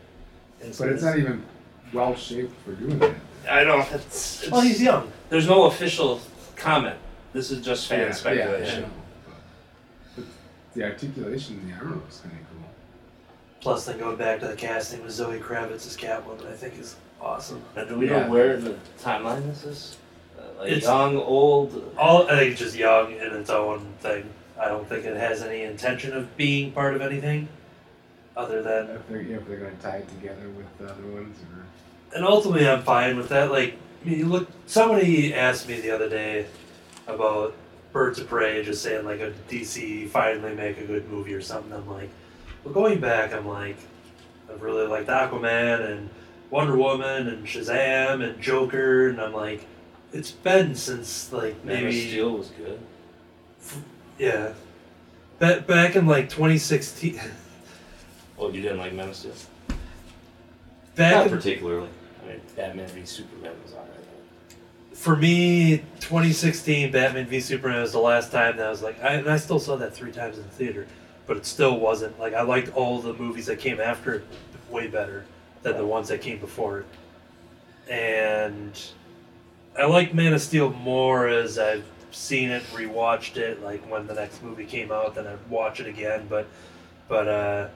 And 0.63 0.75
so 0.75 0.85
but 0.85 0.93
it's 0.95 1.03
not 1.03 1.19
even 1.19 1.45
well 1.93 2.15
shaped 2.17 2.55
for 2.65 2.73
doing 2.73 2.99
that. 2.99 3.15
I 3.49 3.65
don't. 3.65 3.81
It's, 3.93 4.43
it's, 4.43 4.51
well 4.51 4.61
he's 4.63 4.83
young. 4.83 5.11
There's 5.31 5.47
no 5.47 5.65
official 5.67 6.21
comment. 6.57 6.97
This 7.33 7.51
is 7.51 7.65
just 7.65 7.87
fan 7.87 8.01
Yeah, 8.09 8.13
speculation. 8.13 8.81
Yeah, 8.83 8.87
I 8.87 8.89
know. 8.89 8.91
But 10.17 10.25
the 10.75 10.85
articulation 10.85 11.61
in 11.61 11.69
the 11.71 11.75
armor 11.77 11.99
was 12.05 12.19
kind 12.21 12.35
of 12.35 12.41
cool. 12.48 12.48
Plus, 13.61 13.87
then 13.87 13.99
going 13.99 14.17
back 14.17 14.41
to 14.41 14.47
the 14.49 14.55
casting 14.57 15.03
with 15.03 15.13
Zoe 15.13 15.39
Kravitz 15.39 15.87
as 15.87 15.97
Catwoman, 15.97 16.47
I 16.49 16.55
think 16.55 16.79
is 16.79 16.97
awesome. 17.21 17.63
Now, 17.75 17.85
do 17.85 17.99
we 17.99 18.09
Yeah. 18.09 18.27
know 18.27 18.31
where 18.33 18.55
in 18.55 18.65
the 18.65 18.77
timeline 19.03 19.47
this 19.47 19.65
is? 19.65 19.97
Uh, 20.39 20.43
like 20.61 20.69
It's- 20.69 20.85
young, 20.85 21.17
old. 21.17 21.93
All 21.99 22.27
I 22.31 22.39
think 22.39 22.53
it's 22.53 22.61
just 22.61 22.77
young 22.77 23.13
in 23.13 23.35
its 23.35 23.51
own 23.51 23.85
thing. 24.01 24.25
I 24.61 24.69
don't 24.69 24.89
think 24.89 25.05
it 25.05 25.17
has 25.17 25.43
any 25.43 25.63
intention 25.63 26.17
of 26.17 26.37
being 26.37 26.71
part 26.73 26.95
of 26.95 27.03
anything, 27.03 27.49
other 28.37 28.63
than 28.63 28.91
If 28.91 29.09
they're, 29.09 29.21
if 29.21 29.47
they're 29.49 29.57
going 29.59 29.77
to 29.77 29.83
tie 29.83 29.97
it 29.99 30.09
together 30.09 30.49
with 30.57 30.67
the 30.79 30.85
other 30.93 31.03
ones, 31.13 31.39
or 31.53 31.65
and 32.17 32.25
ultimately 32.25 32.67
I'm 32.69 32.83
fine 32.83 33.17
with 33.17 33.29
that. 33.29 33.51
Like, 33.51 33.75
I 34.05 34.09
mean, 34.09 34.19
you 34.21 34.27
look, 34.27 34.49
somebody 34.67 35.35
asked 35.35 35.69
me 35.69 35.81
the 35.81 35.91
other 35.91 36.09
day 36.09 36.47
about 37.07 37.55
Birds 37.93 38.19
of 38.19 38.29
Prey, 38.29 38.63
just 38.65 38.83
saying 38.83 39.05
like 39.05 39.21
a 39.21 39.33
DC 39.49 40.07
finally 40.09 40.55
make 40.55 40.79
a 40.79 40.85
good 40.85 41.09
movie 41.11 41.35
or 41.35 41.41
something. 41.41 41.73
I'm 41.73 41.89
like, 41.89 42.11
well, 42.69 42.85
going 42.87 43.01
back, 43.01 43.33
I'm 43.33 43.47
like, 43.47 43.77
I've 44.51 44.63
really 44.63 44.87
liked 44.87 45.09
Aquaman 45.09 45.91
and 45.91 46.11
Wonder 46.51 46.77
Woman 46.77 47.29
and 47.29 47.47
Shazam 47.47 48.23
and 48.23 48.41
Joker, 48.41 49.09
and 49.09 49.21
I'm 49.21 49.33
like, 49.33 49.67
it's 50.13 50.31
been 50.31 50.75
since 50.75 51.33
like 51.33 51.65
Man 51.65 51.77
of 51.77 51.83
maybe 51.85 52.09
Steel 52.09 52.39
was 52.39 52.49
good. 52.49 52.81
yeah, 54.19 54.53
back 55.39 55.67
back 55.67 55.97
in 55.97 56.07
like 56.07 56.29
2016. 56.29 57.21
Well, 58.37 58.55
you 58.55 58.63
didn't 58.63 58.79
like 58.79 58.93
Man 58.93 59.09
of 59.09 59.17
Steel? 59.17 59.33
Back 60.95 61.13
Not 61.13 61.27
in, 61.27 61.33
particularly. 61.33 61.89
I 62.23 62.29
mean, 62.29 62.41
Batman 62.55 62.87
v 62.87 63.05
Superman 63.05 63.51
was 63.65 63.73
alright. 63.73 63.91
for 64.95 65.17
me, 65.17 65.79
2016 65.99 66.93
Batman 66.93 67.27
v 67.27 67.41
Superman 67.41 67.83
was 67.83 67.91
the 67.91 67.99
last 67.99 68.31
time 68.31 68.57
that 68.59 68.67
I 68.69 68.71
was 68.71 68.81
like, 68.81 69.03
I, 69.03 69.15
and 69.15 69.29
I 69.29 69.39
still 69.39 69.59
saw 69.59 69.75
that 69.79 69.93
three 69.93 70.13
times 70.13 70.37
in 70.39 70.45
the 70.45 70.51
theater, 70.51 70.87
but 71.29 71.37
it 71.37 71.47
still 71.47 71.79
wasn't 71.79 72.19
like 72.19 72.35
I 72.35 72.43
liked 72.43 72.75
all 72.75 73.01
the 73.01 73.15
movies 73.15 73.47
that 73.47 73.61
came 73.61 73.81
after 73.81 74.15
it 74.15 74.25
way 74.69 74.89
better 74.89 75.25
than 75.63 75.77
the 75.77 75.87
ones 75.87 76.09
that 76.09 76.21
came 76.21 76.41
before 76.41 76.81
it, 76.81 76.87
and 77.89 78.73
I 79.79 79.85
like 79.85 80.13
Man 80.13 80.33
of 80.33 80.41
Steel 80.41 80.71
more 80.71 81.29
as 81.29 81.57
I've 81.57 81.85
seen 82.11 82.51
it, 82.51 82.65
rewatched 82.73 83.37
it, 83.37 83.63
like 83.63 83.89
when 83.89 84.09
the 84.09 84.15
next 84.15 84.43
movie 84.43 84.65
came 84.65 84.91
out, 84.91 85.15
then 85.15 85.29
I'd 85.29 85.49
watch 85.49 85.79
it 85.79 85.87
again, 85.87 86.27
but 86.29 86.49
but 87.07 87.29
uh. 87.29 87.69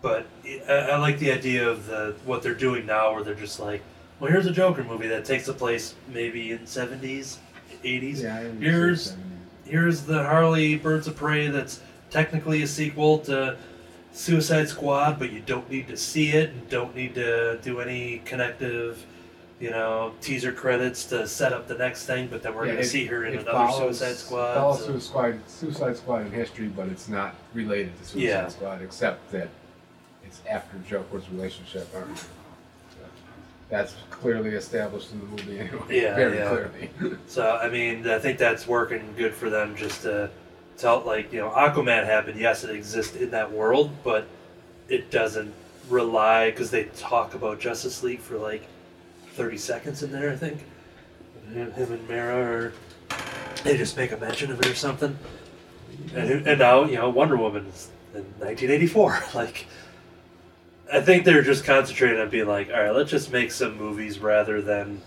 But 0.00 0.26
I, 0.68 0.72
I 0.72 0.96
like 0.96 1.20
the 1.20 1.30
idea 1.30 1.68
of 1.68 1.86
the 1.86 2.16
what 2.24 2.42
they're 2.42 2.54
doing 2.54 2.86
now, 2.86 3.14
where 3.14 3.22
they're 3.22 3.36
just 3.36 3.60
like, 3.60 3.82
well, 4.18 4.32
here's 4.32 4.46
a 4.46 4.50
Joker 4.50 4.82
movie 4.82 5.06
that 5.06 5.24
takes 5.24 5.46
a 5.46 5.52
place 5.52 5.94
maybe 6.12 6.50
in 6.50 6.66
seventies, 6.66 7.38
eighties. 7.84 8.22
Yeah, 8.22 8.34
I 8.34 8.46
understand 8.46 9.31
Here's- 9.64 10.00
the 10.00 10.24
Harley 10.24 10.76
Birds 10.76 11.06
of 11.06 11.16
Prey 11.16 11.48
that's 11.48 11.80
technically 12.10 12.62
a 12.62 12.66
sequel 12.66 13.18
to 13.20 13.56
Suicide 14.12 14.68
Squad, 14.68 15.18
but 15.18 15.32
you 15.32 15.40
don't 15.40 15.70
need 15.70 15.88
to 15.88 15.96
see 15.96 16.30
it 16.30 16.50
and 16.50 16.68
don't 16.68 16.94
need 16.94 17.14
to 17.14 17.58
do 17.62 17.80
any 17.80 18.20
connective, 18.26 19.04
you 19.60 19.70
know, 19.70 20.12
teaser 20.20 20.52
credits 20.52 21.04
to 21.06 21.26
set 21.26 21.52
up 21.52 21.68
the 21.68 21.74
next 21.76 22.04
thing. 22.04 22.28
But 22.30 22.42
then 22.42 22.54
we're 22.54 22.66
Yeah, 22.66 22.72
going 22.72 22.84
to 22.84 22.88
see 22.90 23.06
her 23.06 23.24
in 23.24 23.34
another 23.34 23.52
follows- 23.52 23.98
Suicide 23.98 24.16
Squad. 24.16 24.54
Follows 24.54 24.78
so- 24.80 24.86
Suicide, 24.88 25.40
Suicide 25.46 25.96
Squad 25.96 26.26
in 26.26 26.32
history, 26.32 26.66
but 26.68 26.88
it's 26.88 27.08
not 27.08 27.34
related 27.54 27.96
to 27.98 28.04
Suicide 28.04 28.22
Yeah. 28.26 28.48
Squad, 28.48 28.82
except 28.82 29.30
that 29.32 29.48
it's 30.26 30.40
after 30.50 30.76
Joker's 30.88 31.28
relationship. 31.30 31.88
or- 31.94 32.06
That's 33.72 33.94
clearly 34.10 34.50
established 34.50 35.12
in 35.12 35.20
the 35.20 35.24
movie 35.24 35.58
anyway. 35.58 35.80
Yeah, 35.88 36.14
very 36.16 36.36
yeah. 36.36 36.48
clearly. 36.48 37.16
So 37.26 37.56
I 37.56 37.70
mean, 37.70 38.06
I 38.06 38.18
think 38.18 38.36
that's 38.36 38.68
working 38.68 39.14
good 39.16 39.32
for 39.32 39.48
them 39.48 39.74
just 39.74 40.02
to 40.02 40.28
tell 40.76 41.00
like 41.00 41.32
you 41.32 41.40
know 41.40 41.48
Aquaman 41.48 42.04
happened. 42.04 42.38
Yes, 42.38 42.64
it 42.64 42.76
exists 42.76 43.16
in 43.16 43.30
that 43.30 43.50
world, 43.50 43.90
but 44.04 44.28
it 44.90 45.10
doesn't 45.10 45.54
rely 45.88 46.50
because 46.50 46.70
they 46.70 46.84
talk 46.84 47.32
about 47.32 47.60
Justice 47.60 48.02
League 48.02 48.20
for 48.20 48.36
like 48.36 48.66
thirty 49.28 49.56
seconds 49.56 50.02
in 50.02 50.12
there. 50.12 50.30
I 50.30 50.36
think 50.36 50.66
him, 51.54 51.72
him 51.72 51.92
and 51.92 52.06
Mera, 52.06 52.36
or 52.36 52.72
they 53.64 53.78
just 53.78 53.96
make 53.96 54.12
a 54.12 54.18
mention 54.18 54.52
of 54.52 54.60
it 54.60 54.66
or 54.66 54.74
something. 54.74 55.16
And, 56.14 56.46
and 56.46 56.58
now 56.58 56.84
you 56.84 56.96
know 56.96 57.08
Wonder 57.08 57.38
Woman 57.38 57.64
is 57.68 57.88
in 58.14 58.24
1984. 58.38 59.18
Like 59.34 59.64
I 60.92 61.00
think 61.00 61.24
they're 61.24 61.42
just 61.42 61.64
concentrating 61.64 62.20
on 62.20 62.28
being 62.28 62.46
like, 62.46 62.68
all 62.70 62.80
right, 62.82 62.94
let's 62.94 63.10
just 63.10 63.32
make 63.32 63.50
some 63.50 63.76
movies 63.78 64.18
rather 64.18 64.60
than 64.60 65.00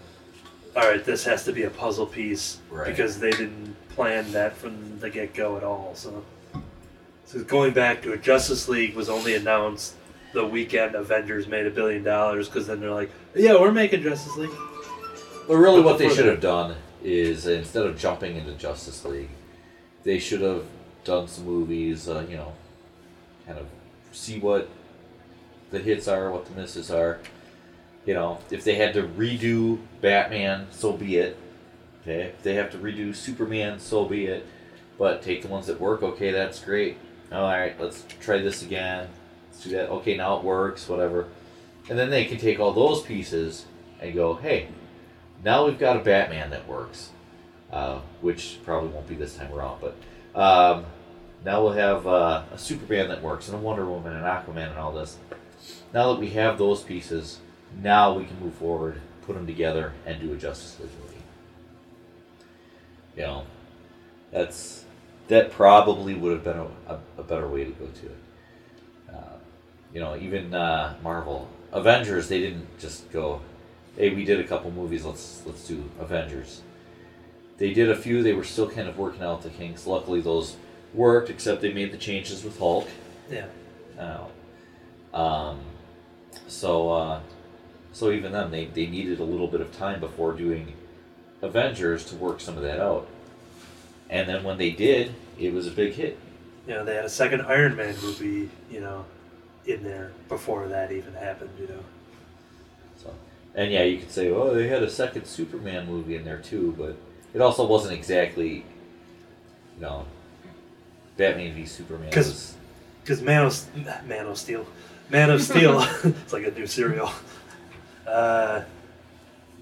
all 0.75 0.83
right, 0.83 1.03
this 1.05 1.23
has 1.23 1.45
to 1.45 1.53
be 1.53 1.63
a 1.63 1.69
puzzle 1.69 2.05
piece 2.05 2.57
Right. 2.69 2.87
because 2.87 3.19
they 3.19 3.31
didn't 3.31 3.75
plan 3.89 4.29
that 4.33 4.57
from 4.57 4.99
the 4.99 5.09
get 5.09 5.33
go 5.33 5.55
at 5.55 5.63
all. 5.63 5.91
So, 5.95 6.23
so 7.25 7.43
going 7.45 7.71
back 7.73 8.01
to 8.01 8.11
it, 8.11 8.21
Justice 8.21 8.67
League 8.67 8.93
was 8.93 9.07
only 9.09 9.35
announced 9.35 9.95
the 10.33 10.45
weekend 10.45 10.95
Avengers 10.95 11.47
made 11.47 11.65
a 11.65 11.69
billion 11.69 12.03
dollars 12.03 12.49
because 12.49 12.67
then 12.67 12.81
they're 12.81 12.91
like, 12.91 13.09
yeah, 13.33 13.53
we're 13.53 13.71
making 13.71 14.01
Justice 14.03 14.35
League. 14.35 14.49
But 15.47 15.55
really, 15.55 15.81
But 15.81 15.85
what 15.85 15.97
they 15.97 16.09
should 16.13 16.25
have 16.25 16.41
done 16.41 16.75
is 17.01 17.47
instead 17.47 17.85
of 17.85 17.97
jumping 17.97 18.35
into 18.35 18.51
Justice 18.53 19.05
League, 19.05 19.29
they 20.03 20.19
should 20.19 20.41
have 20.41 20.65
done 21.05 21.29
some 21.29 21.45
movies. 21.45 22.09
Uh, 22.09 22.25
you 22.29 22.35
know, 22.35 22.51
kind 23.45 23.59
of 23.59 23.67
see 24.11 24.39
what 24.39 24.67
the 25.75 25.81
hits 25.81 26.07
are, 26.07 26.31
what 26.31 26.45
the 26.45 26.53
misses 26.59 26.89
are. 26.89 27.19
You 28.05 28.13
know, 28.13 28.39
if 28.49 28.63
they 28.63 28.75
had 28.75 28.93
to 28.93 29.03
redo 29.03 29.79
Batman, 29.99 30.67
so 30.71 30.93
be 30.93 31.17
it. 31.17 31.37
Okay, 32.01 32.21
if 32.21 32.43
they 32.43 32.55
have 32.55 32.71
to 32.71 32.77
redo 32.77 33.15
Superman, 33.15 33.79
so 33.79 34.05
be 34.05 34.25
it. 34.25 34.45
But 34.97 35.21
take 35.21 35.41
the 35.41 35.47
ones 35.49 35.67
that 35.67 35.81
work. 35.81 36.01
Okay, 36.01 36.31
that's 36.31 36.63
great. 36.63 36.97
All 37.31 37.43
right, 37.43 37.79
let's 37.79 38.05
try 38.21 38.37
this 38.37 38.61
again. 38.61 39.09
Let's 39.51 39.63
do 39.63 39.71
that. 39.71 39.89
Okay, 39.89 40.15
now 40.15 40.37
it 40.37 40.43
works. 40.43 40.87
Whatever. 40.87 41.27
And 41.89 41.99
then 41.99 42.09
they 42.09 42.25
can 42.25 42.37
take 42.37 42.59
all 42.59 42.71
those 42.71 43.01
pieces 43.01 43.65
and 43.99 44.13
go, 44.13 44.35
hey, 44.35 44.69
now 45.43 45.65
we've 45.65 45.77
got 45.77 45.97
a 45.97 45.99
Batman 45.99 46.51
that 46.51 46.67
works, 46.67 47.09
uh, 47.71 47.99
which 48.21 48.59
probably 48.63 48.89
won't 48.89 49.07
be 49.07 49.15
this 49.15 49.35
time 49.35 49.51
around. 49.51 49.81
But 49.81 49.95
um, 50.39 50.85
now 51.43 51.63
we'll 51.63 51.73
have 51.73 52.07
uh, 52.07 52.43
a 52.53 52.57
Superman 52.57 53.09
that 53.09 53.21
works, 53.21 53.47
and 53.49 53.57
a 53.57 53.59
Wonder 53.59 53.85
Woman, 53.85 54.13
and 54.13 54.23
Aquaman, 54.23 54.69
and 54.69 54.77
all 54.77 54.93
this. 54.93 55.17
Now 55.93 56.13
that 56.13 56.19
we 56.19 56.29
have 56.31 56.57
those 56.57 56.81
pieces, 56.83 57.39
now 57.81 58.13
we 58.13 58.25
can 58.25 58.39
move 58.39 58.55
forward, 58.55 59.01
put 59.25 59.35
them 59.35 59.47
together, 59.47 59.93
and 60.05 60.19
do 60.19 60.33
a 60.33 60.37
Justice 60.37 60.79
League 60.79 60.89
movie. 61.01 61.23
You 63.15 63.23
know, 63.23 63.43
that's 64.31 64.85
that 65.27 65.51
probably 65.51 66.13
would 66.13 66.31
have 66.31 66.43
been 66.43 66.57
a, 66.57 66.67
a, 66.87 66.99
a 67.17 67.23
better 67.23 67.47
way 67.47 67.63
to 67.63 67.71
go 67.71 67.85
to 67.85 68.05
it. 68.05 68.17
Uh, 69.11 69.37
you 69.93 69.99
know, 69.99 70.15
even 70.17 70.53
uh, 70.53 70.95
Marvel, 71.01 71.49
Avengers, 71.71 72.27
they 72.27 72.39
didn't 72.39 72.77
just 72.77 73.11
go, 73.11 73.41
hey, 73.97 74.13
we 74.13 74.25
did 74.25 74.39
a 74.39 74.43
couple 74.43 74.71
movies. 74.71 75.05
Let's 75.05 75.41
let's 75.45 75.67
do 75.67 75.89
Avengers. 75.99 76.61
They 77.57 77.73
did 77.73 77.89
a 77.89 77.95
few. 77.95 78.21
They 78.21 78.33
were 78.33 78.43
still 78.43 78.69
kind 78.69 78.89
of 78.89 78.97
working 78.97 79.23
out 79.23 79.41
the 79.41 79.49
kinks. 79.49 79.87
Luckily, 79.87 80.21
those 80.21 80.57
worked. 80.93 81.29
Except 81.29 81.61
they 81.61 81.73
made 81.73 81.91
the 81.91 81.97
changes 81.97 82.43
with 82.43 82.59
Hulk. 82.59 82.87
Yeah. 83.31 83.45
Uh, 83.97 84.25
um, 85.15 85.61
so 86.47 86.91
uh, 86.91 87.19
so 87.93 88.11
even 88.11 88.33
then, 88.33 88.51
they 88.51 88.65
they 88.65 88.87
needed 88.87 89.19
a 89.19 89.23
little 89.23 89.47
bit 89.47 89.61
of 89.61 89.75
time 89.77 89.99
before 90.01 90.33
doing 90.33 90.73
Avengers 91.41 92.03
to 92.05 92.15
work 92.15 92.41
some 92.41 92.57
of 92.57 92.63
that 92.63 92.79
out. 92.79 93.07
And 94.09 94.27
then 94.27 94.43
when 94.43 94.57
they 94.57 94.71
did, 94.71 95.15
it 95.39 95.53
was 95.53 95.65
a 95.67 95.71
big 95.71 95.93
hit. 95.93 96.19
You 96.67 96.73
know, 96.73 96.85
they 96.85 96.95
had 96.95 97.05
a 97.05 97.09
second 97.09 97.41
Iron 97.41 97.75
Man 97.75 97.95
movie, 98.01 98.49
you 98.69 98.81
know, 98.81 99.05
in 99.65 99.83
there 99.83 100.11
before 100.27 100.67
that 100.67 100.91
even 100.91 101.13
happened, 101.13 101.51
you 101.59 101.67
know. 101.67 101.79
So, 102.97 103.13
and 103.55 103.71
yeah, 103.71 103.83
you 103.83 103.99
could 103.99 104.11
say, 104.11 104.29
oh, 104.29 104.53
they 104.53 104.67
had 104.67 104.83
a 104.83 104.89
second 104.89 105.25
Superman 105.25 105.87
movie 105.87 106.15
in 106.15 106.25
there 106.25 106.39
too, 106.39 106.75
but 106.77 106.97
it 107.33 107.41
also 107.41 107.65
wasn't 107.65 107.93
exactly, 107.93 108.65
you 109.75 109.81
know, 109.81 110.05
Batman 111.17 111.53
v 111.53 111.65
Superman. 111.65 112.09
Because 112.09 113.21
Man 113.21 113.45
of 113.45 114.05
Man 114.05 114.25
of 114.25 114.37
Steel, 114.37 114.65
Man 115.09 115.29
of 115.29 115.41
Steel, 115.41 115.81
it's 116.03 116.33
like 116.33 116.45
a 116.45 116.51
new 116.51 116.65
cereal. 116.67 117.11
Uh, 118.07 118.63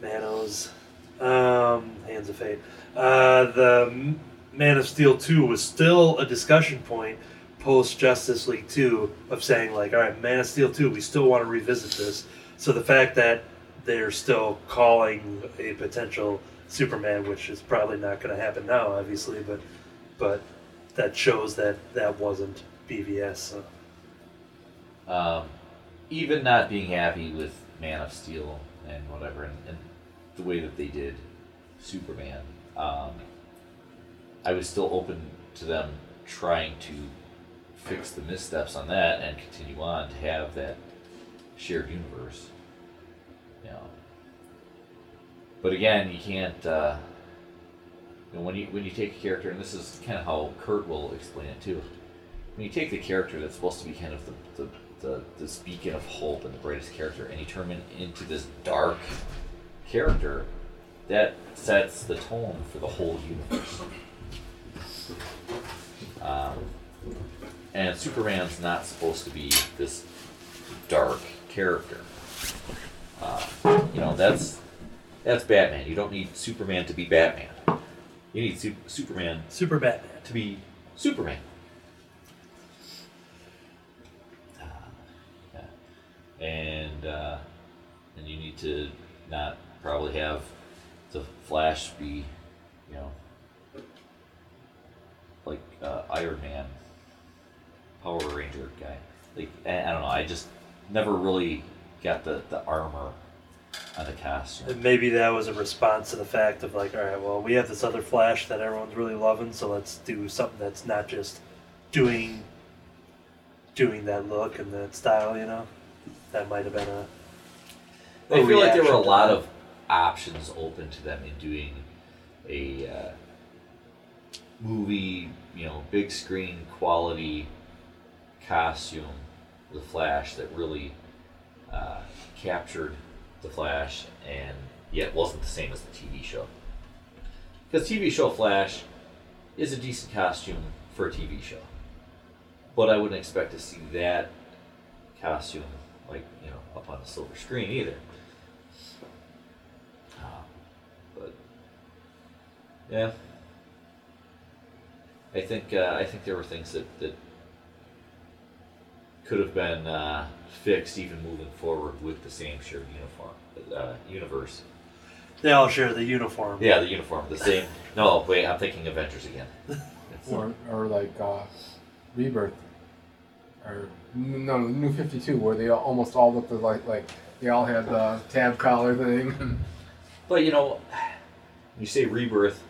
Manos, 0.01 0.71
um, 1.19 1.95
Hands 2.07 2.27
of 2.27 2.35
Fate. 2.35 2.59
Uh, 2.95 3.45
the 3.51 4.15
Man 4.53 4.77
of 4.77 4.87
Steel 4.87 5.17
two 5.17 5.45
was 5.45 5.61
still 5.63 6.17
a 6.19 6.25
discussion 6.25 6.79
point 6.79 7.17
post 7.59 7.97
Justice 7.97 8.47
League 8.47 8.67
two 8.67 9.13
of 9.29 9.43
saying 9.43 9.73
like, 9.73 9.93
all 9.93 9.99
right, 9.99 10.19
Man 10.21 10.39
of 10.39 10.45
Steel 10.45 10.71
two, 10.71 10.89
we 10.89 11.01
still 11.01 11.27
want 11.27 11.41
to 11.43 11.49
revisit 11.49 11.91
this. 11.91 12.25
So 12.57 12.71
the 12.71 12.83
fact 12.83 13.15
that 13.15 13.43
they're 13.85 14.11
still 14.11 14.59
calling 14.67 15.43
a 15.59 15.73
potential 15.73 16.41
Superman, 16.69 17.27
which 17.27 17.49
is 17.49 17.61
probably 17.61 17.97
not 17.97 18.21
going 18.21 18.35
to 18.35 18.41
happen 18.41 18.65
now, 18.65 18.93
obviously, 18.93 19.41
but 19.43 19.59
but 20.17 20.41
that 20.95 21.15
shows 21.15 21.55
that 21.55 21.77
that 21.93 22.17
wasn't 22.19 22.63
BVS. 22.89 23.37
So. 23.37 23.63
Um, 25.07 25.47
even 26.09 26.43
not 26.43 26.69
being 26.69 26.89
happy 26.89 27.31
with 27.31 27.53
Man 27.81 28.01
of 28.01 28.13
Steel 28.13 28.59
and 28.87 29.09
whatever, 29.09 29.43
and, 29.43 29.57
and 29.67 29.77
the 30.35 30.43
way 30.43 30.59
that 30.59 30.77
they 30.77 30.87
did 30.87 31.15
Superman, 31.79 32.41
um, 32.77 33.11
I 34.45 34.53
was 34.53 34.67
still 34.67 34.89
open 34.91 35.21
to 35.55 35.65
them 35.65 35.91
trying 36.25 36.73
to 36.79 36.93
fix 37.75 38.11
the 38.11 38.21
missteps 38.21 38.75
on 38.75 38.87
that 38.87 39.21
and 39.21 39.37
continue 39.37 39.81
on 39.81 40.09
to 40.09 40.15
have 40.15 40.55
that 40.55 40.77
shared 41.57 41.89
universe. 41.89 42.49
Know. 43.63 43.79
But 45.61 45.73
again, 45.73 46.11
you 46.11 46.19
can't. 46.19 46.65
Uh, 46.65 46.97
you 48.31 48.39
know, 48.39 48.45
when 48.45 48.55
you 48.55 48.65
when 48.71 48.83
you 48.83 48.91
take 48.91 49.15
a 49.15 49.19
character, 49.19 49.49
and 49.49 49.59
this 49.59 49.73
is 49.73 50.01
kind 50.05 50.17
of 50.17 50.25
how 50.25 50.53
Kurt 50.61 50.87
will 50.87 51.13
explain 51.13 51.47
it 51.47 51.61
too. 51.61 51.81
When 52.55 52.65
you 52.65 52.69
take 52.69 52.89
the 52.89 52.97
character 52.97 53.39
that's 53.39 53.55
supposed 53.55 53.79
to 53.81 53.85
be 53.87 53.93
kind 53.93 54.13
of 54.13 54.25
the 54.25 54.63
the, 54.63 54.69
the 55.03 55.21
this 55.37 55.59
beacon 55.59 55.93
of 55.93 56.03
hope 56.07 56.45
and 56.45 56.53
the 56.53 56.57
brightest 56.57 56.93
character, 56.93 57.25
and 57.25 57.39
you 57.39 57.45
turn 57.45 57.69
him 57.69 57.81
into 57.99 58.23
this 58.23 58.47
dark 58.63 58.97
character, 59.87 60.45
that 61.09 61.35
sets 61.53 62.03
the 62.03 62.15
tone 62.15 62.55
for 62.71 62.79
the 62.79 62.87
whole 62.87 63.19
universe. 63.29 63.81
Um, 66.21 66.57
and 67.73 67.95
Superman's 67.95 68.59
not 68.61 68.85
supposed 68.85 69.25
to 69.25 69.29
be 69.29 69.51
this 69.77 70.05
dark 70.87 71.19
character. 71.49 71.97
Uh, 73.21 73.45
you 73.93 73.99
know, 73.99 74.15
that's 74.15 74.59
that's 75.23 75.43
Batman. 75.43 75.87
You 75.87 75.95
don't 75.95 76.11
need 76.11 76.35
Superman 76.35 76.85
to 76.85 76.93
be 76.93 77.05
Batman. 77.05 77.49
You 78.31 78.41
need 78.41 78.59
Su- 78.59 78.75
Superman 78.87 79.43
Super 79.49 79.79
Batman. 79.79 80.09
to 80.23 80.33
be 80.33 80.59
Superman. 80.95 81.39
To 88.59 88.89
not 89.29 89.57
probably 89.81 90.13
have 90.13 90.43
the 91.11 91.23
Flash 91.43 91.89
be, 91.91 92.25
you 92.89 92.95
know, 92.95 93.11
like 95.45 95.61
uh, 95.81 96.03
Iron 96.09 96.39
Man, 96.41 96.65
Power 98.01 98.27
Ranger 98.29 98.69
guy. 98.79 98.97
Like 99.35 99.49
I, 99.65 99.81
I 99.81 99.91
don't 99.91 100.01
know. 100.01 100.07
I 100.07 100.25
just 100.25 100.47
never 100.89 101.13
really 101.13 101.63
got 102.01 102.23
the 102.23 102.41
the 102.49 102.63
armor 102.65 103.11
on 103.97 104.05
the. 104.05 104.13
And 104.67 104.81
maybe 104.81 105.09
that 105.09 105.29
was 105.29 105.47
a 105.47 105.53
response 105.53 106.11
to 106.11 106.15
the 106.15 106.25
fact 106.25 106.63
of 106.63 106.75
like, 106.75 106.95
all 106.95 107.03
right, 107.03 107.21
well, 107.21 107.41
we 107.41 107.53
have 107.53 107.67
this 107.67 107.83
other 107.83 108.01
Flash 108.01 108.47
that 108.47 108.59
everyone's 108.59 108.95
really 108.95 109.15
loving, 109.15 109.53
so 109.53 109.69
let's 109.69 109.97
do 109.97 110.27
something 110.27 110.59
that's 110.59 110.85
not 110.85 111.07
just 111.07 111.39
doing 111.91 112.43
doing 113.75 114.05
that 114.05 114.29
look 114.29 114.59
and 114.59 114.71
that 114.73 114.95
style, 114.95 115.37
you 115.37 115.45
know. 115.45 115.67
That 116.31 116.49
might 116.49 116.65
have 116.65 116.73
been 116.73 116.87
a. 116.87 117.05
I 118.33 118.45
feel 118.45 118.59
like 118.59 118.73
there 118.73 118.83
were 118.83 118.91
a 118.91 118.97
lot 118.97 119.27
that. 119.27 119.37
of 119.37 119.47
options 119.89 120.51
open 120.57 120.89
to 120.89 121.03
them 121.03 121.21
in 121.23 121.33
doing 121.39 121.73
a 122.49 122.87
uh, 122.87 123.11
movie, 124.59 125.29
you 125.55 125.65
know, 125.65 125.83
big 125.91 126.11
screen 126.11 126.65
quality 126.77 127.47
costume, 128.47 129.05
The 129.71 129.81
Flash, 129.81 130.35
that 130.35 130.51
really 130.53 130.93
uh, 131.71 132.01
captured 132.35 132.95
The 133.41 133.49
Flash 133.49 134.05
and 134.27 134.55
yet 134.91 135.13
wasn't 135.13 135.41
the 135.41 135.47
same 135.47 135.71
as 135.71 135.81
the 135.81 135.91
TV 135.91 136.23
show. 136.23 136.47
Because 137.69 137.89
TV 137.89 138.11
show 138.11 138.29
Flash 138.29 138.83
is 139.57 139.73
a 139.73 139.77
decent 139.77 140.13
costume 140.13 140.63
for 140.95 141.07
a 141.07 141.11
TV 141.11 141.41
show. 141.41 141.61
But 142.75 142.89
I 142.89 142.97
wouldn't 142.97 143.19
expect 143.19 143.51
to 143.51 143.59
see 143.59 143.79
that 143.93 144.29
costume, 145.21 145.63
like, 146.09 146.25
you 146.43 146.49
know, 146.49 146.57
up 146.75 146.89
on 146.89 146.99
the 146.99 147.07
silver 147.07 147.35
screen 147.35 147.69
either. 147.69 147.95
Uh, 150.19 150.41
but 151.15 151.33
yeah, 152.89 153.11
I 155.33 155.41
think 155.41 155.73
uh, 155.73 155.97
I 155.99 156.05
think 156.05 156.23
there 156.25 156.35
were 156.35 156.43
things 156.43 156.71
that, 156.73 156.85
that 156.99 157.15
could 159.25 159.39
have 159.39 159.53
been 159.53 159.87
uh, 159.87 160.27
fixed 160.63 160.97
even 160.97 161.21
moving 161.23 161.49
forward 161.57 162.01
with 162.03 162.23
the 162.23 162.31
same 162.31 162.59
shared 162.61 162.85
uniform 162.93 163.35
uh, 163.75 163.93
universe. 164.09 164.61
They 165.41 165.51
all 165.51 165.67
share 165.67 165.93
the 165.93 166.03
uniform. 166.03 166.59
Yeah, 166.61 166.79
the 166.79 166.87
uniform, 166.87 167.25
the 167.29 167.37
same. 167.37 167.65
No, 167.95 168.23
wait, 168.27 168.45
I'm 168.45 168.57
thinking 168.59 168.87
Avengers 168.87 169.25
again. 169.25 169.47
Or, 170.31 170.53
or 170.71 170.85
like 170.85 171.11
uh, 171.19 171.41
Rebirth, 172.15 172.53
or 173.65 173.89
no, 174.15 174.57
New 174.57 174.93
Fifty 174.93 175.19
Two, 175.19 175.35
where 175.35 175.53
they 175.53 175.67
almost 175.67 176.15
all 176.15 176.33
looked 176.33 176.49
like 176.49 176.87
like 176.87 177.09
they 177.41 177.49
all 177.49 177.65
had 177.65 177.89
the 177.89 178.21
tab 178.29 178.57
collar 178.57 178.95
thing. 178.95 179.59
But 180.29 180.45
you 180.45 180.53
know, 180.53 180.79
you 181.77 181.85
say 181.85 182.05
rebirth. 182.05 182.63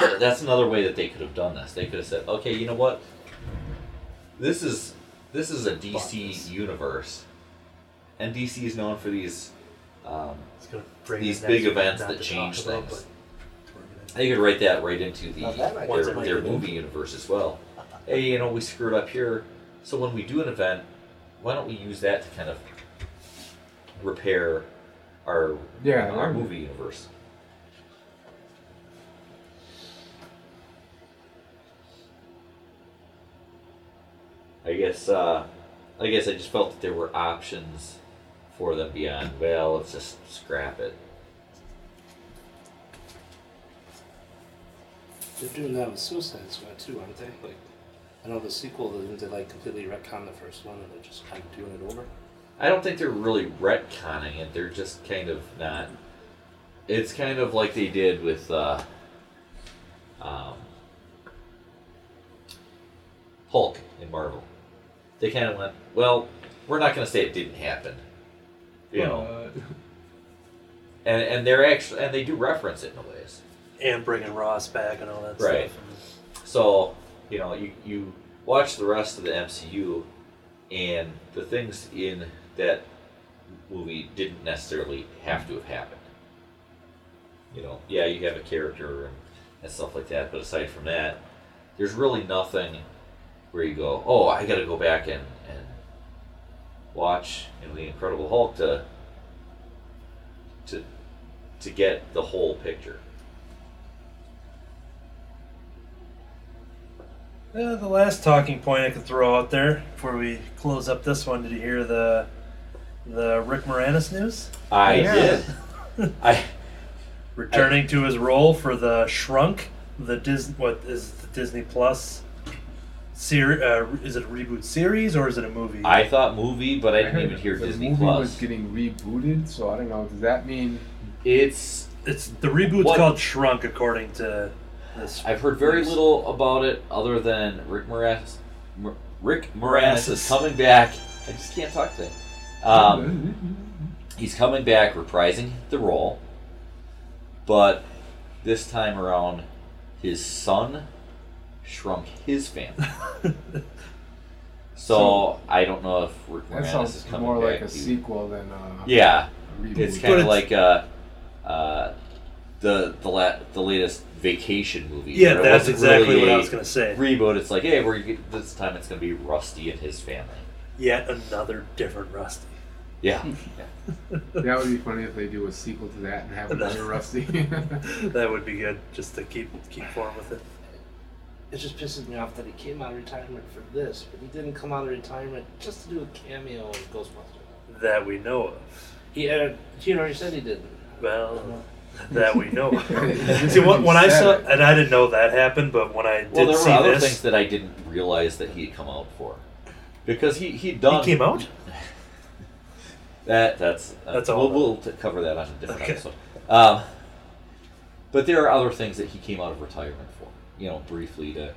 that's 0.18 0.42
another 0.42 0.66
way 0.66 0.84
that 0.84 0.96
they 0.96 1.08
could 1.08 1.20
have 1.20 1.34
done 1.34 1.54
this. 1.54 1.72
They 1.72 1.86
could 1.86 1.98
have 1.98 2.06
said, 2.06 2.26
okay, 2.28 2.52
you 2.52 2.66
know 2.66 2.74
what? 2.74 3.00
This 4.38 4.62
is 4.62 4.94
this 5.32 5.50
is 5.50 5.66
a 5.66 5.76
DC 5.76 6.50
universe, 6.50 7.24
and 8.18 8.34
DC 8.34 8.62
is 8.62 8.76
known 8.76 8.96
for 8.98 9.10
these 9.10 9.50
um, 10.06 10.36
It's 10.58 10.66
gonna 10.68 10.84
bring 11.04 11.22
these 11.22 11.40
big 11.40 11.66
events 11.66 12.04
that 12.04 12.20
change 12.20 12.60
about, 12.62 12.88
things. 12.88 13.04
but 14.06 14.14
They 14.14 14.28
could 14.28 14.38
write 14.38 14.60
that 14.60 14.82
right 14.82 15.00
into 15.00 15.32
the 15.32 15.42
Now 15.42 15.52
that 15.52 15.74
might 15.74 15.88
be 15.88 16.02
their, 16.02 16.14
their 16.14 16.40
movie 16.40 16.72
universe 16.72 17.14
as 17.14 17.28
well. 17.28 17.58
Hey, 18.06 18.20
you 18.20 18.38
know, 18.38 18.50
we 18.50 18.62
screwed 18.62 18.94
up 18.94 19.10
here, 19.10 19.44
so 19.82 19.98
when 19.98 20.14
we 20.14 20.22
do 20.22 20.40
an 20.40 20.48
event, 20.48 20.82
why 21.42 21.54
don't 21.54 21.68
we 21.68 21.74
use 21.74 22.00
that 22.00 22.22
to 22.22 22.28
kind 22.30 22.48
of 22.48 22.58
repair 24.02 24.64
our 25.26 25.58
Yeah, 25.84 26.08
our 26.08 26.32
movie 26.32 26.56
universe? 26.56 27.08
I 34.68 34.74
guess 34.74 35.08
uh, 35.08 35.46
I 35.98 36.10
guess 36.10 36.28
I 36.28 36.34
just 36.34 36.50
felt 36.50 36.72
that 36.72 36.82
there 36.82 36.92
were 36.92 37.10
options 37.16 37.98
for 38.58 38.74
them 38.74 38.90
beyond. 38.92 39.30
Well, 39.40 39.78
let's 39.78 39.92
just 39.92 40.18
scrap 40.30 40.78
it. 40.78 40.94
They're 45.40 45.48
doing 45.50 45.72
that 45.72 45.90
with 45.90 45.98
Suicide 45.98 46.50
Squad 46.50 46.78
too, 46.78 47.00
aren't 47.00 47.16
they? 47.16 47.30
Like, 47.42 47.56
I 48.24 48.28
know 48.28 48.40
the 48.40 48.50
sequel 48.50 48.90
didn't 48.90 49.20
they 49.20 49.26
like 49.26 49.48
completely 49.48 49.84
retcon 49.84 50.26
the 50.26 50.32
first 50.32 50.66
one 50.66 50.76
and 50.76 50.92
they're 50.92 51.02
just 51.02 51.26
kind 51.30 51.42
of 51.42 51.56
doing 51.56 51.72
it 51.72 51.90
over. 51.90 52.04
I 52.60 52.68
don't 52.68 52.82
think 52.82 52.98
they're 52.98 53.08
really 53.08 53.46
retconning 53.46 54.36
it. 54.38 54.52
They're 54.52 54.68
just 54.68 55.02
kind 55.08 55.30
of 55.30 55.40
not. 55.58 55.88
It's 56.88 57.14
kind 57.14 57.38
of 57.38 57.54
like 57.54 57.72
they 57.72 57.88
did 57.88 58.22
with 58.22 58.50
uh, 58.50 58.82
um, 60.20 60.54
Hulk 63.50 63.78
in 64.02 64.10
Marvel. 64.10 64.42
They 65.20 65.30
kind 65.30 65.46
of 65.46 65.58
went, 65.58 65.72
well, 65.94 66.28
we're 66.66 66.78
not 66.78 66.94
going 66.94 67.04
to 67.06 67.10
say 67.10 67.24
it 67.26 67.32
didn't 67.34 67.54
happen, 67.54 67.94
you 68.92 69.02
know. 69.04 69.20
Uh, 69.22 69.60
And 71.06 71.22
and 71.22 71.46
they're 71.46 71.64
actually 71.64 72.00
and 72.04 72.12
they 72.12 72.22
do 72.24 72.34
reference 72.34 72.82
it 72.84 72.92
in 72.92 72.98
a 72.98 73.08
ways. 73.08 73.40
and 73.80 74.04
bringing 74.04 74.34
Ross 74.34 74.68
back 74.68 75.00
and 75.00 75.08
all 75.10 75.22
that 75.22 75.40
Right. 75.40 75.70
stuff. 75.70 75.78
Right. 76.34 76.46
So 76.46 76.94
you 77.30 77.38
know, 77.38 77.54
you 77.54 77.72
you 77.86 78.12
watch 78.44 78.76
the 78.76 78.84
rest 78.84 79.16
of 79.18 79.24
the 79.24 79.30
MCU, 79.30 80.04
and 80.70 81.12
the 81.34 81.42
things 81.44 81.88
in 81.94 82.26
that 82.56 82.82
movie 83.70 84.10
didn't 84.16 84.44
necessarily 84.44 85.06
have 85.24 85.46
to 85.48 85.54
have 85.54 85.64
happened. 85.64 86.00
You 87.54 87.62
know, 87.62 87.80
yeah, 87.88 88.04
you 88.04 88.26
have 88.28 88.36
a 88.36 88.40
character 88.40 89.06
and, 89.06 89.14
and 89.62 89.72
stuff 89.72 89.94
like 89.94 90.08
that, 90.08 90.30
but 90.30 90.40
aside 90.42 90.68
from 90.68 90.84
that, 90.84 91.18
there's 91.78 91.94
really 91.94 92.24
nothing 92.24 92.76
where 93.52 93.62
you 93.64 93.74
go, 93.74 94.02
oh, 94.06 94.28
I 94.28 94.44
got 94.46 94.56
to 94.56 94.66
go 94.66 94.76
back 94.76 95.06
and 95.08 95.22
and 95.48 95.66
watch 96.94 97.46
you 97.62 97.68
know 97.68 97.74
the 97.74 97.86
Incredible 97.88 98.28
Hulk 98.28 98.56
to 98.56 98.84
to 100.66 100.84
to 101.60 101.70
get 101.70 102.12
the 102.12 102.22
whole 102.22 102.54
picture. 102.56 103.00
Uh, 107.54 107.74
the 107.76 107.88
last 107.88 108.22
talking 108.22 108.60
point 108.60 108.82
I 108.82 108.90
could 108.90 109.04
throw 109.04 109.34
out 109.36 109.50
there 109.50 109.82
before 109.94 110.16
we 110.18 110.38
close 110.58 110.88
up 110.88 111.02
this 111.02 111.26
one. 111.26 111.42
Did 111.42 111.52
you 111.52 111.58
hear 111.60 111.82
the 111.82 112.26
the 113.06 113.40
Rick 113.40 113.64
Moranis 113.64 114.12
news? 114.12 114.50
I 114.70 114.94
Yeah. 114.96 115.42
did. 115.96 116.14
I 116.22 116.44
Returning 117.36 117.86
to 117.88 118.02
his 118.02 118.18
role 118.18 118.52
for 118.52 118.76
the 118.76 119.06
Shrunk, 119.06 119.70
the 119.98 120.16
Dis 120.16 120.52
what 120.58 120.82
is 120.86 121.12
the 121.12 121.26
Disney 121.28 121.62
Plus 121.62 122.22
series? 123.18 123.60
Uh, 123.60 123.86
is 124.04 124.16
it 124.16 124.22
a 124.24 124.26
reboot 124.26 124.62
series 124.64 125.16
or 125.16 125.28
is 125.28 125.36
it 125.38 125.44
a 125.44 125.48
movie? 125.50 125.80
I 125.84 126.06
thought 126.08 126.36
movie, 126.36 126.78
but 126.78 126.94
I 126.94 127.02
didn't 127.02 127.20
even 127.20 127.38
hear 127.38 127.58
the 127.58 127.66
Disney 127.66 127.90
movie 127.90 128.02
Plus. 128.02 128.18
was 128.20 128.34
getting 128.36 128.68
rebooted, 128.72 129.48
so 129.48 129.70
I 129.70 129.76
don't 129.78 129.88
know. 129.88 130.06
Does 130.06 130.20
that 130.20 130.46
mean 130.46 130.78
It's 131.24 131.88
it's 132.06 132.28
the 132.28 132.48
reboot's 132.48 132.84
What- 132.86 132.96
called 132.96 133.18
Shrunk, 133.18 133.64
according 133.64 134.12
to 134.12 134.50
this. 134.96 135.22
I've 135.26 135.40
heard 135.40 135.58
very 135.58 135.78
news. 135.80 135.88
little 135.88 136.28
about 136.32 136.64
it 136.64 136.82
other 136.90 137.18
than 137.20 137.60
Rick 137.68 137.88
Moranis. 137.88 138.36
Mor- 138.76 138.94
Rick 139.20 139.50
Moranis 139.58 140.08
is 140.08 140.26
coming 140.26 140.54
back. 140.56 140.94
I 141.28 141.32
just 141.32 141.54
can't 141.54 141.72
talk 141.72 141.94
today. 141.96 142.10
Um, 142.64 143.34
he's 144.16 144.34
coming 144.34 144.64
back, 144.64 144.94
reprising 144.94 145.50
the 145.70 145.78
role, 145.78 146.18
but 147.46 147.84
this 148.44 148.70
time 148.70 148.98
around, 148.98 149.42
his 150.00 150.24
son 150.24 150.86
shrunk 151.68 152.06
his 152.26 152.48
family. 152.48 152.86
So, 154.76 155.40
I 155.48 155.64
don't 155.64 155.82
know 155.82 156.04
if 156.04 156.12
Rick 156.28 156.48
that 156.50 156.62
Moranis 156.62 156.64
is 156.64 156.70
sounds 156.70 157.06
coming 157.10 157.26
more 157.26 157.34
back. 157.40 157.60
like 157.60 157.60
a 157.62 157.64
to- 157.64 157.68
sequel 157.70 158.28
than 158.28 158.48
a 158.50 158.84
Yeah, 158.86 159.28
reboot? 159.60 159.76
It's 159.78 159.98
kind 159.98 160.20
of 160.20 160.26
like 160.26 160.52
uh, 160.52 160.84
uh, 161.44 161.92
the 162.60 162.94
the 163.02 163.08
la- 163.08 163.38
the 163.54 163.60
latest 163.60 164.04
vacation 164.20 164.88
movie. 164.88 165.12
yeah, 165.12 165.34
that's 165.34 165.66
exactly 165.68 166.08
really 166.14 166.20
what 166.20 166.30
I 166.30 166.36
was 166.36 166.48
gonna 166.48 166.64
say. 166.64 166.94
Reboot. 166.96 167.36
It's 167.36 167.50
like, 167.50 167.64
hey, 167.64 167.82
we're 167.82 168.16
this 168.30 168.54
time 168.54 168.76
it's 168.76 168.86
gonna 168.88 169.00
be 169.00 169.12
Rusty 169.12 169.70
and 169.70 169.80
his 169.80 170.00
family. 170.00 170.30
Yet 170.78 171.10
another 171.10 171.66
different 171.76 172.12
Rusty. 172.14 172.46
Yeah, 173.02 173.24
that 174.10 174.58
would 174.58 174.68
be 174.68 174.78
funny 174.78 175.02
if 175.02 175.14
they 175.16 175.26
do 175.26 175.46
a 175.48 175.52
sequel 175.52 175.88
to 175.88 175.98
that 176.00 176.24
and 176.24 176.34
have 176.34 176.52
another 176.52 176.84
Rusty. 176.84 177.20
that 178.02 178.28
would 178.30 178.44
be 178.44 178.58
good, 178.58 178.78
just 178.92 179.16
to 179.16 179.24
keep 179.24 179.50
keep 179.70 179.86
form 179.88 180.16
with 180.16 180.30
it. 180.32 180.40
It 181.50 181.56
just 181.58 181.78
pisses 181.78 182.06
me 182.06 182.16
off 182.16 182.36
that 182.36 182.44
he 182.46 182.52
came 182.52 182.82
out 182.82 182.92
of 182.92 182.98
retirement 182.98 183.44
for 183.52 183.60
this, 183.74 184.04
but 184.10 184.20
he 184.20 184.26
didn't 184.26 184.52
come 184.54 184.72
out 184.72 184.84
of 184.84 184.90
retirement 184.90 185.46
just 185.60 185.84
to 185.88 185.94
do 185.94 186.02
a 186.02 186.06
cameo 186.28 186.66
in 186.68 186.72
Ghostbusters. 186.92 187.80
That 187.80 188.04
we 188.04 188.18
know 188.18 188.48
of. 188.48 188.58
He 189.12 189.24
had, 189.24 189.56
he 189.80 189.94
already 189.94 190.12
said 190.14 190.32
he 190.34 190.40
didn't. 190.42 190.68
Well, 191.00 191.62
that 192.10 192.36
we 192.36 192.50
know. 192.50 192.70
of. 192.70 192.86
See, 193.50 193.60
when, 193.60 193.82
when 193.82 193.96
I 193.96 194.08
saw, 194.08 194.36
and 194.38 194.62
I 194.62 194.74
didn't 194.74 194.90
know 194.90 195.06
that 195.08 195.32
happened, 195.32 195.72
but 195.72 195.94
when 195.94 196.04
I 196.06 196.22
did 196.24 196.32
well, 196.32 196.46
there 196.48 196.56
see 196.56 196.68
were 196.70 196.76
other 196.76 196.90
this, 196.92 197.04
things 197.04 197.22
that 197.22 197.34
I 197.34 197.44
didn't 197.44 197.72
realize 197.88 198.36
that 198.38 198.50
he 198.50 198.66
had 198.66 198.74
come 198.74 198.88
out 198.88 199.06
for, 199.16 199.36
because 200.04 200.36
he 200.36 200.50
he'd 200.50 200.80
done. 200.82 201.02
he 201.02 201.12
came 201.12 201.22
out. 201.22 201.46
That 203.26 203.58
that's 203.58 203.94
uh, 204.06 204.12
That's 204.14 204.28
all 204.30 204.48
We'll, 204.50 204.58
we'll 204.72 204.76
t- 204.78 204.90
cover 204.92 205.20
that 205.22 205.36
on 205.36 205.48
a 205.48 205.50
different 205.60 205.82
Okay. 205.82 205.92
episode. 205.92 206.14
Um, 206.48 206.80
but 208.10 208.24
there 208.24 208.42
are 208.42 208.50
other 208.50 208.70
things 208.70 208.96
that 208.96 209.08
he 209.08 209.18
came 209.18 209.38
out 209.38 209.52
of 209.52 209.60
retirement 209.60 210.08
for. 210.17 210.17
You 210.58 210.68
know, 210.68 210.82
briefly 210.88 211.34
to 211.34 211.54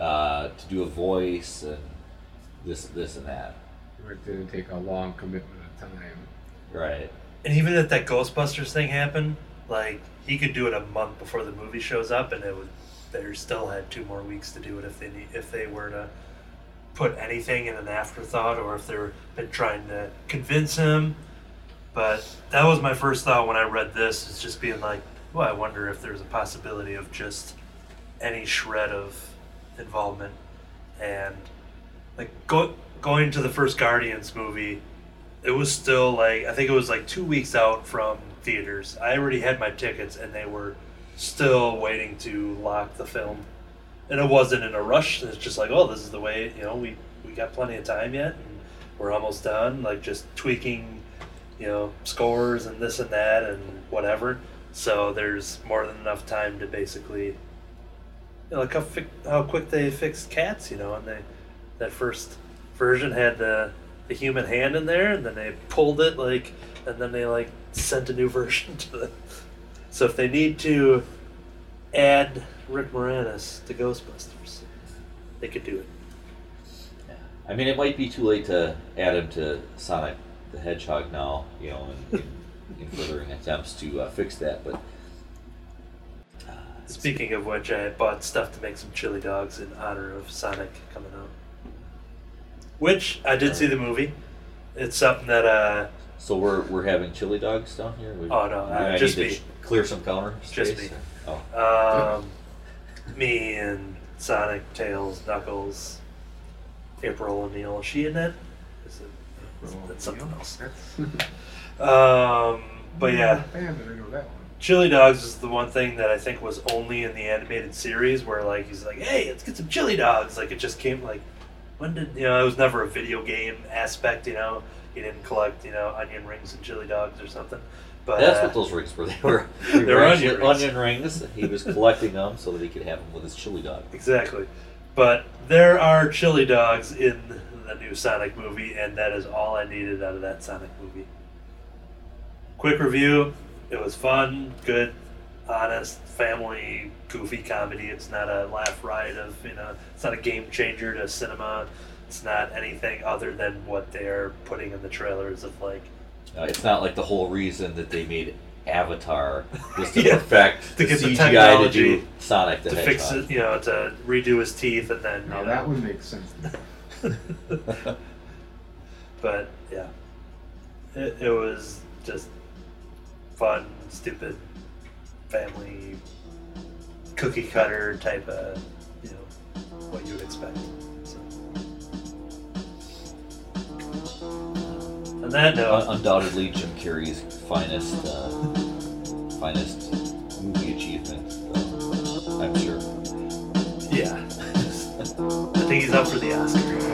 uh, 0.00 0.48
to 0.48 0.66
do 0.68 0.82
a 0.82 0.86
voice 0.86 1.62
and 1.62 1.78
this 2.64 2.86
this 2.86 3.16
and 3.16 3.26
that. 3.26 3.56
It 4.10 4.24
didn't 4.24 4.48
take 4.48 4.70
a 4.70 4.76
long 4.76 5.12
commitment 5.14 5.60
of 5.64 5.80
time. 5.80 6.18
Right. 6.72 7.10
And 7.44 7.56
even 7.56 7.74
if 7.74 7.88
that 7.88 8.06
Ghostbusters 8.06 8.72
thing 8.72 8.88
happened, 8.88 9.36
like 9.68 10.00
he 10.26 10.38
could 10.38 10.54
do 10.54 10.66
it 10.66 10.74
a 10.74 10.80
month 10.80 11.18
before 11.18 11.44
the 11.44 11.52
movie 11.52 11.80
shows 11.80 12.10
up, 12.10 12.32
and 12.32 12.44
it 12.44 12.56
would. 12.56 12.68
They 13.12 13.34
still 13.34 13.68
had 13.68 13.90
two 13.90 14.06
more 14.06 14.22
weeks 14.22 14.52
to 14.52 14.60
do 14.60 14.78
it 14.78 14.86
if 14.86 14.98
they 14.98 15.10
need, 15.10 15.28
if 15.34 15.50
they 15.50 15.66
were 15.66 15.90
to 15.90 16.08
put 16.94 17.16
anything 17.18 17.66
in 17.66 17.76
an 17.76 17.88
afterthought, 17.88 18.58
or 18.58 18.74
if 18.74 18.86
they're 18.86 19.12
been 19.36 19.50
trying 19.50 19.86
to 19.88 20.10
convince 20.28 20.76
him. 20.76 21.14
But 21.92 22.26
that 22.50 22.64
was 22.64 22.80
my 22.80 22.94
first 22.94 23.24
thought 23.24 23.46
when 23.46 23.56
I 23.56 23.64
read 23.64 23.92
this. 23.92 24.30
Is 24.30 24.40
just 24.40 24.60
being 24.62 24.80
like, 24.80 25.02
well, 25.34 25.46
I 25.46 25.52
wonder 25.52 25.88
if 25.90 26.00
there's 26.00 26.22
a 26.22 26.24
possibility 26.24 26.94
of 26.94 27.12
just 27.12 27.54
any 28.22 28.46
shred 28.46 28.90
of 28.90 29.34
involvement, 29.78 30.34
and 31.00 31.36
like 32.16 32.30
go, 32.46 32.74
going 33.00 33.30
to 33.32 33.42
the 33.42 33.50
first 33.50 33.76
Guardians 33.76 34.34
movie 34.34 34.80
it 35.42 35.50
was 35.50 35.72
still 35.72 36.12
like 36.12 36.44
I 36.44 36.52
think 36.52 36.70
it 36.70 36.72
was 36.72 36.88
like 36.88 37.06
two 37.06 37.24
weeks 37.24 37.54
out 37.54 37.86
from 37.86 38.18
theaters. 38.42 38.96
I 39.00 39.16
already 39.16 39.40
had 39.40 39.58
my 39.58 39.70
tickets, 39.70 40.16
and 40.16 40.32
they 40.32 40.46
were 40.46 40.76
still 41.16 41.78
waiting 41.78 42.16
to 42.18 42.54
lock 42.56 42.96
the 42.96 43.06
film. 43.06 43.44
And 44.10 44.20
it 44.20 44.28
wasn't 44.28 44.64
in 44.64 44.74
a 44.74 44.82
rush. 44.82 45.22
It's 45.22 45.36
just 45.36 45.58
like, 45.58 45.70
oh, 45.70 45.86
this 45.86 46.00
is 46.00 46.10
the 46.10 46.20
way. 46.20 46.52
You 46.56 46.62
know, 46.62 46.76
we 46.76 46.96
we 47.24 47.32
got 47.32 47.52
plenty 47.52 47.76
of 47.76 47.84
time 47.84 48.14
yet, 48.14 48.34
and 48.34 48.60
we're 48.98 49.12
almost 49.12 49.44
done. 49.44 49.82
Like 49.82 50.02
just 50.02 50.24
tweaking, 50.36 51.00
you 51.58 51.66
know, 51.66 51.92
scores 52.04 52.66
and 52.66 52.80
this 52.80 53.00
and 53.00 53.10
that 53.10 53.44
and 53.44 53.62
whatever. 53.90 54.38
So 54.72 55.12
there's 55.12 55.58
more 55.66 55.86
than 55.86 55.96
enough 55.98 56.24
time 56.24 56.58
to 56.60 56.66
basically, 56.66 57.36
you 58.52 58.58
know, 58.58 58.64
like 58.64 58.74
how, 58.74 58.82
fi- 58.82 59.06
how 59.24 59.42
quick 59.44 59.70
they 59.70 59.90
fixed 59.90 60.28
cats. 60.28 60.70
You 60.70 60.76
know, 60.76 60.94
and 60.94 61.06
they 61.06 61.20
that 61.78 61.90
first 61.90 62.36
version 62.76 63.12
had 63.12 63.38
the 63.38 63.72
the 64.08 64.14
human 64.14 64.44
hand 64.44 64.76
in 64.76 64.84
there, 64.84 65.14
and 65.14 65.24
then 65.24 65.34
they 65.34 65.54
pulled 65.70 66.02
it 66.02 66.18
like, 66.18 66.52
and 66.86 66.98
then 66.98 67.12
they 67.12 67.24
like 67.24 67.50
sent 67.72 68.10
a 68.10 68.12
new 68.12 68.28
version 68.38 68.76
to 68.76 68.96
them. 68.98 69.12
So 69.90 70.04
if 70.04 70.16
they 70.16 70.28
need 70.28 70.58
to 70.60 71.02
add 71.94 72.42
Rick 72.68 72.92
Moranis 72.92 73.64
to 73.66 73.74
Ghostbusters, 73.74 74.60
they 75.40 75.48
could 75.48 75.64
do 75.64 75.78
it. 75.78 75.86
Yeah. 77.08 77.14
I 77.48 77.54
mean, 77.54 77.68
it 77.68 77.78
might 77.78 77.96
be 77.96 78.10
too 78.10 78.24
late 78.24 78.44
to 78.46 78.76
add 78.98 79.14
him 79.14 79.28
to 79.30 79.62
Sonic 79.78 80.16
the 80.52 80.60
Hedgehog 80.60 81.10
now. 81.10 81.46
You 81.58 81.70
know, 81.70 81.88
in, 82.12 82.18
in, 82.18 82.82
in 82.82 82.88
furthering 82.90 83.32
attempts 83.32 83.72
to 83.80 84.02
uh, 84.02 84.10
fix 84.10 84.36
that, 84.36 84.62
but. 84.62 84.78
It's- 86.84 86.94
Speaking 86.94 87.32
of 87.32 87.46
which, 87.46 87.70
I 87.72 87.90
bought 87.90 88.22
stuff 88.24 88.54
to 88.56 88.62
make 88.62 88.76
some 88.76 88.90
chili 88.92 89.20
dogs 89.20 89.58
in 89.58 89.72
honor 89.74 90.12
of 90.12 90.30
Sonic 90.30 90.70
coming 90.92 91.10
out. 91.18 91.28
Which 92.78 93.20
I 93.24 93.36
did 93.36 93.54
see 93.56 93.66
the 93.66 93.76
movie. 93.76 94.12
It's 94.74 94.96
something 94.96 95.26
that 95.28 95.44
uh, 95.46 95.86
So 96.18 96.36
we're 96.36 96.62
we're 96.62 96.84
having 96.84 97.12
chili 97.12 97.38
dogs 97.38 97.76
down 97.76 97.94
here. 97.98 98.12
We, 98.14 98.28
Oh, 98.30 98.48
no, 98.48 98.64
we 98.66 98.72
uh, 98.72 98.80
might 98.90 98.98
just 98.98 99.16
need 99.16 99.24
to 99.24 99.30
me. 99.30 99.36
sh- 99.36 99.42
clear 99.62 99.84
some 99.84 100.02
counter 100.02 100.34
Just 100.50 100.76
space. 100.76 100.90
me. 100.90 100.96
Oh, 101.28 102.18
um, 102.18 103.16
me 103.16 103.54
and 103.54 103.94
Sonic, 104.18 104.62
Tails, 104.74 105.24
Knuckles, 105.26 105.98
April 107.02 107.42
O'Neil. 107.42 107.78
Is 107.80 107.86
she 107.86 108.06
in 108.06 108.14
that? 108.14 108.32
Is 108.86 109.00
it? 109.00 109.06
Well, 109.62 109.74
That's 109.86 110.04
something 110.04 110.28
else. 110.36 110.56
that's- 110.56 111.28
Um, 111.80 112.62
but 112.98 113.12
yeah, 113.14 113.42
Man, 113.54 113.76
did 113.78 113.88
I 113.88 113.94
know 113.94 114.10
that 114.10 114.24
one? 114.24 114.41
Chili 114.62 114.88
Dogs 114.88 115.24
is 115.24 115.38
the 115.38 115.48
one 115.48 115.68
thing 115.68 115.96
that 115.96 116.08
I 116.08 116.16
think 116.16 116.40
was 116.40 116.62
only 116.70 117.02
in 117.02 117.16
the 117.16 117.22
animated 117.22 117.74
series 117.74 118.24
where 118.24 118.44
like 118.44 118.68
he's 118.68 118.86
like, 118.86 118.98
hey, 118.98 119.28
let's 119.28 119.42
get 119.42 119.56
some 119.56 119.66
chili 119.66 119.96
dogs. 119.96 120.36
Like 120.36 120.52
it 120.52 120.60
just 120.60 120.78
came 120.78 121.02
like, 121.02 121.20
when 121.78 121.94
did 121.94 122.14
you 122.14 122.22
know? 122.22 122.40
It 122.40 122.44
was 122.44 122.56
never 122.56 122.84
a 122.84 122.88
video 122.88 123.24
game 123.24 123.56
aspect. 123.72 124.28
You 124.28 124.34
know, 124.34 124.62
he 124.94 125.00
didn't 125.00 125.24
collect 125.24 125.64
you 125.64 125.72
know 125.72 125.92
onion 125.98 126.24
rings 126.28 126.54
and 126.54 126.62
chili 126.62 126.86
dogs 126.86 127.20
or 127.20 127.26
something. 127.26 127.60
But 128.06 128.20
that's 128.20 128.38
uh, 128.38 128.42
what 128.42 128.54
those 128.54 128.70
rings 128.70 128.96
were. 128.96 129.06
They 129.08 129.18
were. 129.20 129.46
They 129.72 129.94
were 129.94 130.04
onion 130.04 130.38
rings. 130.38 130.62
onion 130.62 130.76
rings. 130.76 131.24
He 131.34 131.44
was 131.44 131.64
collecting 131.64 132.12
them 132.12 132.36
so 132.36 132.52
that 132.52 132.60
he 132.60 132.68
could 132.68 132.82
have 132.82 133.00
them 133.00 133.12
with 133.12 133.24
his 133.24 133.34
chili 133.34 133.62
dog. 133.62 133.82
Exactly. 133.92 134.46
But 134.94 135.24
there 135.48 135.80
are 135.80 136.08
chili 136.08 136.46
dogs 136.46 136.92
in 136.92 137.20
the 137.66 137.74
new 137.74 137.96
Sonic 137.96 138.36
movie, 138.36 138.74
and 138.74 138.96
that 138.96 139.10
is 139.10 139.26
all 139.26 139.56
I 139.56 139.64
needed 139.64 140.04
out 140.04 140.14
of 140.14 140.20
that 140.20 140.44
Sonic 140.44 140.70
movie. 140.80 141.08
Quick 142.58 142.78
review 142.78 143.34
it 143.72 143.82
was 143.82 143.94
fun, 143.96 144.52
good, 144.66 144.94
honest, 145.48 145.98
family, 146.00 146.90
goofy 147.08 147.38
comedy. 147.38 147.86
It's 147.86 148.10
not 148.10 148.28
a 148.28 148.46
laugh 148.46 148.84
riot 148.84 149.16
of, 149.16 149.34
you 149.44 149.54
know, 149.54 149.74
it's 149.94 150.04
not 150.04 150.12
a 150.12 150.18
game 150.18 150.46
changer 150.50 150.94
to 150.94 151.08
cinema. 151.08 151.66
It's 152.06 152.22
not 152.22 152.52
anything 152.52 153.02
other 153.02 153.34
than 153.34 153.66
what 153.66 153.90
they're 153.90 154.30
putting 154.44 154.72
in 154.72 154.82
the 154.82 154.88
trailers 154.90 155.42
of, 155.42 155.60
like, 155.62 155.82
Uh, 156.36 156.42
it's 156.42 156.62
not 156.62 156.82
like 156.82 156.94
the 156.94 157.02
whole 157.02 157.28
reason 157.28 157.74
that 157.76 157.88
they 157.90 158.04
made 158.04 158.34
Avatar 158.66 159.44
was 159.78 159.90
to 159.92 160.02
Yeah, 160.02 160.18
perfect 160.18 160.62
to 160.76 160.76
the 160.76 160.86
get 160.86 161.00
the 161.00 161.06
CGI 161.16 161.64
to 161.64 161.70
do 161.72 162.06
Sonic 162.18 162.62
the 162.62 162.70
to 162.70 162.76
Hedgehog. 162.76 162.94
fix 162.94 163.12
it, 163.12 163.30
you 163.30 163.38
know, 163.38 163.58
to 163.60 163.92
redo 164.06 164.38
his 164.38 164.54
teeth 164.54 164.90
and 164.90 165.02
then, 165.02 165.28
Now 165.30 165.44
that 165.44 165.62
know. 165.62 165.68
one 165.68 165.82
makes 165.82 166.06
sense. 166.06 166.32
but 169.22 169.48
yeah, 169.72 169.86
it, 170.94 171.16
it 171.20 171.30
was 171.30 171.80
just 172.04 172.28
fun, 173.42 173.66
stupid, 173.88 174.36
family, 175.28 175.96
cookie 177.16 177.42
cutter 177.42 177.96
type 177.96 178.28
of, 178.28 178.56
you 179.02 179.10
know, 179.10 179.60
what 179.90 180.06
you 180.06 180.12
would 180.12 180.22
expect. 180.22 180.56
So. 181.02 181.18
On 185.24 185.28
that 185.30 185.56
note, 185.56 185.86
undoubtedly 185.88 186.50
Jim 186.50 186.70
Carrey's 186.76 187.20
finest, 187.48 188.06
uh, 188.06 188.30
finest 189.40 189.92
movie 190.40 190.76
achievement, 190.76 191.28
I'm 192.40 192.54
sure. 192.60 192.78
Yeah, 193.90 194.14
I 195.00 195.64
think 195.66 195.82
he's 195.82 195.92
up 195.92 196.06
for 196.06 196.20
the 196.20 196.32
Oscar. 196.32 196.92